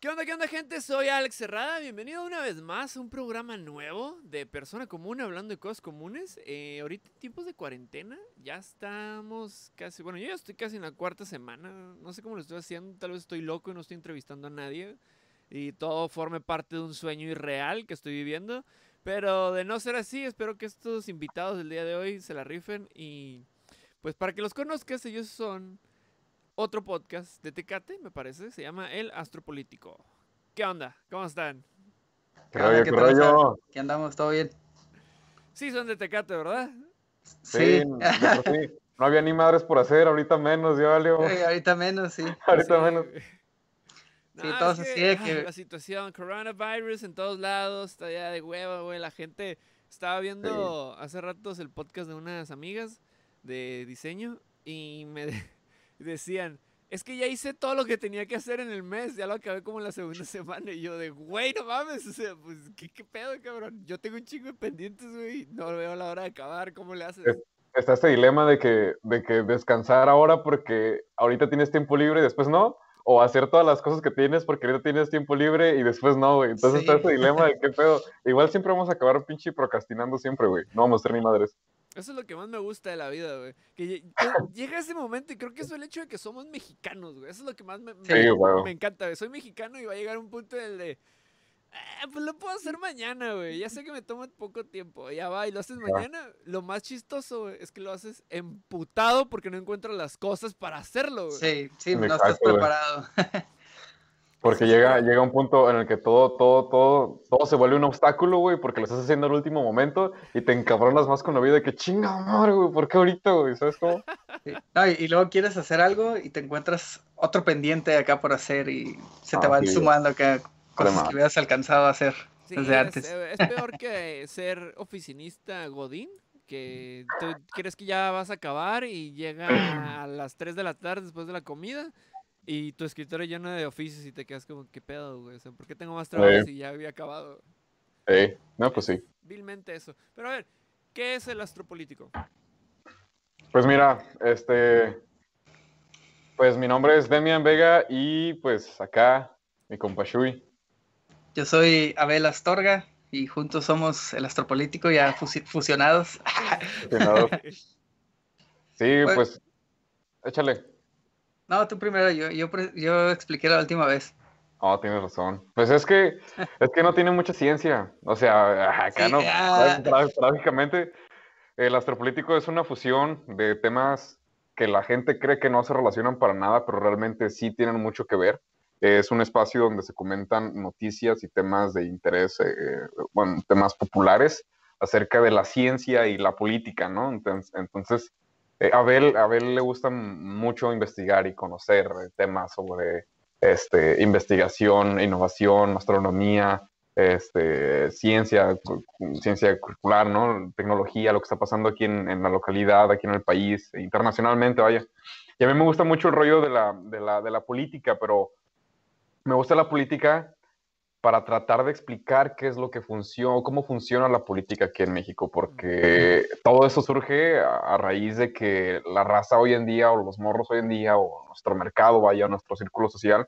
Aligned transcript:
¿Qué 0.00 0.08
onda, 0.08 0.24
qué 0.24 0.32
onda, 0.32 0.48
gente? 0.48 0.80
Soy 0.80 1.08
Alex 1.08 1.34
Cerrada. 1.34 1.78
Bienvenido 1.78 2.24
una 2.24 2.40
vez 2.40 2.62
más 2.62 2.96
a 2.96 3.00
un 3.00 3.10
programa 3.10 3.58
nuevo 3.58 4.18
de 4.22 4.46
Persona 4.46 4.86
Común 4.86 5.20
hablando 5.20 5.52
de 5.52 5.58
cosas 5.58 5.82
comunes. 5.82 6.40
Eh, 6.46 6.78
ahorita 6.80 7.10
en 7.10 7.14
tiempos 7.16 7.44
de 7.44 7.52
cuarentena, 7.52 8.18
ya 8.42 8.56
estamos 8.56 9.70
casi. 9.74 10.02
Bueno, 10.02 10.18
yo 10.18 10.28
ya 10.28 10.34
estoy 10.36 10.54
casi 10.54 10.76
en 10.76 10.82
la 10.82 10.92
cuarta 10.92 11.26
semana. 11.26 11.94
No 12.00 12.14
sé 12.14 12.22
cómo 12.22 12.36
lo 12.36 12.40
estoy 12.40 12.56
haciendo. 12.56 12.98
Tal 12.98 13.10
vez 13.10 13.20
estoy 13.20 13.42
loco 13.42 13.72
y 13.72 13.74
no 13.74 13.82
estoy 13.82 13.96
entrevistando 13.96 14.46
a 14.46 14.50
nadie. 14.50 14.96
Y 15.50 15.72
todo 15.72 16.08
forme 16.08 16.40
parte 16.40 16.76
de 16.76 16.82
un 16.82 16.94
sueño 16.94 17.28
irreal 17.28 17.84
que 17.84 17.92
estoy 17.92 18.14
viviendo. 18.14 18.64
Pero 19.02 19.52
de 19.52 19.66
no 19.66 19.80
ser 19.80 19.96
así, 19.96 20.24
espero 20.24 20.56
que 20.56 20.64
estos 20.64 21.10
invitados 21.10 21.58
del 21.58 21.68
día 21.68 21.84
de 21.84 21.96
hoy 21.96 22.22
se 22.22 22.32
la 22.32 22.42
rifen. 22.42 22.88
Y 22.94 23.44
pues 24.00 24.14
para 24.14 24.32
que 24.32 24.40
los 24.40 24.54
conozcas, 24.54 25.04
ellos 25.04 25.28
son 25.28 25.78
otro 26.60 26.84
podcast 26.84 27.42
de 27.42 27.52
Tecate, 27.52 27.98
me 28.00 28.10
parece. 28.10 28.50
Se 28.50 28.60
llama 28.60 28.92
El 28.92 29.10
Astropolítico. 29.12 30.04
¿Qué 30.54 30.62
onda? 30.64 30.94
¿Cómo 31.10 31.24
están? 31.24 31.64
¿Qué 32.50 32.58
rollo, 32.58 32.84
qué 32.84 32.90
rollo? 32.90 33.58
¿Qué 33.72 33.80
andamos? 33.80 34.14
¿Todo 34.14 34.30
bien? 34.30 34.50
Sí, 35.54 35.70
son 35.70 35.86
de 35.86 35.96
Tecate, 35.96 36.36
¿verdad? 36.36 36.70
Sí. 37.42 37.80
sí. 37.80 38.70
No 38.98 39.06
había 39.06 39.22
ni 39.22 39.32
madres 39.32 39.64
por 39.64 39.78
hacer, 39.78 40.06
ahorita 40.06 40.36
menos, 40.36 40.78
ya 40.78 40.88
valió. 40.88 41.26
Sí, 41.26 41.42
ahorita 41.42 41.74
menos, 41.76 42.12
sí. 42.12 42.24
ahorita 42.46 42.78
menos. 42.80 43.06
Sí, 44.40 44.48
todos 44.58 44.78
así 44.78 44.94
que... 44.94 45.42
La 45.44 45.52
situación, 45.52 46.12
coronavirus 46.12 47.02
en 47.02 47.14
todos 47.14 47.38
lados, 47.38 47.90
está 47.90 48.10
ya 48.10 48.30
de 48.30 48.40
hueva, 48.40 48.80
güey. 48.80 48.98
La 48.98 49.10
gente 49.10 49.58
estaba 49.90 50.18
viendo 50.20 50.96
hace 50.98 51.20
ratos 51.20 51.58
el 51.58 51.68
podcast 51.68 52.08
de 52.08 52.14
unas 52.14 52.50
amigas 52.50 53.02
de 53.42 53.84
diseño 53.86 54.40
y 54.64 55.04
me 55.08 55.26
decían, 56.04 56.58
es 56.90 57.04
que 57.04 57.16
ya 57.16 57.26
hice 57.26 57.54
todo 57.54 57.74
lo 57.74 57.84
que 57.84 57.96
tenía 57.96 58.26
que 58.26 58.36
hacer 58.36 58.58
en 58.58 58.70
el 58.70 58.82
mes, 58.82 59.16
ya 59.16 59.26
lo 59.26 59.34
acabé 59.34 59.62
como 59.62 59.78
en 59.78 59.84
la 59.84 59.92
segunda 59.92 60.24
semana. 60.24 60.72
Y 60.72 60.80
yo 60.80 60.98
de, 60.98 61.10
güey, 61.10 61.52
no 61.52 61.64
mames, 61.64 62.06
o 62.06 62.12
sea, 62.12 62.34
pues, 62.34 62.58
¿qué, 62.76 62.88
qué 62.88 63.04
pedo, 63.04 63.32
cabrón? 63.42 63.84
Yo 63.86 63.98
tengo 63.98 64.16
un 64.16 64.24
chingo 64.24 64.46
de 64.46 64.54
pendientes, 64.54 65.08
güey, 65.12 65.46
no 65.52 65.68
veo 65.68 65.94
la 65.94 66.10
hora 66.10 66.22
de 66.22 66.28
acabar, 66.28 66.72
¿cómo 66.74 66.94
le 66.94 67.04
haces? 67.04 67.24
Está 67.74 67.92
este 67.92 68.08
dilema 68.08 68.46
de 68.46 68.58
que, 68.58 68.94
de 69.02 69.22
que 69.22 69.42
descansar 69.44 70.08
ahora 70.08 70.42
porque 70.42 71.02
ahorita 71.16 71.48
tienes 71.48 71.70
tiempo 71.70 71.96
libre 71.96 72.18
y 72.18 72.22
después 72.24 72.48
no, 72.48 72.76
o 73.04 73.22
hacer 73.22 73.48
todas 73.48 73.64
las 73.64 73.80
cosas 73.80 74.02
que 74.02 74.10
tienes 74.10 74.44
porque 74.44 74.66
ahorita 74.66 74.82
tienes 74.82 75.08
tiempo 75.08 75.36
libre 75.36 75.76
y 75.76 75.84
después 75.84 76.16
no, 76.16 76.36
güey. 76.36 76.50
Entonces 76.50 76.80
está 76.80 76.94
este 76.94 77.12
dilema 77.12 77.46
de 77.46 77.58
qué 77.60 77.68
pedo. 77.70 78.00
Igual 78.24 78.50
siempre 78.50 78.72
vamos 78.72 78.88
a 78.88 78.92
acabar 78.92 79.24
pinche 79.24 79.52
procrastinando 79.52 80.18
siempre, 80.18 80.48
güey. 80.48 80.64
No 80.74 80.82
vamos 80.82 81.00
a 81.00 81.02
ser 81.04 81.12
ni 81.12 81.20
madres. 81.20 81.56
Eso 81.94 82.12
es 82.12 82.16
lo 82.16 82.24
que 82.24 82.36
más 82.36 82.48
me 82.48 82.58
gusta 82.58 82.90
de 82.90 82.96
la 82.96 83.08
vida, 83.08 83.36
güey. 83.38 83.54
Que 83.74 84.04
llega 84.54 84.78
ese 84.78 84.94
momento 84.94 85.32
y 85.32 85.36
creo 85.36 85.52
que 85.52 85.62
es 85.62 85.70
el 85.70 85.82
hecho 85.82 86.00
de 86.00 86.08
que 86.08 86.18
somos 86.18 86.46
mexicanos, 86.46 87.18
güey. 87.18 87.30
Eso 87.30 87.42
es 87.42 87.46
lo 87.46 87.56
que 87.56 87.64
más 87.64 87.80
me, 87.80 87.94
me, 87.94 88.70
encanta, 88.70 89.06
güey. 89.06 89.16
Soy 89.16 89.28
mexicano 89.28 89.78
y 89.78 89.84
va 89.84 89.92
a 89.92 89.96
llegar 89.96 90.18
un 90.18 90.30
punto 90.30 90.56
en 90.56 90.64
el 90.64 90.78
de... 90.78 90.90
Eh, 91.72 92.08
pues 92.12 92.24
lo 92.24 92.36
puedo 92.36 92.56
hacer 92.56 92.78
mañana, 92.78 93.34
güey. 93.34 93.58
Ya 93.58 93.68
sé 93.68 93.84
que 93.84 93.92
me 93.92 94.02
toma 94.02 94.26
poco 94.28 94.64
tiempo. 94.64 95.10
Ya 95.10 95.28
va, 95.28 95.46
y 95.46 95.52
lo 95.52 95.60
haces 95.60 95.78
mañana. 95.78 96.30
Lo 96.44 96.62
más 96.62 96.82
chistoso, 96.82 97.42
güey, 97.42 97.56
es 97.60 97.70
que 97.72 97.80
lo 97.80 97.92
haces 97.92 98.24
emputado 98.28 99.28
porque 99.28 99.50
no 99.50 99.56
encuentras 99.56 99.94
las 99.94 100.16
cosas 100.16 100.54
para 100.54 100.78
hacerlo, 100.78 101.28
güey. 101.28 101.38
Sí, 101.38 101.70
sí, 101.78 101.96
no 101.96 102.06
estás 102.06 102.38
preparado. 102.40 103.08
Porque 104.40 104.66
llega, 104.66 105.00
llega 105.00 105.20
un 105.20 105.32
punto 105.32 105.68
en 105.68 105.76
el 105.76 105.86
que 105.86 105.98
todo, 105.98 106.32
todo, 106.32 106.68
todo, 106.68 107.20
todo 107.28 107.46
se 107.46 107.56
vuelve 107.56 107.76
un 107.76 107.84
obstáculo, 107.84 108.38
güey, 108.38 108.56
porque 108.58 108.80
lo 108.80 108.86
estás 108.86 109.00
haciendo 109.00 109.26
al 109.26 109.34
último 109.34 109.62
momento 109.62 110.12
y 110.32 110.40
te 110.40 110.52
encabronas 110.52 111.06
más 111.06 111.22
con 111.22 111.34
la 111.34 111.40
vida 111.40 111.54
de 111.54 111.62
que 111.62 111.74
chinga 111.74 112.20
madre, 112.20 112.52
güey, 112.52 112.72
¿por 112.72 112.88
qué 112.88 112.96
ahorita, 112.96 113.32
güey? 113.32 113.54
¿Sabes 113.56 113.76
cómo? 113.76 114.02
y, 114.98 115.08
luego 115.08 115.28
quieres 115.28 115.58
hacer 115.58 115.82
algo 115.82 116.16
y 116.16 116.30
te 116.30 116.40
encuentras 116.40 117.04
otro 117.16 117.44
pendiente 117.44 117.94
acá 117.98 118.20
por 118.22 118.32
hacer 118.32 118.70
y 118.70 118.98
se 119.22 119.36
te 119.36 119.46
ah, 119.46 119.50
van 119.50 119.66
sumando 119.66 120.08
acá 120.08 120.40
cosas 120.74 121.08
que 121.08 121.14
hubieras 121.14 121.36
alcanzado 121.36 121.84
a 121.84 121.90
hacer 121.90 122.14
desde 122.48 122.78
antes. 122.78 123.10
Eh, 123.10 123.32
es 123.38 123.48
peor 123.48 123.76
que 123.76 124.26
ser 124.26 124.72
oficinista 124.78 125.66
godín, 125.66 126.08
que 126.46 127.04
tú 127.20 127.26
crees 127.52 127.76
que 127.76 127.84
ya 127.84 128.10
vas 128.10 128.30
a 128.30 128.34
acabar 128.34 128.84
y 128.84 129.12
llega 129.12 130.02
a 130.02 130.06
las 130.06 130.36
3 130.36 130.56
de 130.56 130.62
la 130.62 130.72
tarde 130.72 131.02
después 131.02 131.26
de 131.26 131.34
la 131.34 131.42
comida 131.42 131.92
y 132.46 132.72
tu 132.72 132.84
escritorio 132.84 133.26
lleno 133.26 133.50
de 133.50 133.66
oficios 133.66 134.04
y 134.04 134.12
te 134.12 134.24
quedas 134.24 134.46
como, 134.46 134.68
¿qué 134.70 134.80
pedo, 134.80 135.22
güey? 135.22 135.36
O 135.36 135.40
sea, 135.40 135.52
¿por 135.52 135.66
qué 135.66 135.74
tengo 135.74 135.94
más 135.94 136.08
trabajo 136.08 136.44
si 136.44 136.56
ya 136.56 136.70
había 136.70 136.88
acabado? 136.88 137.42
Sí, 138.06 138.34
no, 138.58 138.72
pues 138.72 138.86
sí. 138.86 139.04
Vilmente 139.22 139.74
eso. 139.74 139.94
Pero 140.14 140.28
a 140.28 140.32
ver, 140.32 140.46
¿qué 140.92 141.14
es 141.14 141.28
el 141.28 141.40
astropolítico? 141.40 142.10
Pues 143.52 143.66
mira, 143.66 144.02
este. 144.24 145.00
Pues 146.36 146.56
mi 146.56 146.66
nombre 146.66 146.96
es 146.96 147.08
Demian 147.08 147.44
Vega 147.44 147.84
y 147.88 148.34
pues 148.34 148.80
acá 148.80 149.36
mi 149.68 149.76
compa 149.76 150.04
Shui. 150.04 150.42
Yo 151.34 151.44
soy 151.44 151.94
Abel 151.98 152.26
Astorga 152.26 152.86
y 153.10 153.26
juntos 153.26 153.66
somos 153.66 154.14
el 154.14 154.24
astropolítico 154.24 154.90
ya 154.90 155.12
fusionados. 155.12 156.20
Fusionados. 156.82 157.30
Sí, 158.80 159.02
pues, 159.04 159.14
pues 159.14 159.40
échale. 160.24 160.64
No, 161.50 161.66
tú 161.66 161.80
primero, 161.80 162.12
yo, 162.12 162.30
yo, 162.30 162.48
yo 162.76 163.10
expliqué 163.10 163.48
la 163.48 163.58
última 163.58 163.84
vez. 163.84 164.14
Oh, 164.60 164.78
tienes 164.78 165.02
razón. 165.02 165.42
Pues 165.54 165.68
es 165.70 165.84
que, 165.84 166.20
es 166.60 166.70
que 166.72 166.82
no 166.84 166.94
tiene 166.94 167.10
mucha 167.10 167.32
ciencia. 167.32 167.92
O 168.04 168.14
sea, 168.14 168.86
acá 168.86 169.08
no, 169.08 169.18
prácticamente 170.16 170.92
el 171.56 171.74
astropolítico 171.74 172.36
es 172.36 172.46
una 172.46 172.62
fusión 172.62 173.24
de 173.26 173.56
temas 173.56 174.20
que 174.54 174.68
la 174.68 174.84
gente 174.84 175.18
cree 175.18 175.40
que 175.40 175.50
no 175.50 175.64
se 175.64 175.74
relacionan 175.74 176.20
para 176.20 176.34
nada, 176.34 176.64
pero 176.64 176.78
realmente 176.78 177.30
sí 177.30 177.52
tienen 177.52 177.82
mucho 177.82 178.04
que 178.04 178.14
ver. 178.14 178.40
Es 178.80 179.10
un 179.10 179.20
espacio 179.20 179.62
donde 179.62 179.82
se 179.82 179.92
comentan 179.92 180.54
noticias 180.54 181.24
y 181.24 181.28
temas 181.28 181.74
de 181.74 181.84
interés, 181.84 182.38
eh, 182.38 182.88
bueno, 183.12 183.42
temas 183.48 183.74
populares 183.74 184.46
acerca 184.78 185.20
de 185.20 185.32
la 185.32 185.44
ciencia 185.44 186.06
y 186.06 186.16
la 186.16 186.36
política, 186.36 186.88
¿no? 186.88 187.10
Entonces, 187.10 187.52
entonces 187.56 188.12
eh, 188.60 188.70
a 188.72 188.78
Abel, 188.78 189.16
Abel 189.16 189.54
le 189.54 189.60
gusta 189.60 189.90
mucho 189.90 190.72
investigar 190.72 191.26
y 191.26 191.34
conocer 191.34 191.86
eh, 191.86 192.10
temas 192.14 192.52
sobre 192.52 193.06
este, 193.40 194.02
investigación, 194.02 195.00
innovación, 195.00 195.76
astronomía, 195.76 196.62
este, 196.94 197.90
ciencia, 197.90 198.58
ciencia 199.22 199.58
curricular, 199.58 200.06
¿no? 200.06 200.52
tecnología, 200.54 201.12
lo 201.12 201.20
que 201.20 201.24
está 201.24 201.38
pasando 201.38 201.70
aquí 201.70 201.84
en, 201.84 202.22
la 202.22 202.28
localidad, 202.28 202.90
aquí 202.90 203.06
en 203.06 203.14
el 203.14 203.22
país, 203.22 203.70
internacionalmente, 203.74 204.60
vaya. 204.60 204.84
Y 205.38 205.44
a 205.44 205.46
mí 205.48 205.54
me 205.54 205.64
gusta 205.64 205.84
mucho 205.84 206.08
el 206.08 206.14
rollo 206.14 206.42
de 206.42 206.50
la, 206.50 206.78
de 206.84 207.00
la, 207.00 207.22
de 207.22 207.30
la 207.30 207.40
política, 207.40 207.96
pero 207.98 208.32
me 209.24 209.34
gusta 209.34 209.54
la 209.54 209.70
política 209.70 210.34
para 211.00 211.24
tratar 211.24 211.64
de 211.64 211.70
explicar 211.70 212.36
qué 212.36 212.46
es 212.46 212.56
lo 212.56 212.70
que 212.70 212.82
funciona, 212.82 213.42
cómo 213.42 213.62
funciona 213.62 214.08
la 214.08 214.24
política 214.24 214.66
aquí 214.66 214.82
en 214.82 214.92
México, 214.92 215.30
porque 215.30 216.26
todo 216.44 216.66
eso 216.66 216.82
surge 216.82 217.38
a, 217.38 217.76
raíz 217.78 218.18
de 218.18 218.32
que 218.32 218.82
la 218.84 219.02
raza 219.02 219.38
hoy 219.38 219.54
en 219.54 219.64
día, 219.64 219.90
o 219.90 220.02
los 220.02 220.18
morros 220.18 220.50
hoy 220.50 220.58
en 220.58 220.68
día, 220.68 220.98
o 220.98 221.26
nuestro 221.28 221.54
mercado, 221.54 222.02
vaya, 222.02 222.28
nuestro 222.28 222.54
círculo 222.54 222.90
social, 222.90 223.26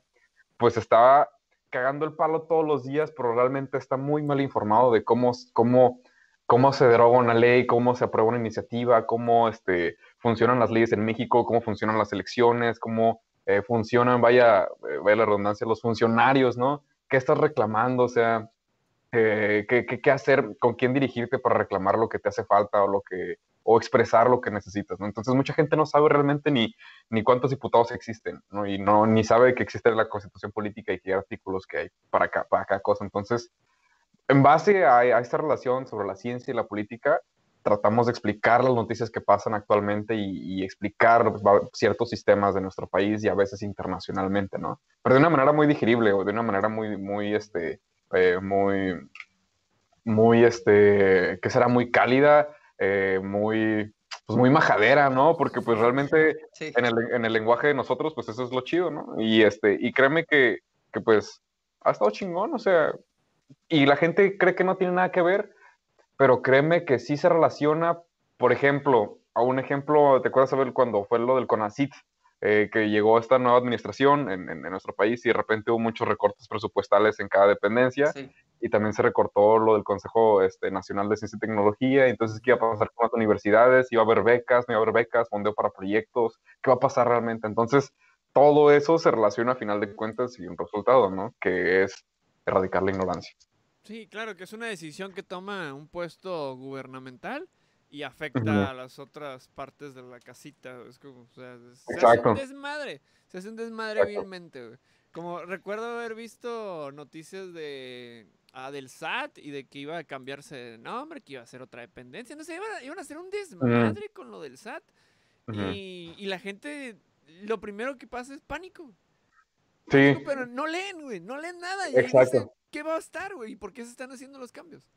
pues 0.57 0.77
está 0.77 1.29
cagando 1.71 2.05
el 2.05 2.13
palo 2.13 2.43
todos 2.43 2.65
los 2.65 2.83
días, 2.83 3.11
pero 3.11 3.33
realmente 3.33 3.79
está 3.79 3.97
muy 3.97 4.21
mal 4.21 4.39
informado 4.39 4.91
de 4.91 5.03
cómo, 5.03 5.31
cómo, 5.53 5.99
cómo 6.45 6.73
se 6.73 6.85
deroga 6.85 7.17
una 7.17 7.33
ley, 7.33 7.65
cómo 7.65 7.95
se 7.95 8.03
aprueba 8.03 8.29
una 8.29 8.37
iniciativa, 8.37 9.07
cómo 9.07 9.49
este, 9.49 9.97
funcionan 10.19 10.59
las 10.59 10.69
leyes 10.69 10.91
en 10.91 11.03
México, 11.03 11.43
cómo 11.43 11.61
funcionan 11.61 11.97
las 11.97 12.13
elecciones, 12.13 12.79
cómo 12.79 13.23
eh, 13.47 13.63
funcionan, 13.63 14.21
vaya, 14.21 14.65
eh, 14.65 14.97
vaya 15.03 15.15
la 15.15 15.25
redundancia, 15.25 15.65
los 15.65 15.81
funcionarios, 15.81 16.55
¿no? 16.55 16.83
Qué 17.09 17.17
estás 17.17 17.37
reclamando, 17.37 18.03
o 18.03 18.09
sea, 18.09 18.49
eh, 19.11 19.65
qué, 19.67 20.11
hacer, 20.11 20.57
con 20.59 20.73
quién 20.73 20.93
dirigirte 20.93 21.37
para 21.39 21.57
reclamar 21.57 21.97
lo 21.97 22.09
que 22.09 22.19
te 22.19 22.29
hace 22.29 22.43
falta 22.45 22.83
o 22.83 22.87
lo 22.87 23.01
que 23.01 23.37
o 23.65 23.77
expresar 23.77 24.29
lo 24.29 24.41
que 24.41 24.51
necesitas. 24.51 24.99
Entonces 24.99 25.33
mucha 25.33 25.53
gente 25.53 25.77
no 25.77 25.85
sabe 25.85 26.09
realmente 26.09 26.51
ni, 26.51 26.75
ni 27.09 27.23
cuántos 27.23 27.51
diputados 27.51 27.91
existen, 27.91 28.41
¿no? 28.49 28.65
Y 28.65 28.77
no, 28.77 29.05
ni 29.05 29.23
sabe 29.23 29.55
que 29.55 29.63
existe 29.63 29.89
la 29.91 30.09
constitución 30.09 30.51
política 30.51 30.91
y 30.91 30.99
qué 30.99 31.13
artículos 31.13 31.65
que 31.65 31.77
hay 31.77 31.89
para, 32.09 32.25
acá, 32.25 32.45
para 32.49 32.65
cada 32.65 32.81
cosa. 32.81 33.05
Entonces, 33.05 33.51
en 34.27 34.43
base 34.43 34.85
a, 34.85 35.19
esta 35.19 35.37
relación 35.37 35.87
sobre 35.87 36.07
la 36.07 36.15
ciencia 36.15 36.51
y 36.51 36.55
la 36.55 36.65
política, 36.65 37.19
tratamos 37.63 38.05
de 38.05 38.11
explicar 38.11 38.63
las 38.63 38.73
noticias 38.73 39.09
que 39.09 39.21
pasan 39.21 39.53
actualmente 39.53 40.15
y, 40.15 40.63
explicar 40.63 41.33
ciertos 41.73 42.09
sistemas 42.09 42.53
de 42.53 42.61
nuestro 42.61 42.87
país 42.87 43.23
y 43.23 43.29
a 43.29 43.33
veces 43.33 43.61
internacionalmente, 43.63 44.59
¿no? 44.59 44.81
Pero 45.01 45.15
de 45.15 45.19
una 45.19 45.29
manera 45.29 45.51
muy 45.51 45.67
digerible 45.67 46.13
o 46.13 46.23
de 46.23 46.31
una 46.31 46.43
manera 46.43 46.69
muy, 46.69 46.97
muy, 46.97 47.33
este, 47.33 47.79
eh, 48.13 48.39
muy, 48.41 48.95
muy, 50.03 50.43
este, 50.43 51.39
que 51.41 51.49
será 51.49 51.67
muy 51.67 51.91
cálida, 51.91 52.49
eh, 52.77 53.19
muy, 53.23 53.93
pues 54.25 54.37
muy 54.37 54.49
majadera, 54.49 55.09
¿no? 55.09 55.35
Porque 55.37 55.61
pues 55.61 55.79
realmente 55.79 56.37
en, 56.59 56.85
el, 56.85 56.93
en, 57.11 57.25
el, 57.25 57.33
lenguaje 57.33 57.67
de 57.67 57.73
nosotros, 57.73 58.13
pues 58.13 58.29
eso 58.29 58.43
es 58.43 58.51
lo 58.51 58.61
chido, 58.61 58.91
¿no? 58.91 59.15
Y, 59.19 59.43
este, 59.43 59.77
y 59.79 59.91
créeme 59.91 60.25
que, 60.25 60.59
que 60.91 61.01
pues 61.01 61.41
ha 61.81 61.91
estado 61.91 62.11
chingón, 62.11 62.53
o 62.53 62.59
sea, 62.59 62.93
y 63.67 63.85
la 63.85 63.95
gente 63.95 64.37
cree 64.37 64.55
que 64.55 64.63
no 64.63 64.77
tiene 64.77 64.93
nada 64.93 65.11
que 65.11 65.21
ver, 65.21 65.53
pero 66.17 66.41
créeme 66.41 66.85
que 66.85 66.99
sí 66.99 67.17
se 67.17 67.29
relaciona, 67.29 67.99
por 68.37 68.51
ejemplo, 68.51 69.19
a 69.33 69.41
un 69.41 69.59
ejemplo, 69.59 70.21
¿te 70.21 70.29
acuerdas 70.29 70.51
saber 70.51 70.73
cuando 70.73 71.05
fue 71.05 71.19
lo 71.19 71.35
del 71.35 71.47
CONACIT? 71.47 71.91
eh, 72.45 72.69
que 72.69 72.89
llegó 72.89 73.17
esta 73.19 73.39
nueva 73.39 73.57
administración 73.57 74.29
en, 74.29 74.49
en, 74.49 74.61
nuestro 74.63 74.93
país 74.93 75.25
y 75.25 75.29
de 75.29 75.33
repente 75.33 75.71
hubo 75.71 75.79
muchos 75.79 76.05
recortes 76.05 76.45
presupuestales 76.49 77.21
en 77.21 77.29
cada 77.29 77.47
dependencia 77.47 78.11
y 78.59 78.69
también 78.69 78.91
se 78.91 79.01
recortó 79.01 79.59
lo 79.59 79.75
del 79.75 79.85
Consejo 79.85 80.41
este, 80.41 80.69
Nacional 80.69 81.07
de 81.07 81.15
Ciencia 81.15 81.37
y 81.37 81.39
Tecnología, 81.39 82.07
entonces 82.07 82.41
qué 82.41 82.51
iba 82.51 82.57
a 82.57 82.71
pasar 82.71 82.91
con 82.93 83.05
las 83.05 83.13
universidades, 83.13 83.89
iba 83.93 84.01
a 84.01 84.05
haber 84.05 84.23
becas, 84.23 84.65
no 84.67 84.73
iba 84.73 84.79
a 84.79 84.83
haber 84.83 84.93
becas, 84.93 85.29
fondeo 85.29 85.53
para 85.53 85.69
proyectos, 85.69 86.37
qué 86.61 86.69
va 86.69 86.75
a 86.75 86.79
pasar 86.79 87.07
realmente. 87.07 87.47
Entonces, 87.47 87.93
todo 88.33 88.71
eso 88.71 88.97
se 88.97 89.09
relaciona 89.09 89.53
a 89.53 89.55
final 89.55 89.79
de 89.79 89.95
cuentas 89.95 90.37
y 90.37 90.45
un 90.45 90.57
resultado, 90.57 91.09
¿no? 91.09 91.33
Que 91.39 91.83
es 91.83 92.05
erradicar 92.45 92.83
la 92.83 92.91
ignorancia. 92.91 93.33
Sí, 93.83 94.07
claro, 94.07 94.35
que 94.35 94.45
es 94.45 94.53
una 94.53 94.67
decisión 94.67 95.13
que 95.13 95.23
toma 95.23 95.73
un 95.73 95.87
puesto 95.87 96.55
gubernamental 96.55 97.47
y 97.89 98.03
afecta 98.03 98.69
a 98.69 98.73
las 98.73 98.97
otras 98.97 99.49
partes 99.49 99.93
de 99.93 100.01
la 100.01 100.19
casita. 100.19 100.81
Es 100.89 100.97
como, 100.97 101.21
o 101.21 101.33
sea, 101.33 101.57
se 101.75 102.05
hace 102.05 102.27
un 102.27 102.35
desmadre, 102.35 103.01
se 103.27 103.37
hace 103.37 103.49
un 103.49 103.55
desmadre 103.55 104.05
vilmente, 104.05 104.79
Como 105.11 105.43
recuerdo 105.45 105.85
haber 105.99 106.15
visto 106.15 106.91
noticias 106.91 107.53
de 107.53 108.25
ah, 108.53 108.71
del 108.71 108.89
SAT 108.89 109.37
y 109.37 109.51
de 109.51 109.65
que 109.65 109.79
iba 109.79 109.97
a 109.97 110.03
cambiarse 110.03 110.55
de 110.55 110.77
nombre, 110.77 111.21
que 111.21 111.33
iba 111.33 111.43
a 111.43 111.45
ser 111.45 111.61
otra 111.61 111.81
dependencia. 111.81 112.35
No 112.35 112.43
sé, 112.43 112.55
iban 112.83 112.97
a, 112.97 113.01
hacer 113.01 113.17
un 113.17 113.29
desmadre 113.29 114.09
con 114.09 114.31
lo 114.31 114.41
del 114.41 114.57
SAT. 114.57 114.83
y, 115.51 116.15
y 116.17 116.25
la 116.27 116.39
gente 116.39 116.97
lo 117.41 117.59
primero 117.59 117.97
que 117.97 118.07
pasa 118.07 118.33
es 118.33 118.41
pánico. 118.41 118.91
Sí. 119.91 120.15
pero 120.25 120.45
no 120.45 120.65
leen, 120.65 121.01
güey, 121.01 121.19
no 121.19 121.37
leen 121.37 121.59
nada. 121.59 121.89
Y 121.89 121.97
Exacto. 121.97 122.53
¿Qué 122.73 122.81
va 122.81 122.95
a 122.95 122.97
estar, 122.97 123.35
güey? 123.35 123.51
¿Y 123.51 123.55
por 123.55 123.71
qué 123.71 123.85
se 123.85 123.91
están 123.91 124.11
haciendo 124.11 124.39
los 124.39 124.51
cambios? 124.51 124.89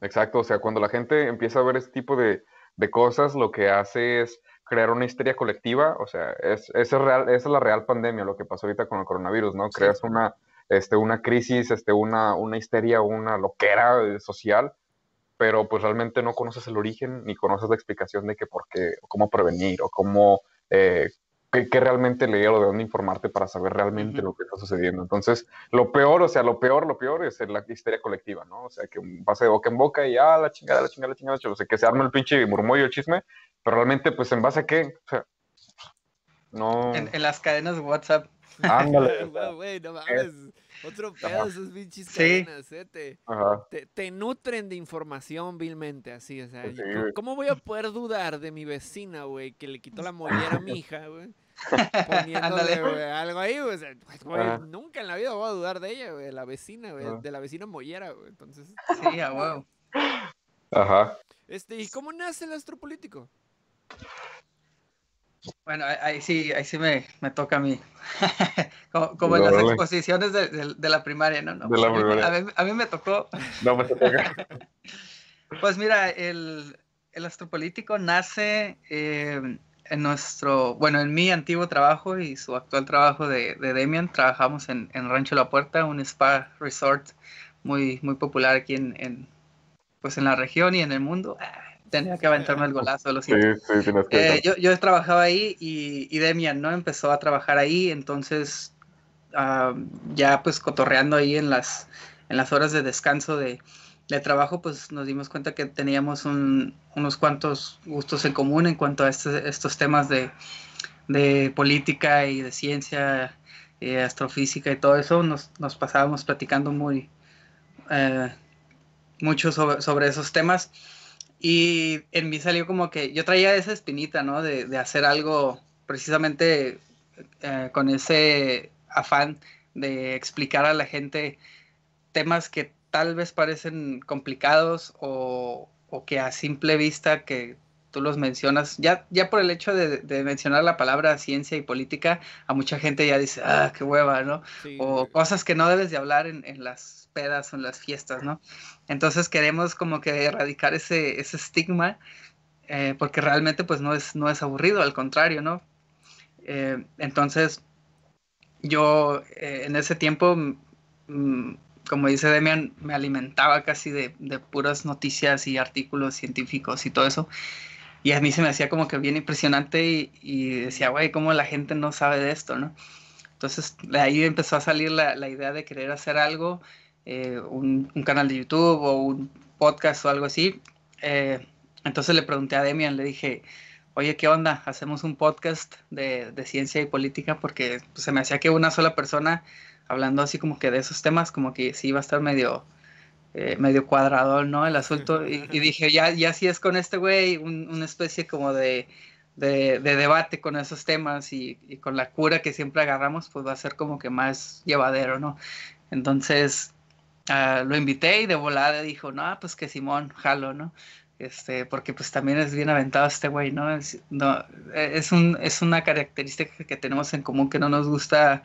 Exacto, 0.00 0.40
o 0.40 0.44
sea, 0.44 0.58
cuando 0.58 0.80
la 0.80 0.88
gente 0.88 1.28
empieza 1.28 1.60
a 1.60 1.62
ver 1.62 1.76
este 1.76 1.92
tipo 1.92 2.16
de, 2.16 2.42
cosas, 2.90 3.36
lo 3.36 3.52
que 3.52 3.70
hace 3.70 4.20
es 4.20 4.40
crear 4.64 4.90
una 4.90 5.04
histeria 5.04 5.36
colectiva, 5.36 5.96
o 6.00 6.08
sea, 6.08 6.32
es, 6.32 6.70
es, 6.74 6.90
real, 6.90 7.28
es 7.28 7.46
la 7.46 7.60
real 7.60 7.84
pandemia, 7.84 8.24
lo 8.24 8.36
que 8.36 8.44
pasó 8.44 8.66
ahorita 8.66 8.88
con 8.88 8.98
el 8.98 9.04
coronavirus, 9.04 9.54
¿no? 9.54 9.70
Creas 9.70 10.02
una, 10.02 10.34
este, 10.68 10.96
una 10.96 11.22
crisis, 11.22 11.70
este, 11.70 11.92
una, 11.92 12.34
una 12.34 12.58
histeria, 12.58 13.00
una 13.00 13.38
loquera 13.38 14.02
eh, 14.02 14.18
social, 14.18 14.72
pero 15.36 15.68
pues 15.68 15.84
realmente 15.84 16.20
no 16.20 16.34
conoces 16.34 16.66
el 16.66 16.76
origen 16.76 17.24
ni 17.24 17.36
conoces 17.36 17.68
la 17.68 17.76
explicación 17.76 18.26
de 18.26 18.34
que 18.34 18.46
por 18.46 18.64
qué, 18.68 18.94
o 19.02 19.06
cómo 19.06 19.30
prevenir, 19.30 19.80
o 19.82 19.88
cómo, 19.88 20.40
eh, 20.68 21.10
qué, 21.70 21.80
realmente 21.80 22.26
leer 22.26 22.48
o 22.48 22.58
de 22.58 22.66
dónde 22.66 22.82
informarte 22.82 23.28
para 23.28 23.46
saber 23.46 23.72
realmente 23.72 24.20
lo 24.20 24.34
que 24.34 24.44
está 24.44 24.56
sucediendo. 24.56 25.02
Entonces, 25.02 25.46
lo 25.70 25.92
peor, 25.92 26.22
o 26.22 26.28
sea, 26.28 26.42
lo 26.42 26.58
peor, 26.58 26.86
lo 26.86 26.98
peor 26.98 27.24
es 27.24 27.38
la 27.48 27.64
histeria 27.68 28.00
colectiva, 28.02 28.44
¿no? 28.44 28.64
O 28.64 28.70
sea, 28.70 28.86
que 28.86 29.00
pase 29.24 29.44
de 29.44 29.50
boca 29.50 29.70
en 29.70 29.78
boca 29.78 30.06
y, 30.06 30.16
ah, 30.16 30.36
la 30.38 30.50
chingada, 30.50 30.82
la 30.82 30.88
chingada, 30.88 31.10
la 31.10 31.16
chingada, 31.16 31.38
o 31.52 31.56
sea, 31.56 31.66
que 31.66 31.78
se 31.78 31.86
arma 31.86 32.04
el 32.04 32.10
pinche 32.10 32.44
murmullo, 32.46 32.84
el 32.84 32.90
chisme, 32.90 33.22
pero 33.62 33.76
realmente, 33.76 34.12
pues, 34.12 34.30
¿en 34.32 34.42
base 34.42 34.60
a 34.60 34.66
qué? 34.66 34.94
O 35.06 35.08
sea, 35.08 35.26
no... 36.50 36.94
En, 36.94 37.22
las 37.22 37.40
cadenas 37.40 37.76
de 37.76 37.80
WhatsApp. 37.80 38.26
Ándale. 38.62 39.24
Güey, 39.54 39.80
no 39.80 39.92
mames. 39.92 40.32
Otro 40.84 41.14
pedo, 41.14 41.46
esos 41.46 41.70
pinches 41.70 42.08
cadenas, 42.08 42.70
¿eh? 42.72 42.84
Te, 42.84 43.86
te, 43.86 44.10
nutren 44.10 44.68
de 44.68 44.76
información 44.76 45.56
vilmente, 45.56 46.12
así, 46.12 46.40
o 46.42 46.48
sea, 46.48 46.64
¿cómo 47.14 47.36
voy 47.36 47.48
a 47.48 47.54
poder 47.54 47.86
dudar 47.92 48.38
de 48.38 48.50
mi 48.50 48.64
vecina, 48.64 49.24
güey, 49.24 49.52
que 49.52 49.66
le 49.66 49.80
quitó 49.80 50.02
la 50.02 50.12
mollera 50.12 50.56
a 50.56 50.60
mi 50.60 50.72
hija, 50.78 51.06
güey? 51.08 51.32
Poniéndole, 52.08 53.04
algo 53.04 53.38
ahí, 53.38 53.58
güey. 53.60 53.78
nunca 54.68 55.00
en 55.00 55.06
la 55.06 55.16
vida 55.16 55.32
voy 55.32 55.48
a 55.48 55.52
dudar 55.52 55.80
de 55.80 55.90
ella, 55.90 56.12
güey. 56.12 56.32
La 56.32 56.44
vecina, 56.44 56.92
güey. 56.92 57.06
De 57.20 57.30
la 57.30 57.40
vecina 57.40 57.66
mollera, 57.66 58.10
güey. 58.10 58.28
Entonces. 58.28 58.74
Sí, 59.00 59.20
a 59.20 59.32
huevo. 59.32 59.66
Ajá. 60.70 61.18
Este, 61.48 61.76
¿y 61.76 61.88
cómo 61.88 62.12
nace 62.12 62.44
el 62.44 62.52
astropolítico? 62.52 63.28
Bueno, 65.64 65.84
ahí 65.84 66.22
sí, 66.22 66.52
ahí 66.52 66.64
sí 66.64 66.78
me, 66.78 67.06
me 67.20 67.30
toca 67.30 67.56
a 67.56 67.60
mí. 67.60 67.78
como, 69.18 69.36
en 69.36 69.44
las 69.44 69.54
exposiciones 69.54 70.32
de, 70.32 70.74
de, 70.74 70.88
la 70.88 71.04
primaria, 71.04 71.42
¿no? 71.42 71.54
no 71.54 71.68
de 71.68 71.78
la 71.78 71.94
primaria. 71.94 72.26
A, 72.26 72.40
mí, 72.40 72.50
a, 72.56 72.64
mí, 72.64 72.72
me 72.72 72.86
tocó. 72.86 73.28
No, 73.62 73.76
me 73.76 73.84
toca. 73.84 74.34
pues 75.60 75.76
mira, 75.76 76.08
el, 76.10 76.78
el 77.12 77.24
astropolítico 77.26 77.98
nace 77.98 78.78
eh, 78.88 79.58
en 79.86 80.02
nuestro, 80.02 80.74
bueno, 80.74 81.00
en 81.00 81.12
mi 81.12 81.30
antiguo 81.30 81.68
trabajo 81.68 82.18
y 82.18 82.36
su 82.36 82.56
actual 82.56 82.84
trabajo 82.84 83.28
de, 83.28 83.54
de 83.56 83.74
Demian, 83.74 84.10
trabajamos 84.10 84.68
en, 84.68 84.90
en, 84.94 85.08
Rancho 85.08 85.34
La 85.34 85.50
Puerta, 85.50 85.84
un 85.84 86.00
spa 86.00 86.48
resort 86.58 87.08
muy, 87.62 87.98
muy 88.02 88.14
popular 88.14 88.56
aquí 88.56 88.74
en, 88.74 88.94
en, 88.98 89.26
pues 90.00 90.18
en 90.18 90.24
la 90.24 90.36
región 90.36 90.74
y 90.74 90.80
en 90.80 90.92
el 90.92 91.00
mundo. 91.00 91.36
Ah, 91.40 91.76
tenía 91.90 92.18
que 92.18 92.26
aventarme 92.26 92.66
el 92.66 92.72
golazo, 92.72 93.12
lo 93.12 93.22
siento. 93.22 93.60
Sí, 93.66 93.82
sí, 93.82 93.90
eh, 94.10 94.40
yo, 94.42 94.56
yo 94.56 94.78
trabajaba 94.78 95.22
ahí 95.22 95.56
y, 95.60 96.08
y, 96.10 96.18
Demian, 96.18 96.60
¿no? 96.60 96.70
Empezó 96.70 97.12
a 97.12 97.18
trabajar 97.18 97.58
ahí, 97.58 97.90
entonces 97.90 98.74
ah, 99.34 99.74
ya 100.14 100.42
pues 100.42 100.60
cotorreando 100.60 101.16
ahí 101.16 101.36
en 101.36 101.50
las, 101.50 101.88
en 102.28 102.38
las 102.38 102.52
horas 102.52 102.72
de 102.72 102.82
descanso 102.82 103.36
de, 103.36 103.60
de 104.08 104.20
trabajo, 104.20 104.60
pues 104.60 104.92
nos 104.92 105.06
dimos 105.06 105.28
cuenta 105.28 105.54
que 105.54 105.66
teníamos 105.66 106.24
unos 106.24 107.16
cuantos 107.16 107.80
gustos 107.86 108.24
en 108.24 108.32
común 108.32 108.66
en 108.66 108.74
cuanto 108.74 109.04
a 109.04 109.08
este, 109.08 109.48
estos 109.48 109.78
temas 109.78 110.08
de, 110.08 110.30
política 111.54 112.26
y 112.26 112.42
de 112.42 112.52
ciencia, 112.52 113.36
y 113.80 113.94
astrofísica 113.96 114.70
y 114.70 114.76
todo 114.76 114.96
eso. 114.96 115.22
Nos, 115.22 115.50
pasábamos 115.76 116.24
platicando 116.24 116.72
muy 116.72 117.08
eh, 117.90 118.30
mucho 119.20 119.52
sobre, 119.52 120.08
esos 120.08 120.32
temas. 120.32 120.70
Y 121.40 122.02
en 122.12 122.30
mí 122.30 122.40
salió 122.40 122.66
como 122.66 122.90
que 122.90 123.12
yo 123.12 123.24
traía 123.24 123.54
esa 123.54 123.72
espinita, 123.72 124.22
¿no? 124.22 124.42
De, 124.42 124.78
hacer 124.78 125.04
algo 125.04 125.60
precisamente 125.86 126.78
eh, 127.42 127.70
con 127.72 127.88
ese 127.88 128.70
afán 128.88 129.38
de 129.74 130.14
explicar 130.14 130.64
a 130.64 130.74
la 130.74 130.86
gente 130.86 131.38
temas 132.12 132.48
que 132.48 132.72
tal 132.94 133.16
vez 133.16 133.32
parecen 133.32 133.98
complicados 133.98 134.94
o, 135.00 135.68
que 136.06 136.20
a 136.20 136.30
simple 136.30 136.76
vista 136.76 137.24
que 137.24 137.56
tú 137.90 138.00
los 138.00 138.18
mencionas, 138.18 138.76
ya, 138.78 139.04
ya 139.10 139.30
por 139.30 139.40
el 139.40 139.50
hecho 139.50 139.74
de, 139.74 140.22
mencionar 140.22 140.62
la 140.62 140.76
palabra 140.76 141.18
ciencia 141.18 141.56
y 141.56 141.62
política, 141.62 142.20
a 142.46 142.54
mucha 142.54 142.78
gente 142.78 143.04
ya 143.04 143.18
dice, 143.18 143.42
ah, 143.44 143.72
qué 143.76 143.82
hueva, 143.82 144.22
¿no? 144.22 144.42
o 144.78 145.08
cosas 145.08 145.42
que 145.42 145.56
no 145.56 145.68
debes 145.68 145.90
de 145.90 145.96
hablar 145.96 146.28
en, 146.28 146.62
las 146.62 147.10
pedas 147.12 147.52
o 147.52 147.56
en 147.56 147.62
las 147.62 147.80
fiestas, 147.80 148.22
¿no? 148.22 148.40
Entonces 148.86 149.28
queremos 149.28 149.74
como 149.74 150.00
que 150.00 150.26
erradicar 150.26 150.72
ese, 150.74 151.20
ese 151.20 151.36
estigma, 151.36 151.98
eh, 152.68 152.94
porque 152.96 153.20
realmente 153.20 153.64
pues 153.64 153.80
no 153.80 153.92
es, 153.92 154.14
no 154.14 154.30
es 154.30 154.40
aburrido, 154.40 154.82
al 154.82 154.94
contrario, 154.94 155.42
¿no? 155.42 155.62
Eh, 156.44 156.84
entonces, 156.98 157.60
yo 158.62 159.24
eh, 159.34 159.62
en 159.64 159.74
ese 159.74 159.96
tiempo 159.96 160.36
mm, 161.08 161.54
como 161.88 162.08
dice 162.08 162.28
Demian, 162.28 162.72
me 162.80 162.94
alimentaba 162.94 163.62
casi 163.62 163.90
de, 163.90 164.10
puras 164.50 164.84
noticias 164.84 165.46
y 165.46 165.58
artículos 165.58 166.14
científicos 166.14 166.86
y 166.86 166.90
todo 166.90 167.06
eso. 167.06 167.28
Y 168.02 168.12
a 168.12 168.20
mí 168.20 168.32
se 168.32 168.42
me 168.42 168.48
hacía 168.48 168.68
como 168.68 168.88
que 168.88 168.98
bien 168.98 169.16
impresionante 169.16 170.10
y, 170.20 170.60
decía, 170.60 170.90
güey, 170.90 171.10
¿cómo 171.10 171.32
la 171.32 171.44
gente 171.44 171.74
no 171.74 171.92
sabe 171.92 172.18
de 172.20 172.30
esto, 172.32 172.58
no? 172.58 172.74
Entonces, 173.32 173.76
de 173.82 174.00
ahí 174.00 174.22
empezó 174.24 174.56
a 174.56 174.60
salir 174.60 174.90
la, 174.90 175.28
idea 175.28 175.52
de 175.52 175.64
querer 175.64 175.90
hacer 175.90 176.18
algo, 176.18 176.60
eh, 177.06 177.40
un, 177.40 177.86
canal 178.04 178.28
de 178.28 178.36
YouTube 178.36 178.80
o 178.82 178.92
un 178.96 179.30
podcast 179.58 180.04
o 180.04 180.10
algo 180.10 180.26
así. 180.26 180.60
Eh, 181.02 181.46
entonces 181.84 182.14
le 182.14 182.22
pregunté 182.22 182.56
a 182.56 182.62
Demian, 182.62 182.96
le 182.96 183.04
dije, 183.04 183.42
oye, 183.94 184.16
¿qué 184.16 184.28
onda? 184.28 184.62
Hacemos 184.66 185.04
un 185.04 185.16
podcast 185.16 185.74
de, 185.90 186.32
ciencia 186.46 186.80
y 186.80 186.86
política 186.86 187.38
porque 187.40 187.80
se 187.94 188.12
me 188.12 188.20
hacía 188.20 188.38
que 188.38 188.50
una 188.50 188.70
sola 188.70 188.94
persona 188.94 189.44
hablando 189.88 190.22
así 190.22 190.38
como 190.38 190.58
que 190.58 190.70
de 190.70 190.78
esos 190.78 191.02
temas, 191.02 191.32
como 191.32 191.52
que 191.52 191.74
sí 191.74 191.88
iba 191.88 191.98
a 191.98 192.00
estar 192.00 192.20
medio, 192.20 192.64
eh, 193.34 193.56
medio 193.58 193.86
cuadrado, 193.86 194.44
¿no? 194.44 194.66
El 194.66 194.76
asunto. 194.76 195.26
Y, 195.26 195.46
dije, 195.58 195.90
ya, 195.90 196.10
ya 196.10 196.32
sí 196.32 196.46
es 196.46 196.60
con 196.60 196.76
este 196.76 196.96
güey, 196.96 197.36
una 197.36 197.84
especie 197.84 198.26
como 198.26 198.52
de, 198.52 198.88
de, 199.36 199.80
debate 199.80 200.40
con 200.40 200.56
esos 200.56 200.84
temas 200.84 201.32
y, 201.32 201.56
con 201.80 201.96
la 201.96 202.10
cura 202.10 202.40
que 202.42 202.52
siempre 202.52 202.82
agarramos, 202.82 203.28
pues 203.30 203.46
va 203.46 203.52
a 203.52 203.56
ser 203.56 203.76
como 203.76 203.98
que 203.98 204.10
más 204.10 204.62
llevadero, 204.64 205.18
¿no? 205.18 205.36
Entonces 205.90 206.72
ah, 207.28 207.64
lo 207.66 207.76
invité 207.76 208.22
y 208.22 208.26
de 208.26 208.34
volada 208.34 208.82
dijo, 208.82 209.12
no, 209.12 209.38
pues 209.40 209.56
que 209.56 209.68
Simón, 209.68 210.10
jalo, 210.10 210.54
¿no? 210.54 210.72
Este, 211.18 211.64
porque 211.64 211.94
pues 211.94 212.10
también 212.10 212.38
es 212.38 212.54
bien 212.54 212.68
aventado 212.70 213.06
este 213.06 213.28
güey, 213.28 213.52
¿no? 213.52 213.70
Es, 213.74 214.00
no, 214.10 214.44
es, 214.74 215.12
un, 215.12 215.38
es 215.40 215.62
una 215.62 215.84
característica 215.84 216.64
que 216.64 216.76
tenemos 216.76 217.14
en 217.14 217.22
común 217.22 217.48
que 217.50 217.58
no 217.58 217.68
nos 217.68 217.88
gusta 217.88 218.42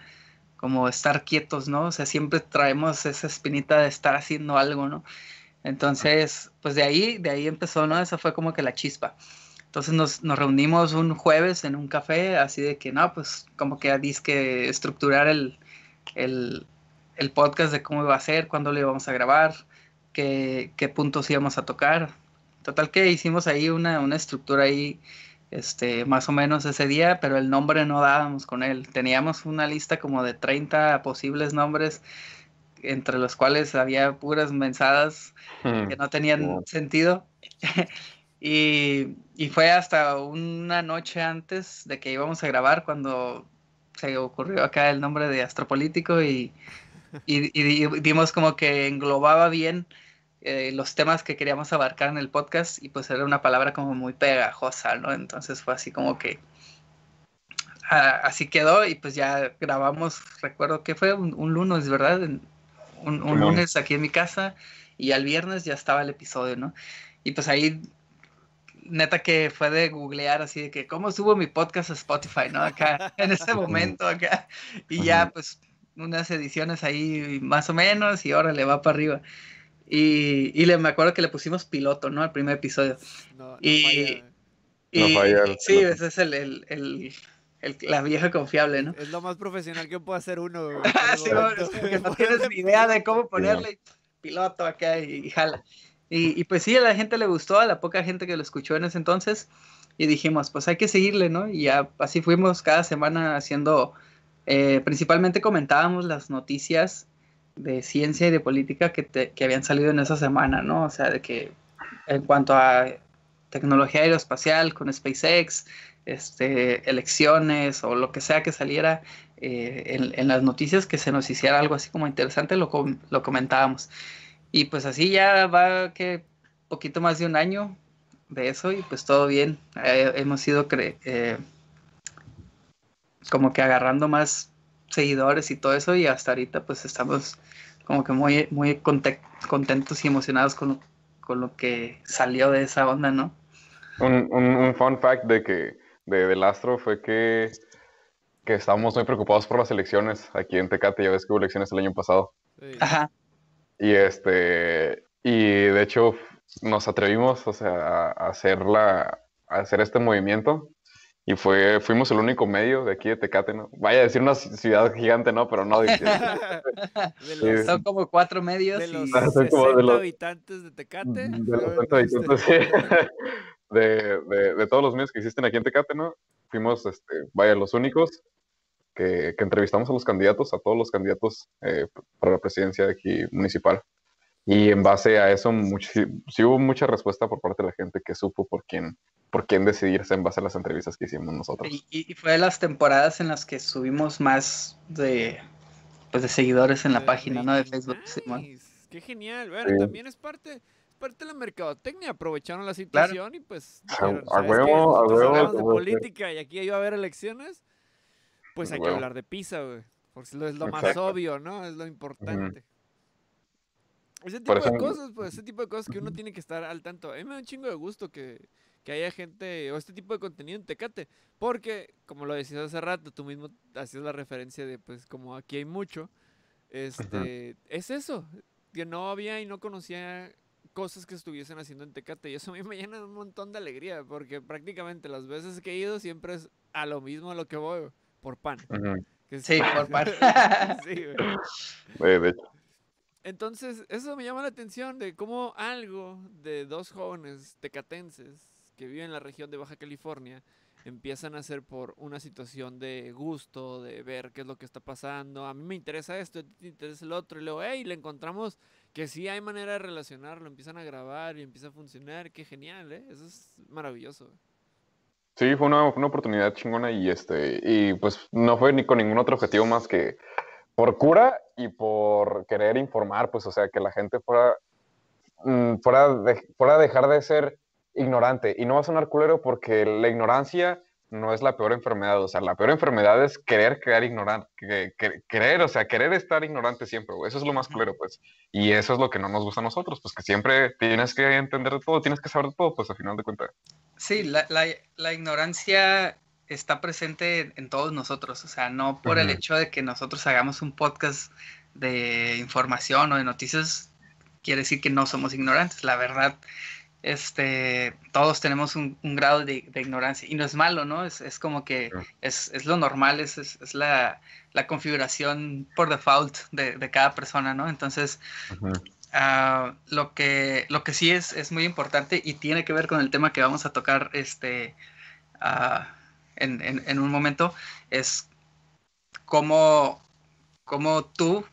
como 0.59 0.89
estar 0.89 1.23
quietos, 1.23 1.69
¿no? 1.69 1.85
O 1.85 1.91
sea, 1.91 2.05
siempre 2.05 2.41
traemos 2.41 3.05
esa 3.05 3.27
espinita 3.27 3.79
de 3.79 3.87
estar 3.87 4.15
haciendo 4.15 4.57
algo, 4.57 4.89
¿no? 4.89 5.03
Entonces, 5.63 6.51
pues 6.61 6.75
de 6.75 6.83
ahí, 6.83 7.17
de 7.17 7.29
ahí 7.29 7.47
empezó, 7.47 7.87
¿no? 7.87 7.99
Esa 7.99 8.17
fue 8.17 8.33
como 8.33 8.53
que 8.53 8.61
la 8.61 8.73
chispa. 8.73 9.15
Entonces 9.65 9.93
nos, 9.93 10.21
reunimos 10.21 10.93
un 10.93 11.15
jueves 11.15 11.63
en 11.63 11.75
un 11.75 11.87
café, 11.87 12.37
así 12.37 12.61
de 12.61 12.77
que, 12.77 12.91
no, 12.91 13.13
pues 13.13 13.45
como 13.55 13.79
que 13.79 13.89
que 14.23 14.67
estructurar 14.67 15.27
el, 15.27 15.57
el, 16.15 16.65
el, 17.15 17.31
podcast 17.31 17.71
de 17.71 17.83
cómo 17.83 18.03
iba 18.03 18.15
a 18.15 18.19
ser, 18.19 18.47
cuándo 18.47 18.73
lo 18.73 18.79
íbamos 18.79 19.07
a 19.07 19.13
grabar, 19.13 19.53
qué, 20.11 20.71
qué 20.75 20.89
puntos 20.89 21.29
íbamos 21.29 21.57
a 21.57 21.65
tocar. 21.65 22.09
Total 22.63 22.91
que 22.91 23.09
hicimos 23.09 23.47
ahí 23.47 23.69
una, 23.69 23.99
una 24.01 24.15
estructura 24.15 24.63
ahí 24.63 24.99
este, 25.51 26.05
más 26.05 26.29
o 26.29 26.31
menos 26.31 26.65
ese 26.65 26.87
día, 26.87 27.19
pero 27.19 27.37
el 27.37 27.49
nombre 27.49 27.85
no 27.85 28.01
dábamos 28.01 28.45
con 28.45 28.63
él. 28.63 28.87
Teníamos 28.87 29.45
una 29.45 29.67
lista 29.67 29.99
como 29.99 30.23
de 30.23 30.33
30 30.33 31.01
posibles 31.01 31.53
nombres, 31.53 32.01
entre 32.81 33.17
los 33.17 33.35
cuales 33.35 33.75
había 33.75 34.13
puras 34.13 34.51
mensadas 34.51 35.33
que 35.63 35.95
no 35.97 36.09
tenían 36.09 36.65
sentido. 36.65 37.25
y, 38.39 39.15
y, 39.35 39.49
fue 39.49 39.71
hasta 39.71 40.17
una 40.17 40.81
noche 40.81 41.21
antes 41.21 41.87
de 41.87 41.99
que 41.99 42.11
íbamos 42.11 42.43
a 42.43 42.47
grabar 42.47 42.85
cuando 42.85 43.45
se 43.97 44.17
ocurrió 44.17 44.63
acá 44.63 44.89
el 44.89 45.01
nombre 45.01 45.27
de 45.27 45.41
Astropolítico 45.41 46.21
y, 46.21 46.53
y, 47.25 47.87
vimos 48.01 48.31
como 48.31 48.55
que 48.55 48.87
englobaba 48.87 49.49
bien 49.49 49.85
eh, 50.41 50.71
los 50.73 50.95
temas 50.95 51.23
que 51.23 51.35
queríamos 51.35 51.73
abarcar 51.73 52.09
en 52.09 52.17
el 52.17 52.29
podcast 52.29 52.81
y 52.81 52.89
pues 52.89 53.09
era 53.09 53.25
una 53.25 53.41
palabra 53.41 53.73
como 53.73 53.93
muy 53.93 54.13
pegajosa, 54.13 54.95
¿no? 54.95 55.11
Entonces 55.11 55.61
fue 55.61 55.73
así 55.73 55.91
como 55.91 56.17
que 56.17 56.39
así 57.89 58.47
quedó 58.47 58.85
y 58.85 58.95
pues 58.95 59.15
ya 59.15 59.53
grabamos, 59.59 60.21
recuerdo 60.41 60.83
que 60.83 60.95
fue 60.95 61.13
un, 61.13 61.53
lunes, 61.53 61.89
¿verdad? 61.89 62.21
Un, 63.01 63.39
lunes 63.39 63.75
aquí 63.75 63.95
en 63.95 64.01
mi 64.01 64.09
casa 64.09 64.55
y 64.97 65.11
al 65.11 65.23
viernes 65.23 65.65
ya 65.65 65.73
estaba 65.73 66.03
el 66.03 66.09
episodio, 66.09 66.55
¿no? 66.55 66.73
Y 67.23 67.31
pues 67.31 67.47
ahí 67.47 67.81
neta 68.83 69.19
que 69.19 69.51
fue 69.53 69.69
de 69.69 69.89
googlear 69.89 70.41
así 70.41 70.61
de 70.61 70.71
que 70.71 70.87
cómo 70.87 71.11
subo 71.11 71.35
mi 71.35 71.47
podcast 71.47 71.89
a 71.89 71.93
Spotify, 71.93 72.49
¿no? 72.51 72.61
Acá, 72.61 73.13
en 73.17 73.31
ese 73.31 73.53
momento 73.53 74.07
acá. 74.07 74.47
Y 74.87 75.03
ya 75.03 75.31
pues 75.31 75.59
unas 75.95 76.29
ediciones 76.31 76.83
ahí 76.83 77.39
más 77.41 77.69
o 77.69 77.73
menos 77.73 78.25
y 78.25 78.31
ahora 78.31 78.53
le 78.53 78.65
va 78.65 78.81
para 78.81 78.95
arriba. 78.95 79.21
Y, 79.91 80.51
y 80.53 80.65
le, 80.67 80.77
me 80.77 80.89
acuerdo 80.89 81.15
que 81.15 81.23
le 81.23 81.29
pusimos 81.29 81.65
piloto, 81.65 82.11
¿no? 82.11 82.21
Al 82.21 82.31
primer 82.31 82.57
episodio. 82.57 82.97
No, 83.35 83.57
y, 83.59 84.21
falla. 84.91 85.47
y 85.47 85.55
sí, 85.59 85.79
ese 85.79 86.07
es 86.07 86.17
el, 86.19 86.35
el, 86.35 86.65
el, 86.69 87.77
la 87.81 88.03
vieja 88.03 88.29
confiable, 88.29 88.83
¿no? 88.83 88.93
Es 88.99 89.09
lo 89.09 89.19
más 89.19 89.37
profesional 89.37 89.89
que 89.89 89.99
puede 89.99 90.19
hacer 90.19 90.39
uno. 90.39 90.69
sí, 91.17 91.31
no, 91.33 91.49
no 91.49 92.15
tienes 92.15 92.47
ni 92.49 92.57
idea 92.57 92.87
de 92.87 93.03
cómo 93.03 93.27
ponerle 93.27 93.79
piloto 94.21 94.63
acá 94.63 94.99
y, 94.99 95.31
jala. 95.31 95.63
Y, 96.07 96.39
y, 96.39 96.43
pues 96.43 96.63
sí, 96.63 96.77
a 96.77 96.81
la 96.81 96.93
gente 96.93 97.17
le 97.17 97.25
gustó, 97.25 97.59
a 97.59 97.65
la 97.65 97.79
poca 97.79 98.03
gente 98.03 98.27
que 98.27 98.37
lo 98.37 98.43
escuchó 98.43 98.75
en 98.75 98.83
ese 98.83 98.99
entonces. 98.99 99.49
Y 99.97 100.05
dijimos, 100.05 100.51
pues 100.51 100.67
hay 100.67 100.77
que 100.77 100.87
seguirle, 100.87 101.29
¿no? 101.29 101.49
Y 101.49 101.63
ya 101.63 101.89
así 101.97 102.21
fuimos 102.21 102.61
cada 102.61 102.83
semana 102.83 103.35
haciendo, 103.35 103.93
eh, 104.45 104.81
principalmente 104.85 105.41
comentábamos 105.41 106.05
las 106.05 106.29
noticias 106.29 107.07
de 107.55 107.81
ciencia 107.81 108.27
y 108.27 108.31
de 108.31 108.39
política 108.39 108.91
que, 108.91 109.05
que 109.05 109.43
habían 109.43 109.63
salido 109.63 109.91
en 109.91 109.99
esa 109.99 110.15
semana, 110.15 110.61
¿no? 110.61 110.85
O 110.85 110.89
sea, 110.89 111.09
de 111.09 111.21
que 111.21 111.51
en 112.07 112.23
cuanto 112.23 112.53
a 112.55 112.87
tecnología 113.49 114.01
aeroespacial 114.01 114.73
con 114.73 114.91
SpaceX, 114.91 115.65
este, 116.05 116.89
elecciones 116.89 117.83
o 117.83 117.95
lo 117.95 118.11
que 118.11 118.21
sea 118.21 118.41
que 118.43 118.51
saliera 118.51 119.01
eh, 119.37 119.83
en, 119.87 120.11
en, 120.19 120.27
las 120.27 120.43
noticias 120.43 120.85
que 120.85 120.97
se 120.97 121.11
nos 121.11 121.29
hiciera 121.29 121.59
algo 121.59 121.75
así 121.75 121.89
como 121.89 122.07
interesante, 122.07 122.55
lo, 122.55 122.69
lo 123.09 123.23
comentábamos. 123.23 123.89
Y 124.51 124.65
pues 124.65 124.85
así 124.85 125.09
ya 125.09 125.47
va 125.47 125.93
que 125.93 126.23
poquito 126.67 127.01
más 127.01 127.19
de 127.19 127.25
un 127.25 127.35
año 127.35 127.75
de 128.29 128.49
eso 128.49 128.71
y 128.71 128.81
pues 128.83 129.05
todo 129.05 129.27
bien. 129.27 129.59
Eh, 129.83 130.13
hemos 130.15 130.47
ido 130.47 130.67
eh, 130.71 131.37
como 133.29 133.53
que 133.53 133.61
agarrando 133.61 134.07
más 134.07 134.51
seguidores 134.89 135.51
y 135.51 135.55
todo 135.55 135.73
eso 135.73 135.95
y 135.95 136.07
hasta 136.07 136.31
ahorita 136.31 136.65
pues 136.65 136.85
estamos 136.85 137.37
como 137.89 138.03
que 138.03 138.13
muy, 138.13 138.47
muy 138.51 138.81
contentos 139.47 140.05
y 140.05 140.07
emocionados 140.07 140.53
con 140.53 140.79
lo, 141.27 141.55
que 141.55 141.99
salió 142.05 142.51
de 142.51 142.61
esa 142.63 142.87
onda, 142.87 143.11
¿no? 143.11 143.33
Un, 143.99 144.27
un, 144.31 144.75
fun 144.75 144.99
fact 144.99 145.25
de 145.25 145.43
que 145.43 145.77
de, 146.05 146.27
del 146.27 146.43
Astro 146.43 146.77
fue 146.77 147.01
que, 147.01 147.51
que 148.45 148.53
estábamos 148.53 148.95
muy 148.95 149.05
preocupados 149.05 149.47
por 149.47 149.57
las 149.57 149.71
elecciones 149.71 150.29
aquí 150.33 150.57
en 150.57 150.69
Tecate, 150.69 151.03
ya 151.03 151.09
ves 151.09 151.25
que 151.25 151.33
hubo 151.33 151.39
elecciones 151.39 151.71
el 151.71 151.79
año 151.79 151.93
pasado. 151.93 152.31
Ajá. 152.79 153.09
Y 153.79 153.91
este, 153.91 155.03
y 155.23 155.53
de 155.65 155.81
hecho 155.81 156.13
nos 156.61 156.87
atrevimos, 156.87 157.47
o 157.47 157.53
sea, 157.53 158.11
a 158.11 158.29
hacer 158.29 158.65
la, 158.65 159.19
a 159.47 159.55
hacer 159.55 159.81
este 159.81 159.97
movimiento 159.97 160.69
y 161.29 161.35
fue, 161.35 161.79
fuimos 161.79 162.09
el 162.09 162.17
único 162.17 162.47
medio 162.47 162.85
de 162.85 162.93
aquí 162.93 163.07
de 163.07 163.15
Tecate, 163.15 163.53
¿no? 163.53 163.69
Vaya 163.77 163.99
a 163.99 164.03
decir 164.03 164.19
una 164.19 164.33
ciudad 164.33 164.91
gigante, 164.95 165.31
¿no? 165.31 165.47
Pero 165.47 165.63
no. 165.63 165.77
son 167.67 167.83
como 167.83 168.07
cuatro 168.09 168.41
medios. 168.41 168.79
De 168.79 168.87
los, 168.87 169.11
60 169.11 169.93
habitantes 169.93 170.63
de 170.63 170.71
Tecate. 170.71 171.29
De 171.29 171.37
los 171.37 171.61
60 171.61 171.95
habitantes, 171.95 172.41
sí. 172.41 172.53
De, 173.69 174.19
de, 174.21 174.55
de, 174.55 174.65
todos 174.65 174.81
los 174.81 174.95
medios 174.95 175.11
que 175.11 175.19
existen 175.19 175.45
aquí 175.45 175.55
en 175.55 175.63
Tecate, 175.63 175.93
¿no? 175.93 176.15
Fuimos, 176.49 176.83
este, 176.87 177.13
vaya, 177.33 177.53
los 177.53 177.75
únicos 177.75 178.23
que, 178.95 179.35
que 179.37 179.43
entrevistamos 179.43 179.87
a 179.87 179.93
los 179.93 180.03
candidatos, 180.03 180.51
a 180.55 180.57
todos 180.57 180.75
los 180.75 180.89
candidatos 180.89 181.47
eh, 181.61 181.85
para 182.17 182.31
la 182.31 182.39
presidencia 182.39 182.87
de 182.87 182.93
aquí 182.93 183.21
municipal. 183.29 183.83
Y 184.45 184.69
en 184.69 184.81
base 184.81 185.19
a 185.19 185.31
eso, 185.31 185.51
sí, 185.79 186.43
hubo 186.43 186.57
mucha 186.57 186.87
respuesta 186.87 187.27
por 187.27 187.39
parte 187.39 187.61
de 187.61 187.69
la 187.69 187.75
gente 187.75 188.01
que 188.03 188.15
supo 188.15 188.47
por 188.47 188.63
quién, 188.65 188.97
por 189.29 189.45
quién 189.45 189.65
decidirse 189.65 190.13
en 190.15 190.23
base 190.23 190.39
a 190.39 190.43
las 190.43 190.55
entrevistas 190.55 190.97
que 190.97 191.05
hicimos 191.05 191.33
nosotros. 191.33 191.85
Y, 191.89 192.13
fue 192.15 192.31
de 192.31 192.39
las 192.39 192.59
temporadas 192.59 193.19
en 193.19 193.27
las 193.27 193.45
que 193.45 193.59
subimos 193.59 194.19
más 194.19 194.79
de, 194.87 195.39
pues, 196.11 196.23
de 196.23 196.29
seguidores 196.29 196.85
en 196.85 196.93
la 196.93 197.05
página, 197.05 197.43
¿no? 197.43 197.53
De 197.53 197.63
Facebook. 197.63 197.97
Qué 198.89 199.01
genial. 199.01 199.51
Bueno, 199.51 199.77
también 199.77 200.07
es 200.07 200.15
parte, 200.15 200.61
parte 200.97 201.25
de 201.25 201.25
la 201.25 201.33
mercadotecnia. 201.35 202.11
Aprovecharon 202.11 202.65
la 202.65 202.73
situación 202.73 203.35
y 203.35 203.39
pues. 203.39 203.83
a, 203.99 204.07
huevo, 204.41 204.97
a 204.97 205.05
huevo. 205.05 205.51
de 205.51 205.61
política 205.61 206.33
y 206.33 206.39
aquí 206.39 206.59
iba 206.59 206.75
a 206.75 206.79
haber 206.79 206.93
elecciones. 206.93 207.63
Pues 208.55 208.71
hay 208.71 208.79
que 208.81 208.89
hablar 208.89 209.13
de 209.13 209.21
PISA, 209.21 209.61
güey. 209.61 209.83
Porque 210.13 210.29
es 210.31 210.55
lo 210.55 210.67
más 210.69 210.97
obvio, 210.97 211.39
¿no? 211.39 211.65
Es 211.65 211.75
lo 211.75 211.85
importante. 211.85 212.63
Ese 214.23 214.39
tipo 214.39 214.55
de 214.55 214.77
cosas, 214.77 215.11
pues, 215.13 215.33
ese 215.33 215.43
tipo 215.43 215.61
de 215.61 215.69
cosas 215.69 215.87
que 215.91 215.99
uno 215.99 216.11
tiene 216.11 216.33
que 216.33 216.39
estar 216.39 216.63
al 216.63 216.81
tanto. 216.81 217.11
A 217.11 217.15
mí 217.15 217.23
me 217.23 217.31
da 217.31 217.39
un 217.39 217.45
chingo 217.45 217.67
de 217.67 217.75
gusto 217.75 218.09
que, 218.09 218.49
que 218.83 218.91
haya 218.91 219.11
gente 219.11 219.71
o 219.71 219.77
este 219.77 219.93
tipo 219.93 220.13
de 220.13 220.19
contenido 220.19 220.59
en 220.59 220.65
Tecate. 220.65 221.07
Porque, 221.37 221.93
como 222.05 222.25
lo 222.25 222.33
decías 222.33 222.61
hace 222.61 222.81
rato, 222.81 223.11
tú 223.11 223.23
mismo 223.23 223.49
hacías 223.75 224.03
la 224.03 224.11
referencia 224.11 224.65
de, 224.65 224.77
pues, 224.77 225.05
como 225.05 225.35
aquí 225.35 225.57
hay 225.57 225.65
mucho. 225.65 226.09
Este, 226.69 227.55
es 227.69 227.89
eso. 227.89 228.27
Que 228.73 228.85
no 228.85 229.09
había 229.09 229.39
y 229.39 229.45
no 229.45 229.59
conocía 229.59 230.31
cosas 230.73 231.05
que 231.05 231.15
estuviesen 231.15 231.57
haciendo 231.57 231.85
en 231.85 231.93
Tecate. 231.93 232.29
Y 232.29 232.35
eso 232.35 232.51
a 232.51 232.55
mí 232.55 232.63
me 232.63 232.75
llena 232.75 233.03
un 233.05 233.13
montón 233.13 233.53
de 233.53 233.59
alegría. 233.59 234.03
Porque 234.03 234.41
prácticamente 234.41 235.07
las 235.07 235.27
veces 235.27 235.61
que 235.61 235.71
he 235.71 235.77
ido 235.77 235.97
siempre 235.99 236.33
es 236.33 236.49
a 236.73 236.85
lo 236.85 236.99
mismo 236.99 237.31
a 237.31 237.35
lo 237.35 237.47
que 237.47 237.55
voy. 237.55 237.89
Por 238.19 238.35
pan. 238.35 238.59
sí, 239.39 239.59
por 239.75 239.89
pan. 239.89 240.07
sí, 240.83 241.05
güey. 241.99 242.19
De 242.19 242.29
hecho. 242.29 242.58
Entonces, 243.29 243.85
eso 243.89 244.15
me 244.15 244.23
llama 244.23 244.41
la 244.41 244.47
atención 244.47 244.97
de 244.97 245.15
cómo 245.15 245.53
algo 245.55 246.17
de 246.41 246.65
dos 246.65 246.89
jóvenes 246.89 247.57
tecatenses 247.59 248.49
que 248.75 248.87
viven 248.87 249.05
en 249.05 249.13
la 249.13 249.19
región 249.19 249.51
de 249.51 249.57
Baja 249.57 249.75
California 249.75 250.41
empiezan 250.83 251.35
a 251.35 251.39
hacer 251.39 251.61
por 251.61 251.93
una 251.97 252.19
situación 252.19 252.79
de 252.79 253.11
gusto, 253.11 253.83
de 253.83 254.01
ver 254.01 254.31
qué 254.31 254.41
es 254.41 254.47
lo 254.47 254.55
que 254.55 254.65
está 254.65 254.79
pasando. 254.79 255.45
A 255.45 255.53
mí 255.53 255.61
me 255.63 255.75
interesa 255.75 256.17
esto, 256.17 256.39
a 256.39 256.41
ti 256.41 256.55
te 256.59 256.67
interesa 256.69 257.05
el 257.05 257.11
otro. 257.11 257.39
Y 257.39 257.43
luego, 257.43 257.61
hey, 257.61 257.83
le 257.83 257.93
encontramos 257.93 258.57
que 258.93 259.07
sí 259.07 259.27
hay 259.27 259.41
manera 259.41 259.73
de 259.73 259.79
relacionarlo. 259.79 260.47
Empiezan 260.47 260.77
a 260.77 260.83
grabar 260.83 261.37
y 261.37 261.43
empieza 261.43 261.67
a 261.67 261.71
funcionar. 261.71 262.31
Qué 262.31 262.45
genial, 262.45 262.91
¿eh? 262.91 263.05
Eso 263.11 263.27
es 263.27 263.53
maravilloso. 263.67 264.31
Sí, 265.35 265.55
fue 265.55 265.67
una, 265.67 265.87
una 265.87 266.07
oportunidad 266.07 266.55
chingona 266.55 266.89
y, 266.89 267.11
este, 267.11 267.59
y 267.63 267.93
pues 267.93 268.27
no 268.31 268.57
fue 268.57 268.73
ni 268.73 268.87
con 268.87 268.97
ningún 268.97 269.19
otro 269.19 269.35
objetivo 269.35 269.67
más 269.67 269.87
que 269.87 270.17
por 270.75 270.97
cura 270.97 271.39
y 271.57 271.67
por 271.67 272.45
querer 272.45 272.77
informar, 272.77 273.31
pues, 273.31 273.45
o 273.45 273.51
sea, 273.51 273.69
que 273.69 273.79
la 273.79 273.91
gente 273.91 274.19
fuera, 274.19 274.55
mm, 275.43 275.77
fuera, 275.81 276.13
de, 276.13 276.41
fuera 276.57 276.77
dejar 276.77 277.07
de 277.07 277.21
ser 277.21 277.59
ignorante. 277.93 278.55
Y 278.57 278.65
no 278.65 278.75
va 278.75 278.81
a 278.81 278.83
sonar 278.83 279.09
culero 279.09 279.41
porque 279.41 279.85
la 279.85 280.07
ignorancia 280.07 280.81
no 281.11 281.33
es 281.33 281.41
la 281.41 281.57
peor 281.57 281.73
enfermedad. 281.73 282.21
O 282.23 282.27
sea, 282.27 282.41
la 282.41 282.55
peor 282.55 282.69
enfermedad 282.69 283.23
es 283.23 283.37
querer 283.37 283.79
quedar 283.79 284.03
ignorante, 284.03 284.47
que, 284.57 285.23
querer, 285.27 285.61
o 285.61 285.67
sea, 285.67 285.87
querer 285.87 286.13
estar 286.13 286.43
ignorante 286.43 286.85
siempre. 286.85 287.15
Eso 287.27 287.37
es 287.37 287.43
lo 287.43 287.53
más 287.53 287.67
culero, 287.67 287.95
pues. 287.97 288.21
Y 288.51 288.71
eso 288.71 288.93
es 288.93 288.99
lo 288.99 289.09
que 289.09 289.19
no 289.19 289.29
nos 289.29 289.43
gusta 289.43 289.61
a 289.61 289.63
nosotros, 289.63 289.99
pues 290.01 290.13
que 290.13 290.23
siempre 290.23 290.71
tienes 290.79 291.13
que 291.13 291.35
entender 291.35 291.73
de 291.73 291.79
todo, 291.79 292.01
tienes 292.01 292.21
que 292.21 292.29
saber 292.29 292.49
de 292.49 292.55
todo, 292.55 292.75
pues 292.75 292.89
al 292.89 292.95
final 292.95 293.17
de 293.17 293.23
cuentas. 293.23 293.51
Sí, 293.97 294.23
la, 294.23 294.45
la, 294.49 294.65
la 294.95 295.13
ignorancia 295.13 296.17
está 296.49 296.81
presente 296.81 297.53
en 297.55 297.69
todos 297.69 297.93
nosotros, 297.93 298.43
o 298.43 298.47
sea, 298.47 298.69
no 298.69 299.01
por 299.01 299.19
el 299.19 299.29
hecho 299.29 299.55
de 299.55 299.69
que 299.69 299.83
nosotros 299.83 300.25
hagamos 300.25 300.61
un 300.61 300.71
podcast 300.71 301.31
de 301.75 302.37
información 302.37 303.11
o 303.11 303.17
de 303.17 303.23
noticias, 303.23 303.91
quiere 304.43 304.61
decir 304.61 304.81
que 304.81 304.89
no 304.89 305.05
somos 305.05 305.33
ignorantes. 305.33 305.83
La 305.83 305.95
verdad, 305.95 306.37
este, 307.03 307.95
todos 308.11 308.41
tenemos 308.41 308.75
un, 308.75 308.97
grado 309.03 309.45
de, 309.45 309.71
ignorancia 309.75 310.27
y 310.29 310.33
no 310.33 310.43
es 310.43 310.55
malo, 310.55 310.85
¿no? 310.85 311.05
Es, 311.05 311.39
como 311.39 311.63
que 311.63 311.91
es, 312.21 312.65
lo 312.65 312.77
normal, 312.77 313.19
es, 313.19 313.37
es 313.37 313.73
la, 313.75 314.19
configuración 314.67 315.67
por 315.75 315.89
default 315.89 316.37
de, 316.51 316.89
cada 316.91 317.13
persona, 317.13 317.53
¿no? 317.53 317.69
Entonces, 317.69 318.19
ah, 319.13 319.75
lo, 319.87 320.15
que, 320.15 320.65
lo 320.69 320.83
que 320.83 320.93
sí 320.93 321.11
es, 321.11 321.31
es 321.33 321.51
muy 321.51 321.63
importante 321.63 322.19
y 322.23 322.33
tiene 322.33 322.65
que 322.65 322.73
ver 322.73 322.87
con 322.87 322.99
el 323.01 323.11
tema 323.11 323.33
que 323.33 323.41
vamos 323.41 323.67
a 323.67 323.71
tocar 323.71 324.09
este, 324.13 324.75
ah, 325.39 325.95
en, 326.39 326.99
un 326.99 327.11
momento, 327.11 327.53
es 327.89 328.27
cómo, 329.25 330.01
cómo 330.65 331.05
tú, 331.05 331.45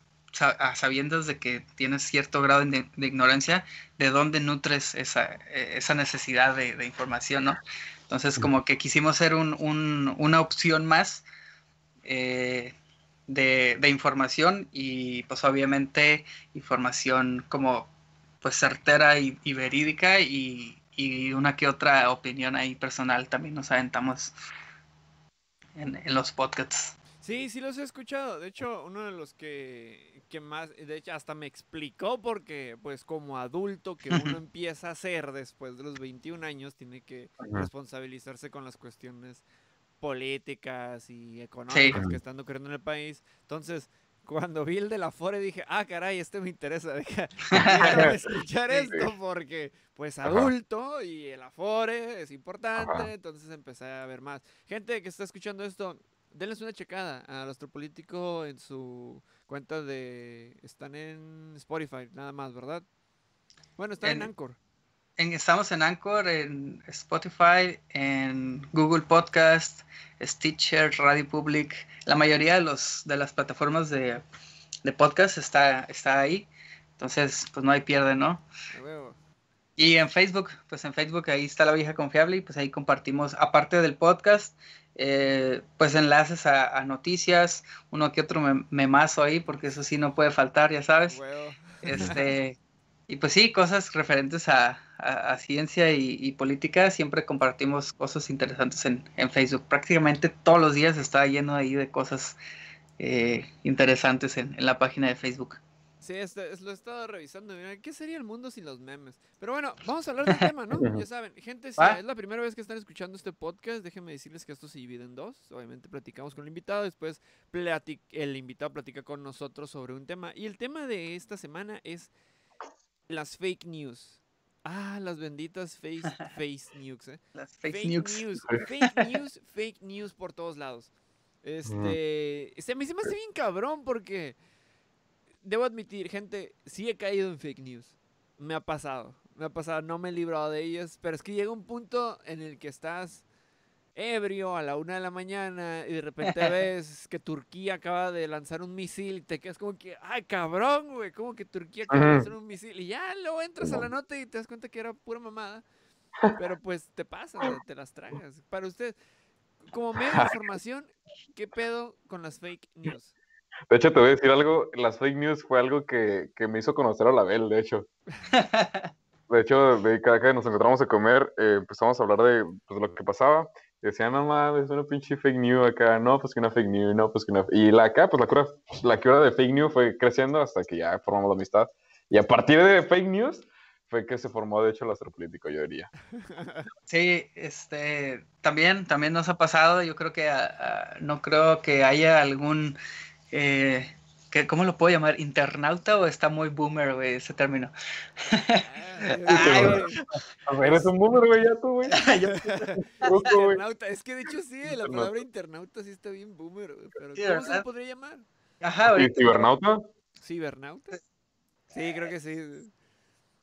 sabiendo 0.75 1.23
de 1.23 1.39
que 1.39 1.65
tienes 1.77 2.03
cierto 2.03 2.43
grado 2.43 2.65
de, 2.65 2.89
ignorancia, 2.97 3.65
de 3.99 4.11
dónde 4.11 4.41
nutres 4.41 4.95
esa, 4.95 5.25
esa 5.53 5.95
necesidad 5.95 6.57
de, 6.57 6.85
información, 6.85 7.45
¿no? 7.45 7.57
Entonces, 8.03 8.39
como 8.39 8.65
que 8.65 8.79
quisimos 8.79 9.17
ser 9.17 9.35
una 9.35 10.41
opción 10.41 10.87
más 10.87 11.25
eh, 12.05 12.73
de, 13.27 13.89
información 13.89 14.69
y 14.73 15.25
pues 15.25 15.45
obviamente 15.45 16.25
información 16.55 17.45
como 17.49 17.89
pues 18.41 18.57
certera 18.57 19.19
y, 19.19 19.53
verídica 19.53 20.21
y, 20.21 20.79
una 21.35 21.57
que 21.57 21.69
otra 21.69 22.11
opinión 22.11 22.57
ahí 22.57 22.75
personal 22.75 23.29
también 23.29 23.55
nos 23.55 23.71
aventamos 23.71 24.33
en, 25.77 26.15
los 26.15 26.33
podcasts. 26.33 26.97
Sí, 27.21 27.49
sí 27.51 27.61
los 27.61 27.77
he 27.79 27.83
escuchado. 27.83 28.39
De 28.39 28.49
hecho, 28.49 28.85
uno 28.85 29.05
de 29.05 29.11
los 29.11 29.35
que, 29.35 30.23
que, 30.29 30.41
más, 30.41 30.71
de 30.71 30.97
hecho, 30.97 31.13
hasta 31.13 31.35
me 31.35 31.47
explicó 31.47 32.21
porque, 32.21 32.77
pues, 32.83 33.05
como 33.05 33.39
adulto 33.39 33.97
que 33.97 34.11
uno 34.37 34.39
empieza 34.39 34.91
a 34.91 34.95
ser 34.95 35.33
después 35.33 35.77
de 35.77 35.83
los 35.83 35.99
21 35.99 36.47
años, 36.47 36.75
tiene 36.75 37.01
que 37.01 37.31
responsabilizarse 37.51 38.51
con 38.51 38.65
las 38.65 38.77
cuestiones 38.77 39.43
políticas 39.99 41.11
y 41.11 41.41
económicas 41.41 42.07
que 42.07 42.17
están 42.17 42.39
ocurriendo 42.39 42.69
en 42.69 42.75
el 42.75 42.81
país. 42.81 43.25
Entonces, 43.43 43.91
cuando 44.27 44.65
vi 44.65 44.79
el 44.79 44.89
de 44.89 44.99
la 44.99 45.11
Fore 45.11 45.39
dije, 45.41 45.65
ah, 45.69 45.85
caray, 45.85 46.19
este 46.19 46.41
me 46.41 46.51
interesa, 46.51 46.93
deja, 46.93 47.29
escuchar 48.13 48.71
esto 48.71 49.15
porque, 49.19 49.73
pues, 49.95 50.19
adulto 50.19 51.01
y 51.03 51.27
el 51.27 51.43
Afore 51.43 52.21
es 52.21 52.31
importante, 52.31 53.15
entonces 53.15 53.49
empecé 53.51 53.87
a 53.87 54.07
ver 54.07 54.21
más. 54.21 54.43
Gente 54.67 55.01
que 55.01 55.09
está 55.09 55.25
escuchando 55.25 55.65
esto, 55.65 55.99
denles 56.31 56.61
una 56.61 56.73
checada 56.73 57.21
al 57.21 57.49
astropolítico 57.49 58.45
en 58.45 58.59
su 58.59 59.23
cuenta 59.47 59.83
de... 59.83 60.57
Están 60.63 60.95
en 60.95 61.55
Spotify, 61.57 62.09
nada 62.13 62.33
más, 62.33 62.53
¿verdad? 62.53 62.83
Bueno, 63.77 63.95
están 63.95 64.11
en, 64.11 64.23
Anchor. 64.23 64.57
Estamos 65.17 65.73
en 65.73 65.83
Anchor, 65.83 66.29
en 66.29 66.83
Spotify, 66.89 67.79
en 67.91 68.67
Google 68.73 69.03
Podcast, 69.03 69.81
Stitcher, 70.21 70.95
Radio 70.99 71.27
Public, 71.27 71.75
la 72.05 72.15
mayoría 72.15 72.55
de 72.55 72.61
los 72.61 73.03
de 73.07 73.17
las 73.17 73.33
plataformas 73.33 73.89
de, 73.89 74.21
podcast 74.97 75.39
está, 75.39 75.81
está 75.85 76.21
ahí. 76.21 76.47
Entonces, 76.93 77.47
pues 77.53 77.65
no 77.65 77.73
hay 77.73 77.81
pierde, 77.83 78.15
¿no? 78.15 78.41
Y 79.75 79.97
en 79.97 80.09
Facebook, 80.09 80.51
pues 80.69 80.85
en 80.85 80.95
Facebook 80.95 81.31
ahí 81.31 81.45
está 81.45 81.65
la 81.65 81.73
vieja 81.73 81.95
confiable 81.95 82.39
y 82.39 82.41
pues 82.41 82.57
ahí 82.57 82.71
compartimos, 82.71 83.35
aparte 83.39 83.83
del 83.83 83.95
podcast, 83.95 84.55
eh, 84.95 85.61
pues 85.77 85.95
enlaces 85.95 86.47
a, 86.47 86.83
noticias, 86.85 87.65
uno 87.91 88.13
que 88.13 88.23
otro 88.23 88.41
me, 88.41 88.65
memazo 88.71 89.23
ahí, 89.23 89.41
porque 89.41 89.67
eso 89.67 89.83
sí 89.83 89.99
no 89.99 90.15
puede 90.15 90.31
faltar, 90.31 90.73
ya 90.73 90.83
sabes. 90.83 91.21
Este, 91.83 92.57
y 93.09 93.17
pues 93.17 93.35
sí, 93.35 93.53
cosas 93.53 93.93
referentes 93.93 94.49
a, 94.49 94.81
ciencia 95.39 95.93
y, 95.93 96.33
política, 96.33 96.91
siempre 96.91 97.25
compartimos 97.25 97.93
cosas 97.93 98.31
interesantes 98.31 98.85
en, 98.85 99.31
Facebook. 99.31 99.65
Prácticamente 99.69 100.29
todos 100.29 100.61
los 100.61 100.75
días 100.75 100.97
está 100.97 101.27
lleno 101.27 101.55
ahí 101.55 101.75
de 101.75 101.91
cosas 101.91 102.37
eh, 102.99 103.47
interesantes 103.63 104.37
en, 104.37 104.57
la 104.59 104.79
página 104.79 105.09
de 105.09 105.17
Facebook. 105.17 105.59
Sí, 105.99 106.15
este, 106.15 106.57
lo 106.61 106.71
he 106.71 106.75
estado 106.75 107.09
revisando. 107.09 107.53
¿Qué 107.83 107.93
sería 107.93 108.17
el 108.17 108.23
mundo 108.23 108.53
sin 108.53 108.65
los 108.65 108.79
memes? 108.79 109.21
Pero 109.41 109.53
bueno, 109.53 109.75
vamos 109.87 110.07
a 110.07 110.13
hablar 110.13 110.27
del 110.27 110.39
tema, 110.39 110.65
¿no? 110.65 110.79
Ya 111.01 111.05
saben, 111.05 111.35
gente, 111.35 111.73
si 111.73 111.83
es 111.99 112.05
la 112.05 112.15
primera 112.15 112.41
vez 112.41 112.55
que 112.55 112.61
están 112.61 112.79
escuchando 112.79 113.17
este 113.17 113.33
podcast, 113.33 113.83
déjenme 113.83 114.13
decirles 114.13 114.47
que 114.47 114.53
esto 114.53 114.69
se 114.69 114.79
divide 114.79 115.03
en 115.03 115.17
dos. 115.17 115.51
Obviamente 115.51 115.89
platicamos 115.89 116.35
con 116.35 116.45
el 116.45 116.49
invitado, 116.49 116.85
después 116.85 117.21
el 117.53 118.37
invitado 118.37 118.73
platica 118.73 119.03
con 119.03 119.25
nosotros 119.25 119.69
sobre 119.69 119.95
un 119.95 120.07
tema. 120.07 120.33
Y 120.37 120.47
el 120.47 120.57
tema 120.57 120.87
de 120.87 121.17
esta 121.17 121.37
semana 121.37 121.81
es 121.83 122.13
las 123.09 123.37
fake 123.37 123.65
news. 123.65 124.21
Ah, 124.69 124.99
las 125.01 125.21
benditas 125.21 125.77
face, 125.77 126.11
face 126.35 126.67
news, 126.77 127.07
¿eh? 127.07 127.21
Las 127.35 127.53
fake, 127.61 127.85
news. 127.85 128.43
Fake 128.67 129.07
news, 129.07 129.41
fake 129.55 129.81
news 129.81 130.13
por 130.13 130.33
todos 130.33 130.57
lados. 130.57 130.91
Este, 131.45 132.49
este, 132.59 132.63
se 132.63 132.75
me 132.75 132.85
hace 132.85 133.15
bien 133.15 133.31
cabrón 133.33 133.85
porque 133.85 134.35
debo 135.45 135.63
admitir, 135.63 136.09
gente, 136.09 136.53
sí 136.65 136.91
he 136.91 136.97
caído 136.97 137.29
en 137.29 137.39
fake 137.39 137.61
news. 137.61 137.95
Me 138.39 138.55
ha 138.55 138.61
pasado, 138.61 139.15
me 139.37 139.45
ha 139.45 139.51
pasado, 139.51 139.83
no 139.83 139.99
me 139.99 140.09
he 140.09 140.13
librado 140.13 140.51
de 140.51 140.65
ellas, 140.65 140.99
pero 141.01 141.15
es 141.15 141.23
que 141.23 141.35
llega 141.35 141.53
un 141.53 141.63
punto 141.63 142.19
en 142.25 142.43
el 142.43 142.59
que 142.59 142.67
estás 142.67 143.25
ebrio 143.97 144.57
a 144.57 144.63
la 144.63 144.77
una 144.77 144.95
de 144.95 145.01
la 145.01 145.11
mañana 145.11 145.85
y 145.89 145.95
de 145.95 146.01
repente 146.03 146.39
ves 146.51 147.09
que 147.09 147.19
Turquía 147.19 147.75
acaba 147.75 148.13
de 148.13 148.29
lanzar 148.29 148.63
un 148.63 148.75
misil 148.75 149.17
y 149.17 149.23
te 149.23 149.41
quedas 149.41 149.59
como 149.59 149.77
que, 149.77 149.97
ay 150.03 150.23
cabrón, 150.25 150.95
güey, 150.95 151.11
como 151.11 151.35
que 151.35 151.47
Turquía 151.47 151.85
acaba 151.85 152.05
de 152.05 152.13
lanzar 152.13 152.35
un 152.35 152.47
misil 152.47 152.79
y 152.79 152.87
ya 152.89 153.15
luego 153.23 153.43
entras 153.43 153.73
a 153.73 153.81
la 153.81 153.89
nota 153.89 154.17
y 154.17 154.27
te 154.27 154.39
das 154.39 154.47
cuenta 154.47 154.69
que 154.69 154.79
era 154.79 154.93
pura 154.93 155.19
mamada. 155.19 155.65
Pero 156.39 156.59
pues 156.61 156.89
te 156.95 157.05
pasa, 157.05 157.39
te 157.67 157.75
las 157.75 157.93
tragas. 157.95 158.41
Para 158.49 158.67
usted, 158.67 158.95
como 159.71 159.93
medio 159.93 160.13
de 160.13 160.23
información, 160.23 160.87
¿qué 161.35 161.49
pedo 161.49 161.97
con 162.07 162.23
las 162.23 162.39
fake 162.39 162.69
news? 162.75 163.15
De 163.71 163.77
hecho, 163.77 163.91
te 163.91 164.01
voy 164.01 164.09
a 164.09 164.11
decir 164.11 164.31
algo, 164.31 164.71
las 164.75 164.99
fake 164.99 165.17
news 165.17 165.43
fue 165.43 165.59
algo 165.59 165.87
que, 165.87 166.31
que 166.37 166.47
me 166.47 166.59
hizo 166.59 166.75
conocer 166.75 167.07
a 167.07 167.13
la 167.13 167.23
Bel, 167.23 167.49
de 167.49 167.61
hecho. 167.61 167.87
De 169.31 169.41
hecho, 169.41 169.81
de 169.81 170.01
cada 170.03 170.21
que 170.21 170.35
nos 170.35 170.45
encontramos 170.45 170.81
a 170.83 170.87
comer, 170.87 171.33
eh, 171.39 171.57
empezamos 171.59 171.99
a 171.99 172.03
hablar 172.03 172.23
de 172.23 172.45
pues, 172.67 172.81
lo 172.81 172.95
que 172.95 173.03
pasaba 173.03 173.49
decían, 173.83 174.13
no 174.13 174.27
mames, 174.27 174.71
una 174.71 174.85
pinche 174.85 175.17
fake 175.17 175.37
news 175.37 175.69
acá, 175.69 175.99
no, 175.99 176.19
pues 176.19 176.35
que 176.35 176.41
una 176.41 176.51
fake 176.51 176.69
news, 176.69 176.95
no, 176.95 177.11
pues 177.13 177.25
que 177.25 177.33
una... 177.33 177.45
Y 177.51 177.71
la 177.71 177.85
acá, 177.85 178.09
pues 178.09 178.21
la 178.21 178.27
cura, 178.27 178.47
la 178.83 179.01
cura 179.01 179.21
de 179.21 179.33
fake 179.33 179.53
news 179.53 179.73
fue 179.73 179.97
creciendo 179.97 180.41
hasta 180.41 180.63
que 180.65 180.77
ya 180.77 180.99
formamos 180.99 181.31
la 181.31 181.35
amistad. 181.35 181.69
Y 182.09 182.19
a 182.19 182.23
partir 182.23 182.63
de 182.63 182.83
fake 182.83 183.09
news 183.09 183.47
fue 183.89 184.07
que 184.07 184.19
se 184.19 184.29
formó, 184.29 184.63
de 184.63 184.71
hecho, 184.71 184.85
el 184.85 184.91
astropolítico, 184.91 185.49
yo 185.49 185.63
diría. 185.63 185.91
Sí, 186.85 187.31
este, 187.35 188.25
también, 188.41 188.87
también 188.87 189.13
nos 189.13 189.29
ha 189.29 189.39
pasado, 189.39 189.83
yo 189.83 189.95
creo 189.97 190.13
que 190.13 190.29
ah, 190.29 190.57
ah, 190.59 190.97
no 191.01 191.23
creo 191.23 191.63
que 191.63 191.85
haya 191.85 192.21
algún... 192.21 192.79
Eh, 193.33 193.97
¿Cómo 194.49 194.65
lo 194.65 194.77
puedo 194.77 194.93
llamar? 194.93 195.19
¿Internauta 195.21 195.99
o 195.99 196.07
está 196.07 196.29
muy 196.29 196.49
boomer, 196.49 196.95
güey, 196.95 197.15
ese 197.15 197.33
término? 197.35 197.73
A 200.47 200.55
ver, 200.57 200.73
eres 200.73 200.85
un 200.87 200.99
boomer, 200.99 201.27
güey, 201.27 201.45
ya 201.45 201.55
tú, 201.61 201.75
güey. 201.75 201.89
internauta, 203.25 203.89
es 203.89 204.03
que 204.03 204.15
de 204.15 204.23
hecho 204.23 204.43
sí, 204.43 204.63
la 204.77 204.87
palabra 204.87 205.21
internauta 205.21 205.83
sí 205.83 205.91
está 205.91 206.11
bien 206.11 206.37
boomer, 206.37 206.75
güey, 206.75 206.89
pero 206.99 207.15
¿cómo 207.15 207.55
se 207.55 207.63
podría 207.63 207.87
llamar? 207.89 208.19
Ajá, 208.61 208.93
güey. 208.93 209.13
¿Cibernauta? 209.15 209.81
¿Cibernauta? 210.23 210.99
Sí, 211.69 211.93
creo 211.95 212.09
que 212.09 212.21
sí. 212.21 212.73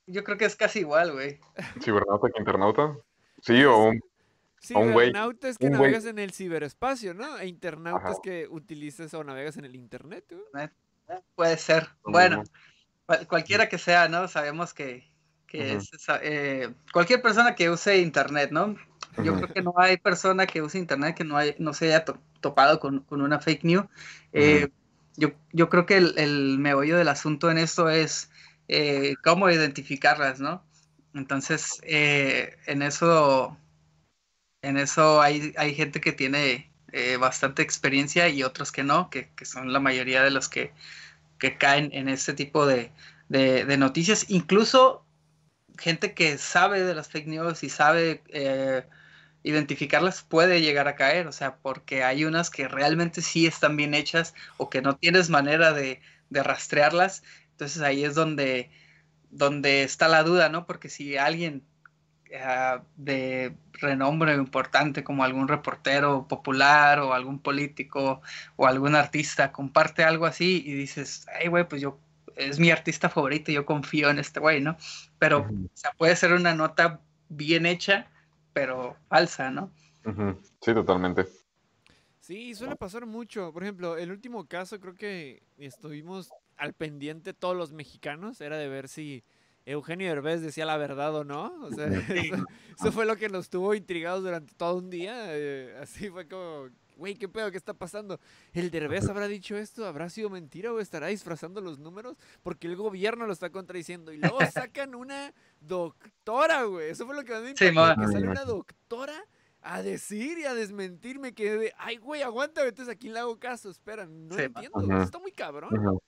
Yo 0.07 0.23
creo 0.23 0.37
que 0.37 0.45
es 0.45 0.55
casi 0.55 0.79
igual, 0.79 1.13
güey. 1.13 1.39
¿Cibernauta 1.81 2.29
que 2.29 2.39
internauta? 2.39 2.97
Sí, 3.41 3.63
o 3.63 3.77
un 3.77 4.01
Cibernauta 4.63 5.49
es 5.49 5.57
que 5.57 5.69
navegas 5.69 6.05
en 6.05 6.19
el 6.19 6.31
ciberespacio, 6.31 7.13
¿no? 7.13 7.37
E 7.37 7.47
internauta 7.47 8.11
es 8.11 8.19
que 8.23 8.47
utilices 8.49 9.13
o 9.13 9.23
navegas 9.23 9.57
en 9.57 9.65
el 9.65 9.75
internet. 9.75 10.25
¿no? 10.31 10.71
Puede 11.35 11.57
ser. 11.57 11.89
Bueno, 12.03 12.43
cualquiera 13.27 13.67
que 13.67 13.77
sea, 13.77 14.07
¿no? 14.07 14.27
Sabemos 14.29 14.73
que, 14.73 15.11
es 15.51 15.91
eh, 16.21 16.73
cualquier 16.93 17.21
persona 17.21 17.55
que 17.55 17.69
use 17.69 17.99
internet, 17.99 18.51
¿no? 18.51 18.75
Yo 19.21 19.35
creo 19.35 19.53
que 19.53 19.61
no 19.61 19.73
hay 19.77 19.97
persona 19.97 20.47
que 20.47 20.61
use 20.61 20.79
internet 20.79 21.15
que 21.15 21.23
no, 21.23 21.37
hay, 21.37 21.55
no 21.59 21.73
se 21.73 21.87
haya 21.87 22.05
topado 22.39 22.79
con, 22.79 23.05
una 23.09 23.39
fake 23.39 23.65
news. 23.65 23.85
Eh, 24.31 24.69
yo, 25.17 25.31
yo, 25.51 25.69
creo 25.69 25.85
que 25.85 25.97
el, 25.97 26.57
meollo 26.57 26.97
del 26.97 27.09
asunto 27.09 27.51
en 27.51 27.59
esto 27.59 27.89
es 27.89 28.31
eh, 28.69 29.15
cómo 29.23 29.49
identificarlas, 29.49 30.39
¿no? 30.39 30.63
Entonces, 31.13 31.79
en 31.83 32.81
eso, 32.81 33.55
en 34.63 34.77
eso 34.77 35.21
hay, 35.21 35.53
hay 35.57 35.75
gente 35.75 36.01
que 36.01 36.11
tiene 36.11 36.71
bastante 37.19 37.61
experiencia 37.63 38.29
y 38.29 38.43
otros 38.43 38.71
que 38.71 38.83
no, 38.83 39.09
que, 39.09 39.29
que 39.35 39.45
son 39.45 39.73
la 39.73 39.79
mayoría 39.79 40.23
de 40.23 40.29
los 40.29 40.47
que 40.47 40.73
que 41.43 41.57
caen 41.57 41.89
en 41.91 42.07
este 42.07 42.33
tipo 42.33 42.65
de, 42.65 42.89
noticias. 43.77 44.29
Incluso 44.29 45.05
gente 45.77 46.13
que 46.13 46.37
sabe 46.37 46.83
de 46.83 46.95
las 46.95 47.09
fake 47.09 47.27
news 47.27 47.63
y 47.63 47.69
sabe 47.69 48.23
eh, 48.29 48.87
identificarlas 49.43 50.23
puede 50.23 50.61
llegar 50.61 50.87
a 50.87 50.95
caer, 50.95 51.27
o 51.27 51.33
sea, 51.33 51.57
porque 51.57 52.01
hay 52.05 52.23
unas 52.23 52.49
que 52.49 52.69
realmente 52.69 53.21
sí 53.21 53.45
están 53.45 53.75
bien 53.75 53.93
hechas 53.93 54.33
o 54.55 54.69
que 54.69 54.81
no 54.81 54.95
tienes 54.95 55.29
manera 55.29 55.73
de, 55.73 55.99
rastrearlas. 56.31 57.23
Entonces 57.51 57.81
ahí 57.81 58.05
es 58.05 58.15
donde, 58.15 58.71
donde 59.29 59.83
está 59.83 60.07
la 60.07 60.23
duda, 60.23 60.47
¿no? 60.47 60.65
Porque 60.65 60.87
si 60.87 61.17
alguien 61.17 61.67
eh, 62.35 62.79
de 62.97 63.55
renombre 63.73 64.33
importante 64.33 65.03
como 65.03 65.23
algún 65.23 65.47
reportero 65.47 66.27
popular 66.27 66.97
o 66.97 67.13
algún 67.13 67.37
político 67.37 68.23
o 68.55 68.65
algún 68.65 68.95
artista 68.95 69.51
comparte 69.51 70.03
algo 70.03 70.25
así 70.25 70.63
y 70.65 70.73
dices, 70.73 71.27
ay, 71.39 71.47
güey, 71.47 71.67
pues 71.67 71.79
yo 71.79 71.99
es 72.35 72.57
mi 72.57 72.71
artista 72.71 73.07
favorito, 73.07 73.51
yo 73.51 73.67
confío 73.67 74.09
en 74.09 74.17
este 74.17 74.39
güey, 74.39 74.61
¿no? 74.61 74.77
Pero 75.19 75.47
puede 75.99 76.15
ser 76.15 76.33
una 76.33 76.55
nota 76.55 77.01
bien 77.29 77.67
hecha, 77.67 78.07
pero 78.51 78.95
falsa, 79.09 79.51
¿no? 79.51 79.71
Sí, 80.59 80.73
totalmente. 80.73 81.27
Sí, 82.19 82.55
suele 82.55 82.75
pasar 82.75 83.05
mucho. 83.05 83.53
Por 83.53 83.61
ejemplo, 83.61 83.95
el 83.95 84.09
último 84.09 84.47
caso 84.47 84.79
creo 84.79 84.95
que 84.95 85.43
estuvimos 85.59 86.31
al 86.57 86.73
pendiente 86.73 87.35
todos 87.35 87.55
los 87.55 87.73
mexicanos, 87.73 88.41
era 88.41 88.57
de 88.57 88.69
ver 88.69 88.87
si 88.87 89.23
Eugenio 89.65 90.07
Derbez 90.07 90.41
decía 90.41 90.65
la 90.65 90.77
verdad 90.77 91.15
o 91.15 91.23
no. 91.23 91.53
O 91.61 91.71
sea, 91.71 91.85
eso, 92.79 92.91
fue 92.91 93.05
lo 93.05 93.15
que 93.15 93.29
nos 93.29 93.49
tuvo 93.49 93.73
intrigados 93.73 94.23
durante 94.23 94.53
todo 94.55 94.77
un 94.77 94.89
día. 94.89 95.25
Eh, 95.29 95.77
así 95.81 96.09
fue 96.09 96.27
como, 96.27 96.69
güey, 96.97 97.15
¿qué 97.15 97.29
pedo? 97.29 97.51
¿Qué 97.51 97.57
está 97.57 97.73
pasando? 97.73 98.19
¿El 98.53 98.71
Derbez 98.71 99.07
habrá 99.09 99.27
dicho 99.27 99.55
esto? 99.55 99.85
¿Habrá 99.85 100.09
sido 100.09 100.29
mentira 100.29 100.73
o 100.73 100.79
estará 100.79 101.07
disfrazando 101.07 101.61
los 101.61 101.79
números? 101.79 102.17
Porque 102.41 102.67
el 102.67 102.75
gobierno 102.75 103.25
lo 103.25 103.33
está 103.33 103.49
contradiciendo. 103.49 104.11
Y 104.11 104.17
luego 104.17 104.39
sacan 104.51 104.95
una 104.95 105.33
doctora, 105.61 106.63
güey. 106.63 106.89
Eso 106.89 107.05
fue 107.05 107.15
lo 107.15 107.23
que 107.23 107.33
me 107.33 107.53
dijo. 107.53 107.55
que 107.57 108.07
sale 108.11 108.27
una 108.27 108.45
doctora 108.45 109.23
a 109.61 109.81
decir 109.81 110.39
y 110.39 110.43
a 110.43 110.53
desmentirme 110.53 111.33
que, 111.33 111.73
ay, 111.77 111.95
güey, 111.95 112.21
aguanta, 112.21 112.67
entonces 112.67 112.93
aquí 112.93 113.07
le 113.09 113.19
hago 113.19 113.39
caso. 113.39 113.69
Espera, 113.69 114.05
no 114.05 114.37
entiendo. 114.37 115.01
Está 115.01 115.19
muy 115.19 115.31
cabrón. 115.31 115.99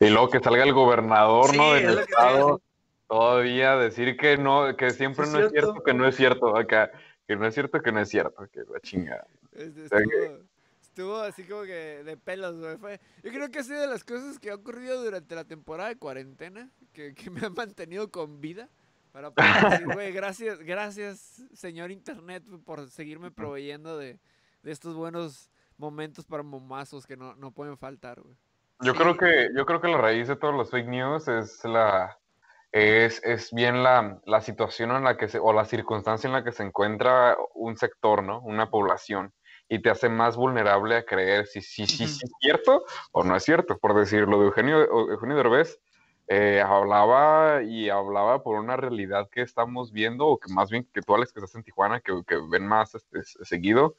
Y 0.00 0.08
luego 0.10 0.30
que 0.30 0.40
salga 0.40 0.64
el 0.64 0.72
gobernador, 0.72 1.56
¿no? 1.56 1.72
Del 1.74 1.98
estado 1.98 2.60
todavía 3.08 3.76
decir 3.76 4.16
que 4.16 4.36
no, 4.36 4.76
que 4.76 4.90
siempre 4.90 5.26
no 5.26 5.40
es 5.40 5.50
cierto, 5.50 5.82
que 5.82 5.94
no 5.94 6.06
es 6.06 6.16
cierto 6.16 6.56
acá, 6.56 6.92
que 7.26 7.36
no 7.36 7.46
es 7.46 7.54
cierto, 7.54 7.82
que 7.82 7.90
no 7.90 8.00
es 8.00 8.08
cierto, 8.08 8.46
que 8.52 8.60
la 8.70 8.80
chingada. 8.80 9.26
Estuvo, 10.82 11.16
así 11.16 11.44
como 11.44 11.62
que 11.62 12.02
de 12.04 12.16
pelos, 12.16 12.78
güey. 12.80 12.98
yo 13.22 13.30
creo 13.30 13.50
que 13.50 13.60
ha 13.60 13.64
sido 13.64 13.80
de 13.80 13.86
las 13.86 14.04
cosas 14.04 14.38
que 14.38 14.50
ha 14.50 14.54
ocurrido 14.54 15.02
durante 15.02 15.34
la 15.34 15.44
temporada 15.44 15.88
de 15.88 15.96
cuarentena, 15.96 16.70
que, 16.92 17.14
que 17.14 17.30
me 17.30 17.46
han 17.46 17.54
mantenido 17.54 18.10
con 18.10 18.40
vida. 18.40 18.68
Para 19.12 19.30
poder 19.30 19.70
decir, 19.70 19.86
güey, 19.94 20.12
gracias, 20.12 20.58
gracias, 20.58 21.42
señor 21.54 21.90
Internet, 21.90 22.44
por 22.64 22.88
seguirme 22.90 23.30
proveyendo 23.30 23.96
de, 23.96 24.18
de 24.62 24.70
estos 24.70 24.94
buenos 24.94 25.50
momentos 25.78 26.26
para 26.26 26.42
momazos 26.42 27.06
que 27.06 27.16
no, 27.16 27.34
no 27.36 27.52
pueden 27.52 27.78
faltar, 27.78 28.20
güey. 28.20 28.36
Yo 28.80 28.94
creo 28.94 29.16
que, 29.16 29.48
yo 29.56 29.66
creo 29.66 29.80
que 29.80 29.88
la 29.88 29.98
raíz 29.98 30.28
de 30.28 30.36
todos 30.36 30.54
los 30.54 30.70
fake 30.70 30.88
news 30.88 31.26
es 31.28 31.64
la 31.64 32.18
es, 32.72 33.22
es 33.24 33.52
bien 33.52 33.82
la, 33.82 34.20
la, 34.26 34.40
situación 34.40 34.90
en 34.92 35.04
la 35.04 35.16
que 35.16 35.28
se, 35.28 35.38
o 35.38 35.52
la 35.52 35.64
circunstancia 35.64 36.28
en 36.28 36.34
la 36.34 36.44
que 36.44 36.52
se 36.52 36.62
encuentra 36.62 37.36
un 37.54 37.76
sector, 37.76 38.22
¿no? 38.22 38.40
Una 38.40 38.70
población. 38.70 39.32
Y 39.68 39.80
te 39.80 39.90
hace 39.90 40.08
más 40.08 40.36
vulnerable 40.36 40.96
a 40.96 41.04
creer 41.04 41.46
si 41.46 41.60
sí 41.60 41.86
si, 41.86 42.06
si, 42.06 42.24
es 42.24 42.32
cierto 42.40 42.84
o 43.12 43.24
no 43.24 43.36
es 43.36 43.44
cierto. 43.44 43.78
Por 43.78 43.94
decirlo 43.94 44.38
de 44.38 44.46
Eugenio, 44.46 44.80
Eugenio 45.10 45.36
Derbez, 45.36 45.78
eh, 46.28 46.62
hablaba 46.64 47.62
y 47.62 47.88
hablaba 47.88 48.42
por 48.42 48.58
una 48.58 48.76
realidad 48.76 49.28
que 49.30 49.42
estamos 49.42 49.92
viendo, 49.92 50.26
o 50.26 50.38
que 50.38 50.52
más 50.52 50.70
bien 50.70 50.86
que 50.92 51.02
tú, 51.02 51.14
Alex, 51.14 51.32
que 51.32 51.40
estás 51.40 51.54
en 51.54 51.64
Tijuana, 51.64 52.00
que, 52.00 52.22
que 52.26 52.36
ven 52.50 52.66
más 52.66 52.94
este, 52.94 53.22
seguido, 53.44 53.96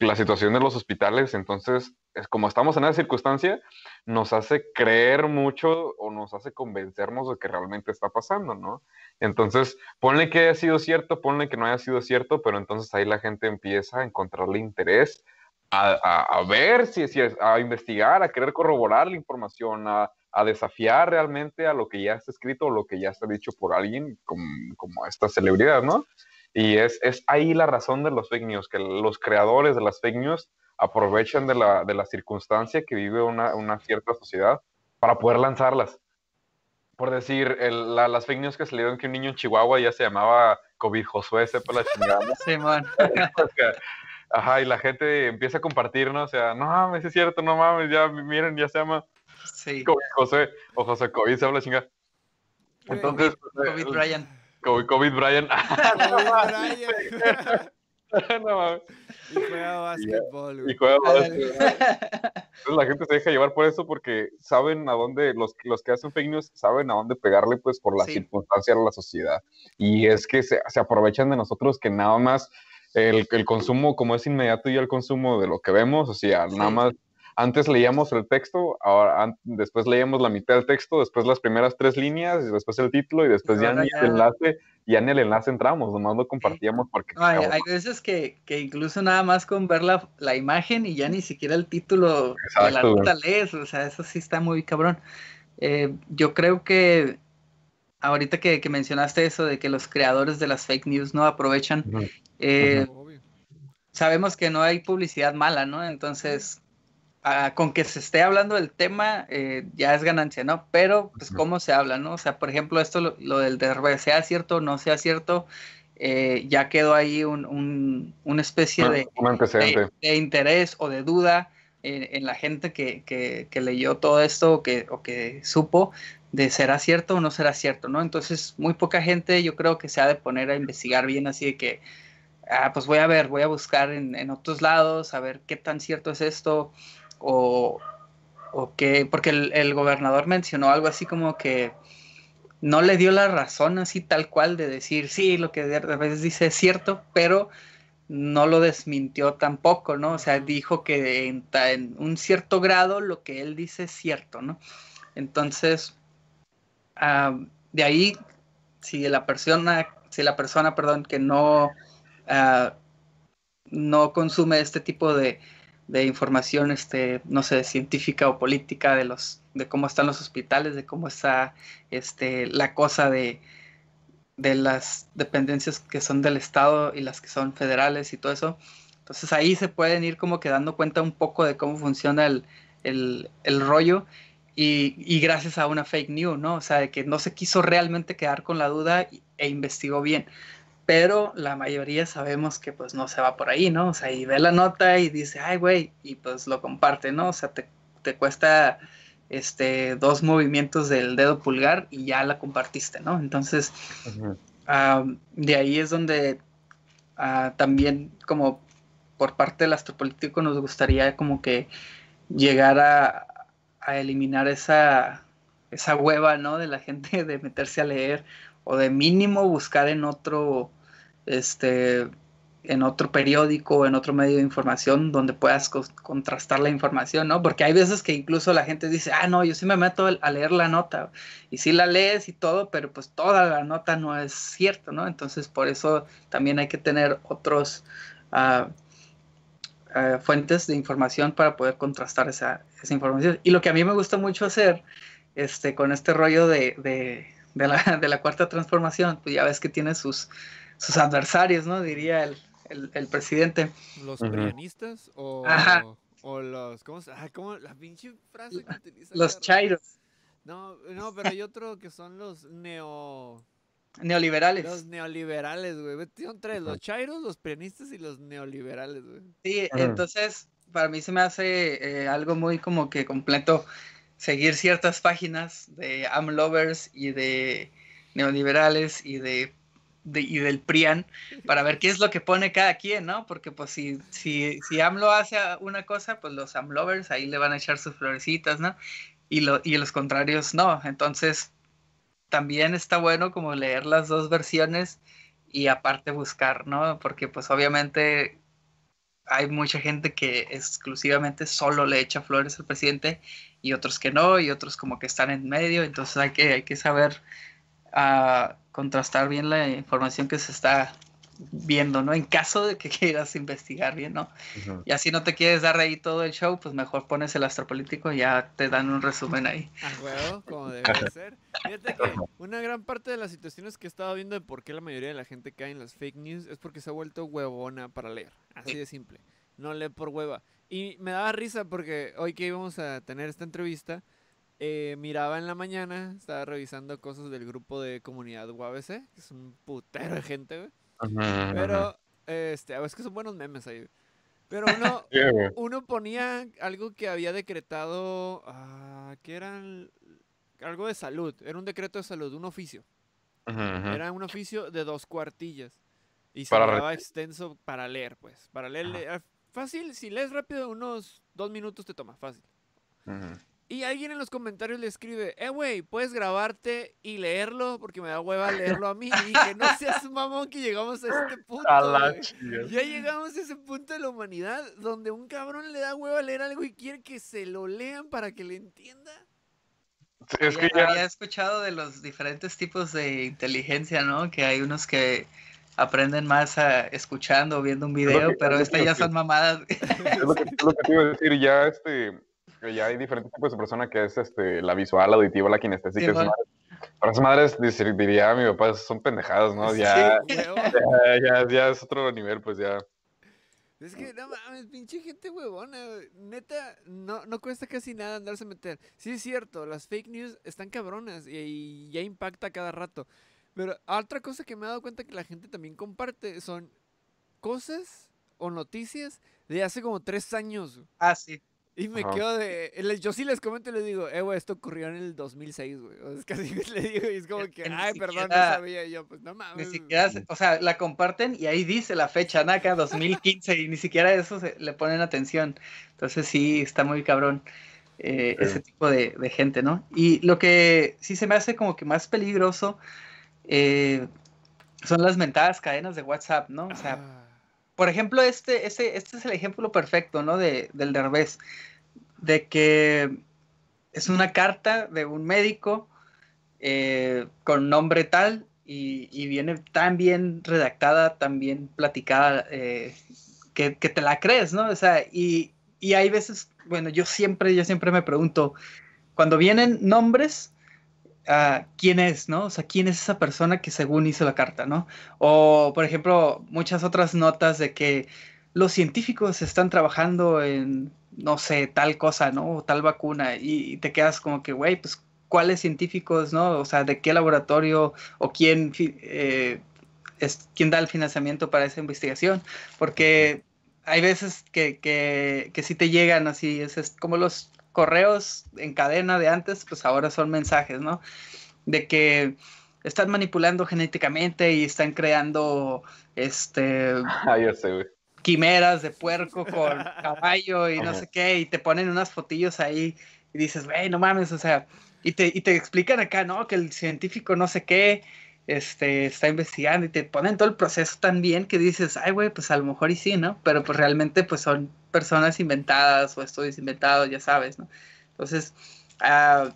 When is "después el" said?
82.52-82.90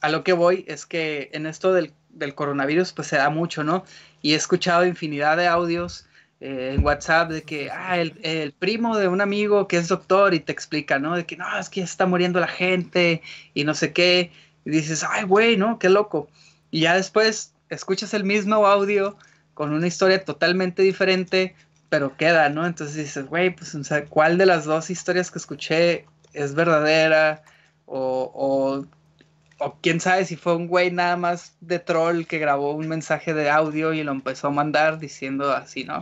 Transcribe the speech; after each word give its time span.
a 0.00 0.08
lo 0.08 0.24
que 0.24 0.32
voy 0.32 0.64
es 0.68 0.84
que 0.84 1.30
en 1.32 1.46
esto 1.46 1.72
del, 1.72 1.92
del, 2.10 2.34
coronavirus 2.34 2.92
pues 2.92 3.08
se 3.08 3.16
da 3.16 3.30
mucho, 3.30 3.64
¿no? 3.64 3.84
Y 4.20 4.32
he 4.32 4.36
escuchado 4.36 4.84
infinidad 4.84 5.36
de 5.36 5.46
audios 5.46 6.06
eh, 6.40 6.72
en 6.74 6.84
WhatsApp 6.84 7.30
de 7.30 7.42
que, 7.42 7.70
ah, 7.70 7.98
el, 7.98 8.18
el, 8.22 8.52
primo 8.52 8.98
de 8.98 9.08
un 9.08 9.20
amigo 9.20 9.68
que 9.68 9.76
es 9.76 9.88
doctor 9.88 10.34
y 10.34 10.40
te 10.40 10.52
explica, 10.52 10.98
¿no? 10.98 11.16
De 11.16 11.24
que, 11.24 11.36
no, 11.36 11.58
es 11.58 11.70
que 11.70 11.80
está 11.82 12.06
muriendo 12.06 12.40
la 12.40 12.48
gente 12.48 13.22
y 13.54 13.64
no 13.64 13.74
sé 13.74 13.92
qué. 13.92 14.32
Y 14.64 14.70
dices, 14.70 15.04
ay, 15.08 15.24
güey, 15.24 15.56
¿no? 15.56 15.78
Qué 15.78 15.88
loco. 15.88 16.28
Y 16.70 16.80
ya 16.80 16.96
después 16.96 17.53
escuchas 17.74 18.14
el 18.14 18.24
mismo 18.24 18.66
audio 18.66 19.16
con 19.54 19.72
una 19.72 19.86
historia 19.86 20.24
totalmente 20.24 20.82
diferente, 20.82 21.54
pero 21.88 22.16
queda, 22.16 22.48
¿no? 22.48 22.66
Entonces 22.66 22.96
dices, 22.96 23.26
güey, 23.26 23.54
pues, 23.54 23.74
o 23.74 23.84
sea, 23.84 24.04
¿cuál 24.06 24.38
de 24.38 24.46
las 24.46 24.64
dos 24.64 24.90
historias 24.90 25.30
que 25.30 25.38
escuché 25.38 26.06
es 26.32 26.54
verdadera? 26.54 27.42
O, 27.86 28.30
o, 28.34 28.86
o, 29.64 29.78
quién 29.80 30.00
sabe 30.00 30.24
si 30.24 30.36
fue 30.36 30.56
un 30.56 30.66
güey 30.66 30.90
nada 30.90 31.16
más 31.16 31.54
de 31.60 31.78
troll 31.78 32.24
que 32.24 32.38
grabó 32.38 32.72
un 32.72 32.88
mensaje 32.88 33.34
de 33.34 33.50
audio 33.50 33.92
y 33.92 34.02
lo 34.02 34.12
empezó 34.12 34.48
a 34.48 34.50
mandar 34.50 34.98
diciendo 34.98 35.52
así, 35.52 35.84
¿no? 35.84 36.00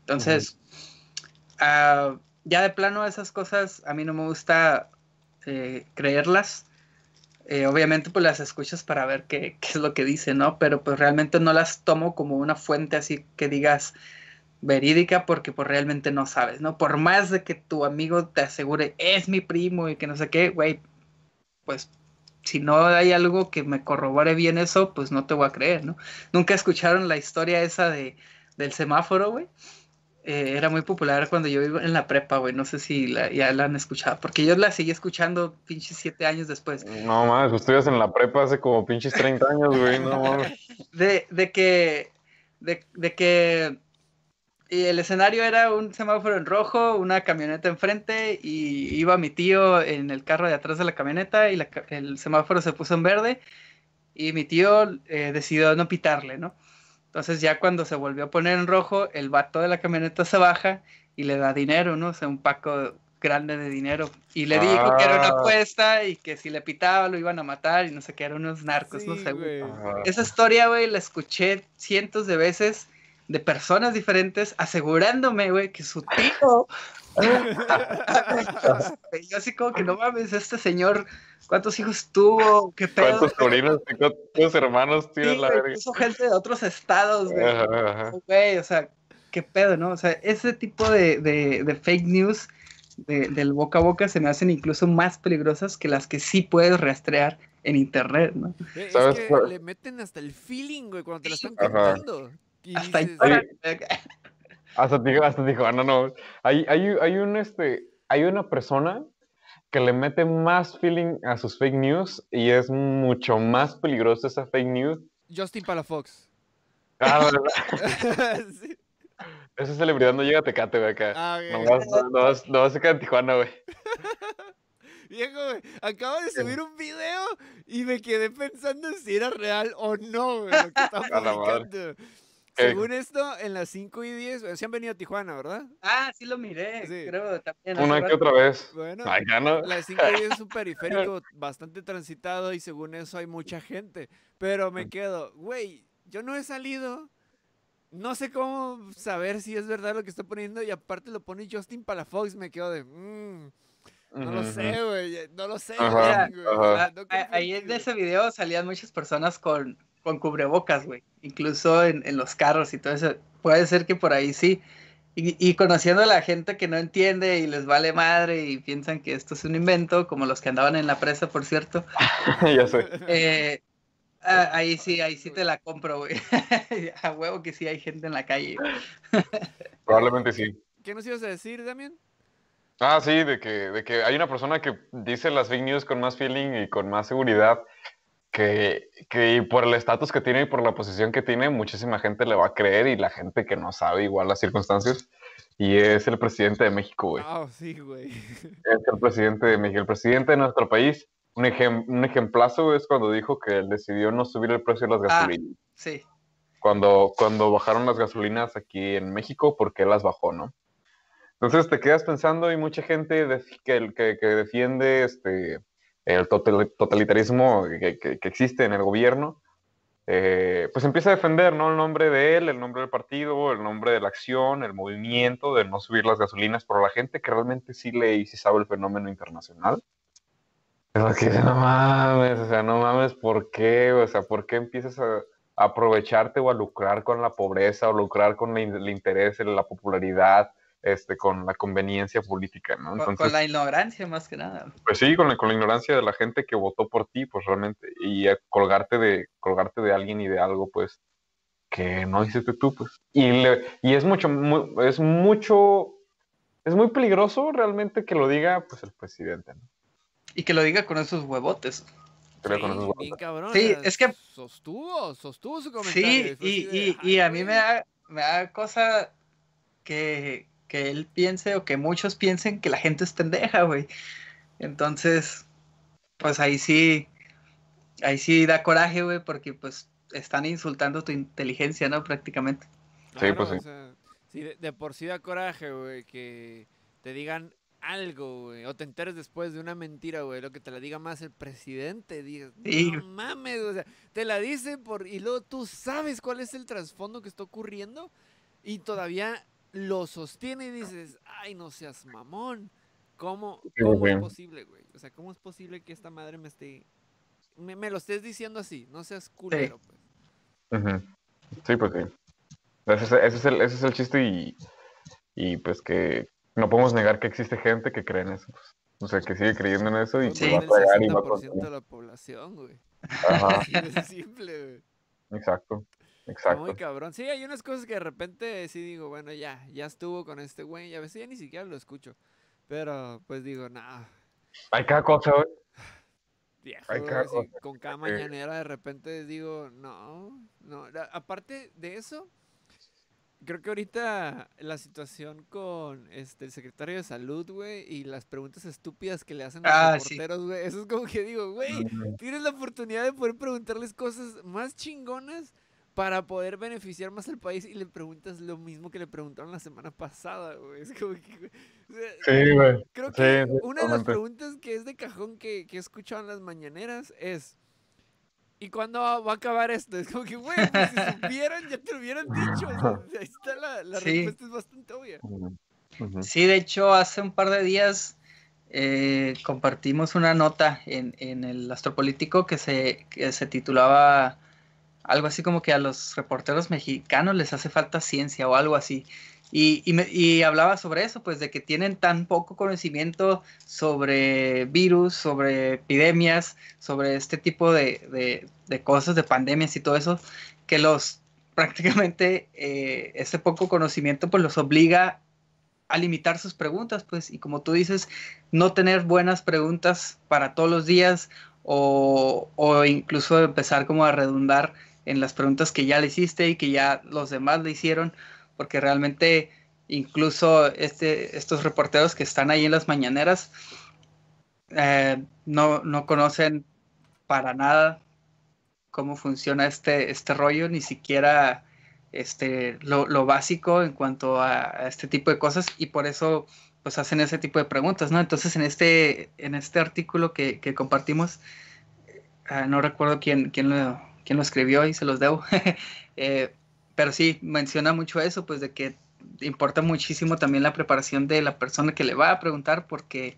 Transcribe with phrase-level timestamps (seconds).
[0.00, 0.56] Entonces,
[1.60, 4.88] uh, uh, ya de plano esas cosas a mí no me gusta
[5.46, 6.66] eh, creerlas
[7.46, 10.58] eh, obviamente pues las escuchas para ver qué, qué, es lo que dice, ¿no?
[10.58, 13.94] Pero pues realmente no las tomo como una fuente así que digas
[14.60, 16.78] verídica porque pues realmente no sabes, ¿no?
[16.78, 20.30] Por más de que tu amigo te asegure es mi primo y que no sé
[20.30, 20.80] qué, güey,
[21.64, 21.90] pues
[22.44, 25.84] si no hay algo que me corrobore bien eso, pues no te voy a creer,
[25.84, 25.96] ¿no?
[26.32, 28.16] Nunca escucharon la historia esa de,
[28.56, 29.48] del semáforo, güey.
[30.26, 32.54] Eh, era muy popular cuando yo iba en la prepa, güey.
[32.54, 34.18] No sé si la, ya la han escuchado.
[34.20, 36.84] Porque yo la seguí escuchando pinches siete años después.
[36.86, 39.98] No mames, pues estudias en la prepa hace como pinches 30 años, güey.
[39.98, 40.52] No mames.
[40.92, 42.10] De, de que.
[42.60, 43.78] De, de que.
[44.70, 49.82] Y el escenario era un semáforo en rojo, una camioneta enfrente y iba mi tío
[49.82, 53.02] en el carro de atrás de la camioneta y la, el semáforo se puso en
[53.02, 53.40] verde
[54.14, 56.54] y mi tío eh, decidió no pitarle, ¿no?
[57.14, 60.36] Entonces ya cuando se volvió a poner en rojo, el vato de la camioneta se
[60.36, 60.82] baja
[61.14, 62.08] y le da dinero, ¿no?
[62.08, 64.10] O sea, un paco grande de dinero.
[64.34, 64.96] Y le dijo ah.
[64.98, 65.38] que era una ah.
[65.38, 68.38] apuesta y que si le pitaba lo iban a matar y no sé qué, eran
[68.38, 69.62] unos narcos, sí, no sé, güey.
[70.04, 72.88] Esa historia, güey, la escuché cientos de veces
[73.28, 76.66] de personas diferentes asegurándome, güey, que su tío...
[79.30, 81.06] yo así como que no mames, este señor
[81.46, 82.72] ¿Cuántos hijos tuvo?
[82.74, 83.18] ¿Qué pedo?
[83.18, 83.80] ¿Cuántos sobrinos?
[83.98, 85.74] ¿Cuántos hermanos tiene sí, la verga?
[85.96, 87.44] gente de otros estados, güey.
[87.44, 88.12] Ajá, ajá.
[88.26, 88.88] Güey, o sea,
[89.30, 89.90] qué pedo, ¿no?
[89.90, 92.48] O sea, ese tipo de, de, de fake news
[92.96, 96.42] de, del boca a boca se me hacen incluso más peligrosas que las que sí
[96.42, 98.54] puedes rastrear en internet, ¿no?
[98.74, 99.20] Es ¿Sabes?
[99.20, 102.30] que le meten hasta el feeling, güey, cuando te lo están contando.
[102.74, 103.18] Hasta dices...
[104.76, 106.14] hasta, hasta dijo, no, no.
[106.42, 109.04] Hay, hay, hay un, este, hay una persona
[109.70, 114.46] que le mete más feeling a sus fake news y es mucho más peligrosa esa
[114.46, 115.00] fake news.
[115.34, 116.28] Justin Palafox.
[117.00, 118.46] Ah, ¿verdad?
[118.60, 118.76] sí.
[119.56, 121.12] Esa celebridad no llega a Tecate, güey, acá.
[121.16, 121.52] Ah, okay.
[121.52, 123.48] no, vas, no, vas, no vas a quedar en Tijuana, güey.
[125.08, 127.24] Viejo, güey, acabo de subir un video
[127.66, 131.94] y me quedé pensando si era real o no, güey, lo que estaba publicando.
[132.56, 135.66] Según esto, en las 5 y 10, se han venido a Tijuana, ¿verdad?
[135.82, 137.06] Ah, sí lo miré, sí.
[137.08, 137.78] creo también.
[137.80, 138.70] Una que otra vez.
[138.74, 139.60] Bueno, Ay, ya no.
[139.62, 144.08] las 5 y 10 es un periférico bastante transitado y según eso hay mucha gente.
[144.38, 147.10] Pero me quedo, güey, yo no he salido,
[147.90, 151.48] no sé cómo saber si es verdad lo que está poniendo y aparte lo pone
[151.50, 152.84] Justin Palafox, me quedo de...
[152.84, 153.50] Mmm,
[154.14, 155.28] no lo sé, güey.
[155.32, 155.74] No lo sé.
[155.78, 156.46] Ajá, güey.
[156.46, 156.92] Ajá.
[156.94, 161.02] No ahí en ese video salían muchas personas con, con cubrebocas, güey.
[161.22, 163.16] Incluso en, en, los carros y todo eso.
[163.42, 164.62] Puede ser que por ahí sí.
[165.16, 169.00] Y, y, conociendo a la gente que no entiende y les vale madre y piensan
[169.00, 171.84] que esto es un invento, como los que andaban en la presa, por cierto.
[172.42, 172.86] ya sé.
[173.06, 173.62] Eh,
[174.22, 176.16] ah, ahí sí, ahí sí te la compro, güey.
[177.02, 178.56] a huevo que sí hay gente en la calle.
[179.84, 180.60] Probablemente sí.
[180.82, 181.96] ¿Qué nos ibas a decir, Damien?
[182.80, 186.00] Ah, sí, de que, de que hay una persona que dice las fake news con
[186.00, 187.60] más feeling y con más seguridad
[188.34, 192.26] que, que por el estatus que tiene y por la posición que tiene, muchísima gente
[192.26, 195.08] le va a creer y la gente que no sabe igual las circunstancias.
[195.56, 197.22] Y es el presidente de México, güey.
[197.24, 198.10] Ah, oh, sí, güey.
[198.10, 199.80] Es el presidente de México.
[199.80, 204.10] El presidente de nuestro país, un, ejem un ejemplazo es cuando dijo que él decidió
[204.10, 205.56] no subir el precio de las gasolinas.
[205.56, 206.02] Ah, sí.
[206.58, 210.52] Cuando, cuando bajaron las gasolinas aquí en México, porque él las bajó, ¿no?
[211.40, 213.28] Entonces te quedas pensando y mucha gente
[213.64, 215.60] que, que, que defiende este
[216.04, 219.40] el totalitarismo que, que, que existe en el gobierno,
[220.06, 221.70] eh, pues empieza a defender ¿no?
[221.70, 225.54] el nombre de él, el nombre del partido, el nombre de la acción, el movimiento
[225.54, 228.58] de no subir las gasolinas, pero la gente que realmente sí lee y sí sabe
[228.58, 229.82] el fenómeno internacional,
[230.94, 233.92] es que dice, no mames, o sea, no mames, ¿por qué?
[233.92, 235.22] O sea, ¿por qué empiezas a,
[235.56, 240.52] aprovecharte o a lucrar con la pobreza o lucrar con el interés, la popularidad,
[240.84, 242.92] este, con la conveniencia política, ¿no?
[242.92, 244.70] Entonces, con, la ignorancia más que nada.
[244.84, 247.46] Pues sí, con la, con la ignorancia de la gente que votó por ti, pues
[247.46, 251.00] realmente, y colgarte de, colgarte de alguien y de algo, pues,
[251.70, 253.00] que no hiciste tú, pues.
[253.14, 253.24] Y,
[253.80, 254.28] y es mucho,
[254.82, 255.94] es mucho,
[256.64, 259.62] es muy peligroso realmente que lo diga, pues, el presidente, ¿no?
[260.34, 261.86] Y que lo diga con esos huevotes.
[262.46, 264.12] Sí, cabrón, sí es que...
[264.12, 266.36] Sostuvo, sostuvo su comentario.
[266.38, 269.14] Sí, y, y, a mí me da, me da cosa
[269.82, 273.86] que, que él piense o que muchos piensen que la gente es pendeja, güey.
[274.58, 275.46] Entonces,
[276.16, 277.06] pues ahí sí,
[278.02, 282.02] ahí sí da coraje, güey, porque pues están insultando tu inteligencia, ¿no?
[282.02, 282.66] Prácticamente.
[283.20, 283.50] sí, pues
[284.32, 284.40] sí.
[284.40, 286.66] de, por sí da coraje, güey, que
[287.02, 290.72] te digan algo, güey, o te enteres después de una mentira, güey, lo que te
[290.72, 295.20] la diga más el presidente, digas, no mames, o sea, te la dice por, y
[295.20, 298.10] luego tú sabes cuál es el trasfondo que está ocurriendo,
[298.64, 302.70] y todavía lo sostiene y dices, ay, no seas mamón.
[303.16, 304.84] ¿Cómo, cómo es posible, güey?
[304.94, 306.86] O sea, ¿cómo es posible que esta madre me esté...
[307.56, 311.02] Me, lo estés diciendo así, no seas culero, pues.
[311.64, 312.00] Sí, pues sí.
[312.86, 314.56] Ese es, el, ese es el chiste y,
[315.36, 318.46] y pues que no podemos negar que existe gente que cree en eso.
[318.50, 318.74] Pues.
[319.00, 321.64] O sea, que sigue creyendo en eso y pues, va a pagar y va a
[321.64, 322.78] de la población, güey.
[323.02, 323.60] Ajá.
[323.96, 324.82] es simple, güey.
[325.38, 325.84] Exacto.
[326.26, 326.64] Exacto.
[326.64, 327.12] Muy cabrón.
[327.12, 330.62] Sí, hay unas cosas que de repente sí digo, bueno, ya, ya estuvo con este
[330.62, 332.16] güey, y a veces ya ni siquiera lo escucho.
[332.66, 334.08] Pero pues digo, nada.
[334.70, 336.74] Hay cada cosa, güey.
[336.88, 337.48] hay cada cosa.
[337.60, 340.86] Con cada mañanera de repente digo, no, no.
[341.12, 342.30] Aparte de eso,
[343.44, 348.64] creo que ahorita la situación con este el secretario de salud, güey, y las preguntas
[348.64, 351.84] estúpidas que le hacen a los ah, reporteros, güey, eso es como que digo, güey,
[352.18, 355.52] tienes la oportunidad de poder preguntarles cosas más chingonas
[355.94, 359.60] para poder beneficiar más al país y le preguntas lo mismo que le preguntaron la
[359.60, 360.82] semana pasada, güey.
[360.82, 361.50] Es como que...
[362.24, 362.84] sí, güey.
[362.92, 366.26] Creo que una de las preguntas que es de cajón que, que he escuchado en
[366.26, 367.56] las mañaneras es...
[368.58, 369.98] ¿Y cuándo va a acabar esto?
[369.98, 372.68] Es como que, güey, pues si supieran, ya te lo hubieran dicho.
[372.68, 375.20] ahí está la, la respuesta, es bastante obvia.
[376.22, 378.16] Sí, de hecho, hace un par de días
[378.70, 384.38] eh, compartimos una nota en, en el Astropolítico que se, que se titulaba
[385.04, 389.06] algo así como que a los reporteros mexicanos les hace falta ciencia o algo así.
[389.52, 395.74] Y, y, hablaba sobre eso, pues de que tienen tan poco conocimiento sobre virus, sobre
[395.74, 398.48] epidemias, sobre este tipo de,
[398.82, 400.18] cosas, de pandemias y todo eso,
[400.66, 401.20] que los
[401.54, 405.20] prácticamente eh, ese poco conocimiento pues los obliga
[405.86, 408.08] a limitar sus preguntas, pues, y como tú dices,
[408.50, 411.30] no tener buenas preguntas para todos los días
[411.62, 414.72] o, o incluso empezar como a redundar
[415.06, 418.12] en las preguntas que ya le hiciste y que ya los demás le hicieron,
[418.56, 419.50] porque realmente
[419.88, 423.52] incluso este, estos reporteros que están ahí en las mañaneras
[424.70, 426.64] eh, no, no, conocen
[427.26, 428.00] para nada
[428.90, 431.64] cómo funciona este, este rollo, ni siquiera
[432.12, 436.46] este, lo, básico en cuanto a, este tipo de cosas y por eso
[436.82, 438.20] pues hacen ese tipo de preguntas, ¿no?
[438.20, 441.40] Entonces en este, en este artículo que, compartimos,
[442.50, 445.44] eh, no recuerdo quién, quién lo quien lo escribió y se los debo.
[446.16, 446.54] Eh,
[446.94, 448.94] pero sí, menciona mucho eso, pues de que
[449.40, 453.36] importa muchísimo también la preparación de la persona que le va a preguntar, porque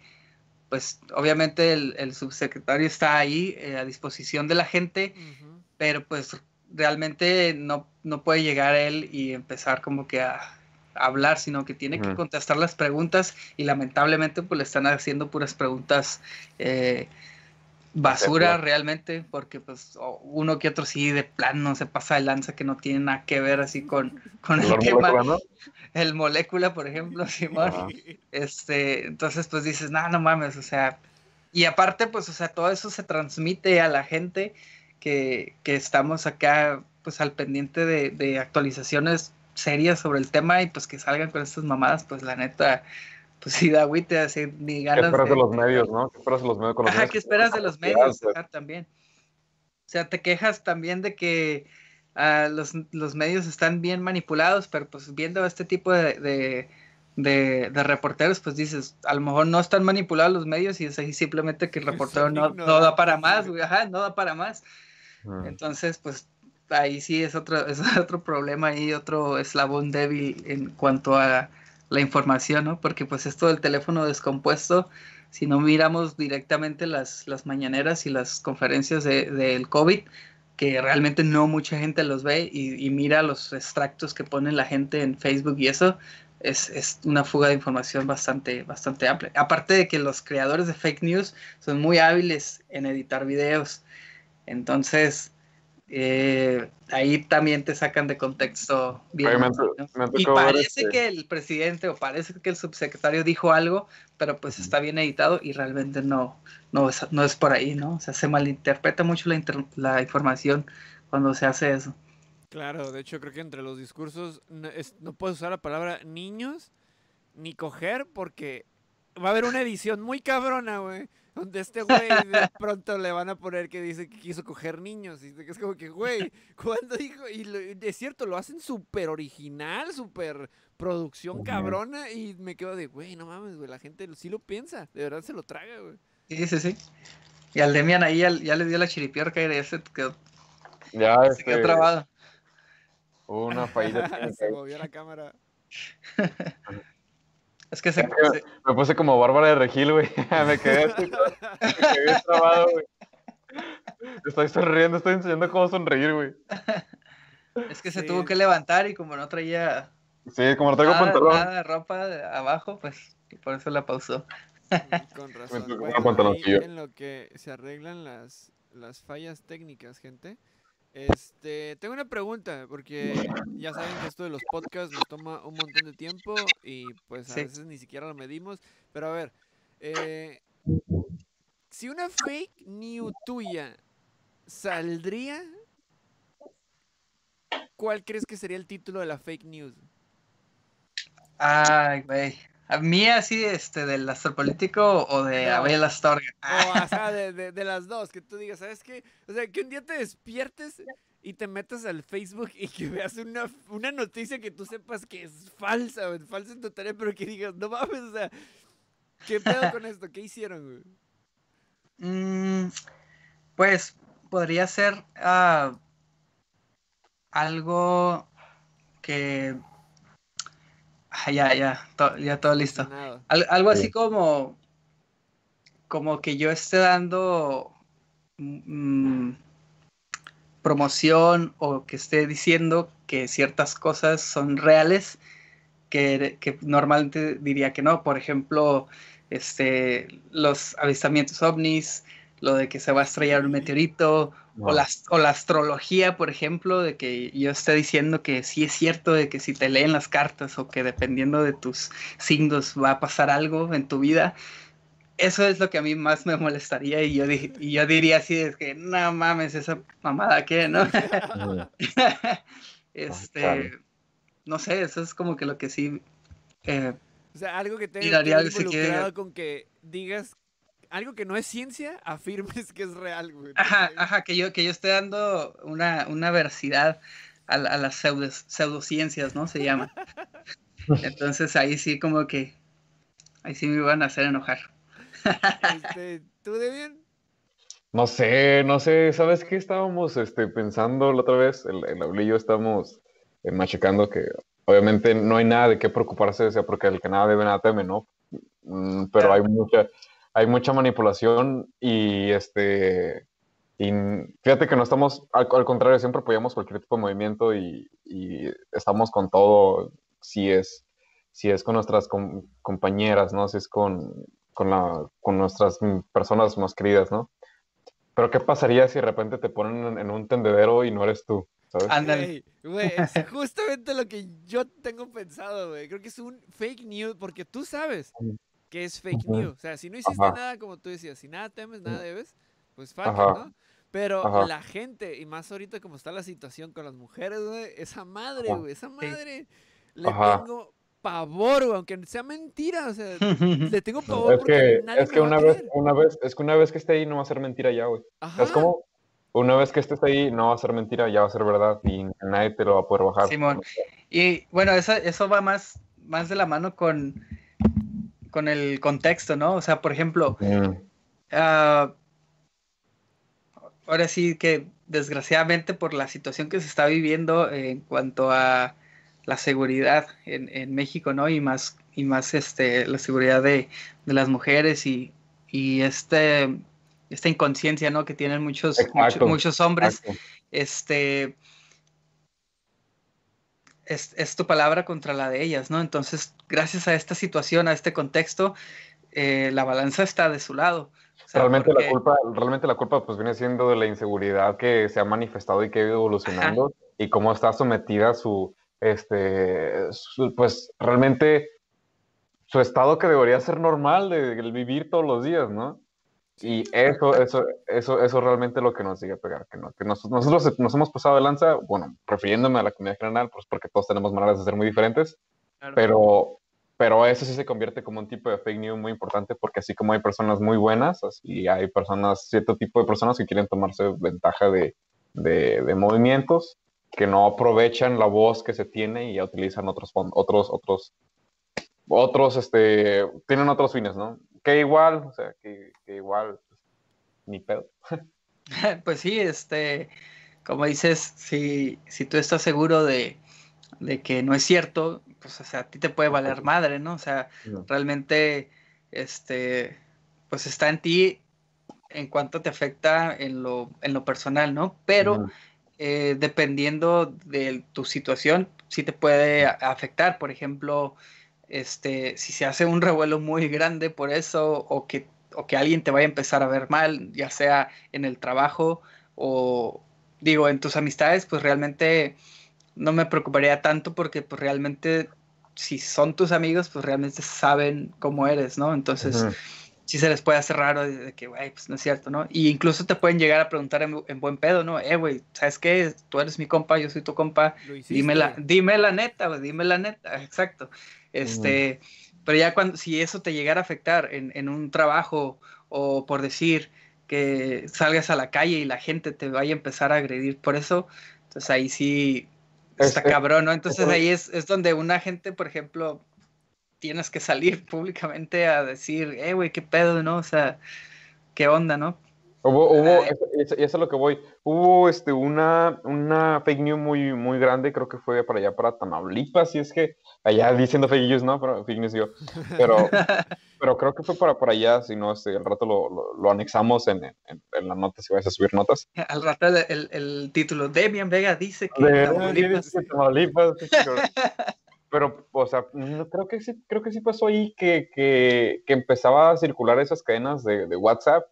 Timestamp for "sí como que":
281.79-282.55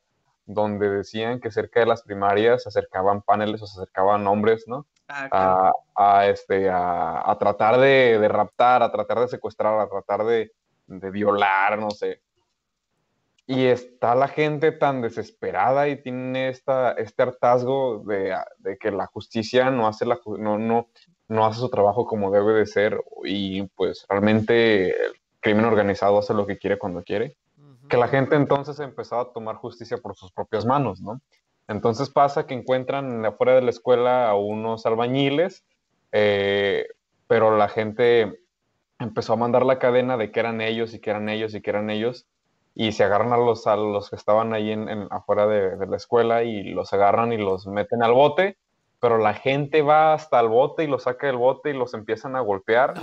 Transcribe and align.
donde 0.45 0.91
decían 0.91 1.41
que 1.41 1.51
cerca 1.51 1.81
de 1.81 1.87
las 1.87 2.03
primarias 2.03 2.63
se 2.63 2.69
acercaban 2.69 3.23
paneles 3.23 3.63
o 3.63 3.67
se 3.67 3.81
acercaban 3.81 4.27
hombres, 4.27 4.65
¿no? 4.69 4.85
Ah, 5.09 5.73
a, 5.97 6.19
a, 6.19 6.27
este, 6.27 6.69
a, 6.69 7.23
a 7.25 7.39
tratar 7.39 7.79
de, 7.81 8.19
de, 8.19 8.29
raptar, 8.29 8.83
a 8.83 8.93
tratar 8.93 9.21
de 9.21 9.29
secuestrar, 9.29 9.81
a 9.81 9.89
tratar 9.89 10.27
de, 10.27 10.53
de 10.87 11.11
violar, 11.11 11.79
no 11.79 11.91
sé. 11.91 12.21
Y 13.47 13.65
está 13.65 14.15
la 14.15 14.29
gente 14.29 14.73
tan 14.73 15.01
desesperada 15.01 15.89
y 15.89 16.03
tiene 16.03 16.51
esta, 16.51 16.93
este 16.93 17.23
hartazgo 17.23 18.01
de, 18.01 18.37
de 18.59 18.77
que 18.77 18.91
la 18.91 19.07
justicia 19.07 19.71
no 19.71 19.89
hace, 19.89 20.05
la, 20.05 20.21
no, 20.39 20.59
no, 20.59 20.91
no 21.29 21.47
hace 21.47 21.61
su 21.61 21.69
trabajo 21.69 22.07
como 22.07 22.31
debe 22.31 22.53
de 22.53 22.67
ser 22.67 23.03
y 23.25 23.63
pues 23.69 24.07
realmente 24.09 24.89
el 24.91 25.13
crimen 25.41 25.65
organizado 25.65 26.19
hace 26.19 26.35
lo 26.35 26.47
que 26.47 26.59
quiere 26.59 26.79
cuando 26.79 27.03
quiere, 27.03 27.37
que 27.89 27.97
la 27.97 28.09
gente 28.09 28.37
entonces 28.37 28.81
empezó 28.81 29.21
a 29.21 29.33
tomar 29.33 29.57
justicia 29.57 29.99
por 29.99 30.17
sus 30.17 30.33
propias 30.33 30.65
manos, 30.65 31.01
¿no? 31.01 31.21
Entonces 31.69 32.11
pasa 32.11 32.47
que 32.47 32.55
encuentran 32.55 33.25
afuera 33.25 33.55
de 33.55 33.63
la 33.63 33.71
escuela 33.71 34.29
a 34.29 34.35
unos 34.35 34.85
albañiles, 34.87 35.65
eh, 36.13 36.87
pero 37.27 37.57
la 37.57 37.69
gente 37.69 38.41
empezó 38.99 39.33
a 39.33 39.37
mandar 39.37 39.65
la 39.65 39.79
cadena 39.79 40.17
de 40.17 40.31
que 40.31 40.41
eran 40.41 40.61
ellos 40.61 40.95
y 40.95 41.01
que 41.01 41.11
eran 41.11 41.29
ellos 41.29 41.55
y 41.55 41.61
que 41.61 41.71
eran 41.71 41.91
ellos, 41.91 42.27
y 42.75 42.93
se 42.93 43.05
agarran 43.05 43.33
a 43.33 43.37
los, 43.37 43.67
a 43.67 43.77
los 43.77 44.11
que 44.11 44.17
estaban 44.17 44.53
ahí 44.53 44.73
en, 44.73 44.89
afuera 45.11 45.47
de, 45.47 45.77
de, 45.77 45.87
la 45.87 45.97
escuela 45.97 46.43
y 46.43 46.65
los 46.65 46.93
agarran 46.93 47.33
y 47.33 47.39
los 47.39 47.67
meten 47.67 48.03
al 48.03 48.13
bote 48.13 48.57
pero 49.05 49.19
la 49.19 49.35
gente 49.35 49.83
va 49.83 50.15
hasta 50.15 50.41
el 50.41 50.49
bote 50.49 50.83
y 50.83 50.87
los 50.87 51.03
saca 51.03 51.27
del 51.27 51.37
bote 51.37 51.69
y 51.69 51.73
los 51.75 51.93
empiezan 51.93 52.37
a 52.37 52.41
golpear. 52.41 52.95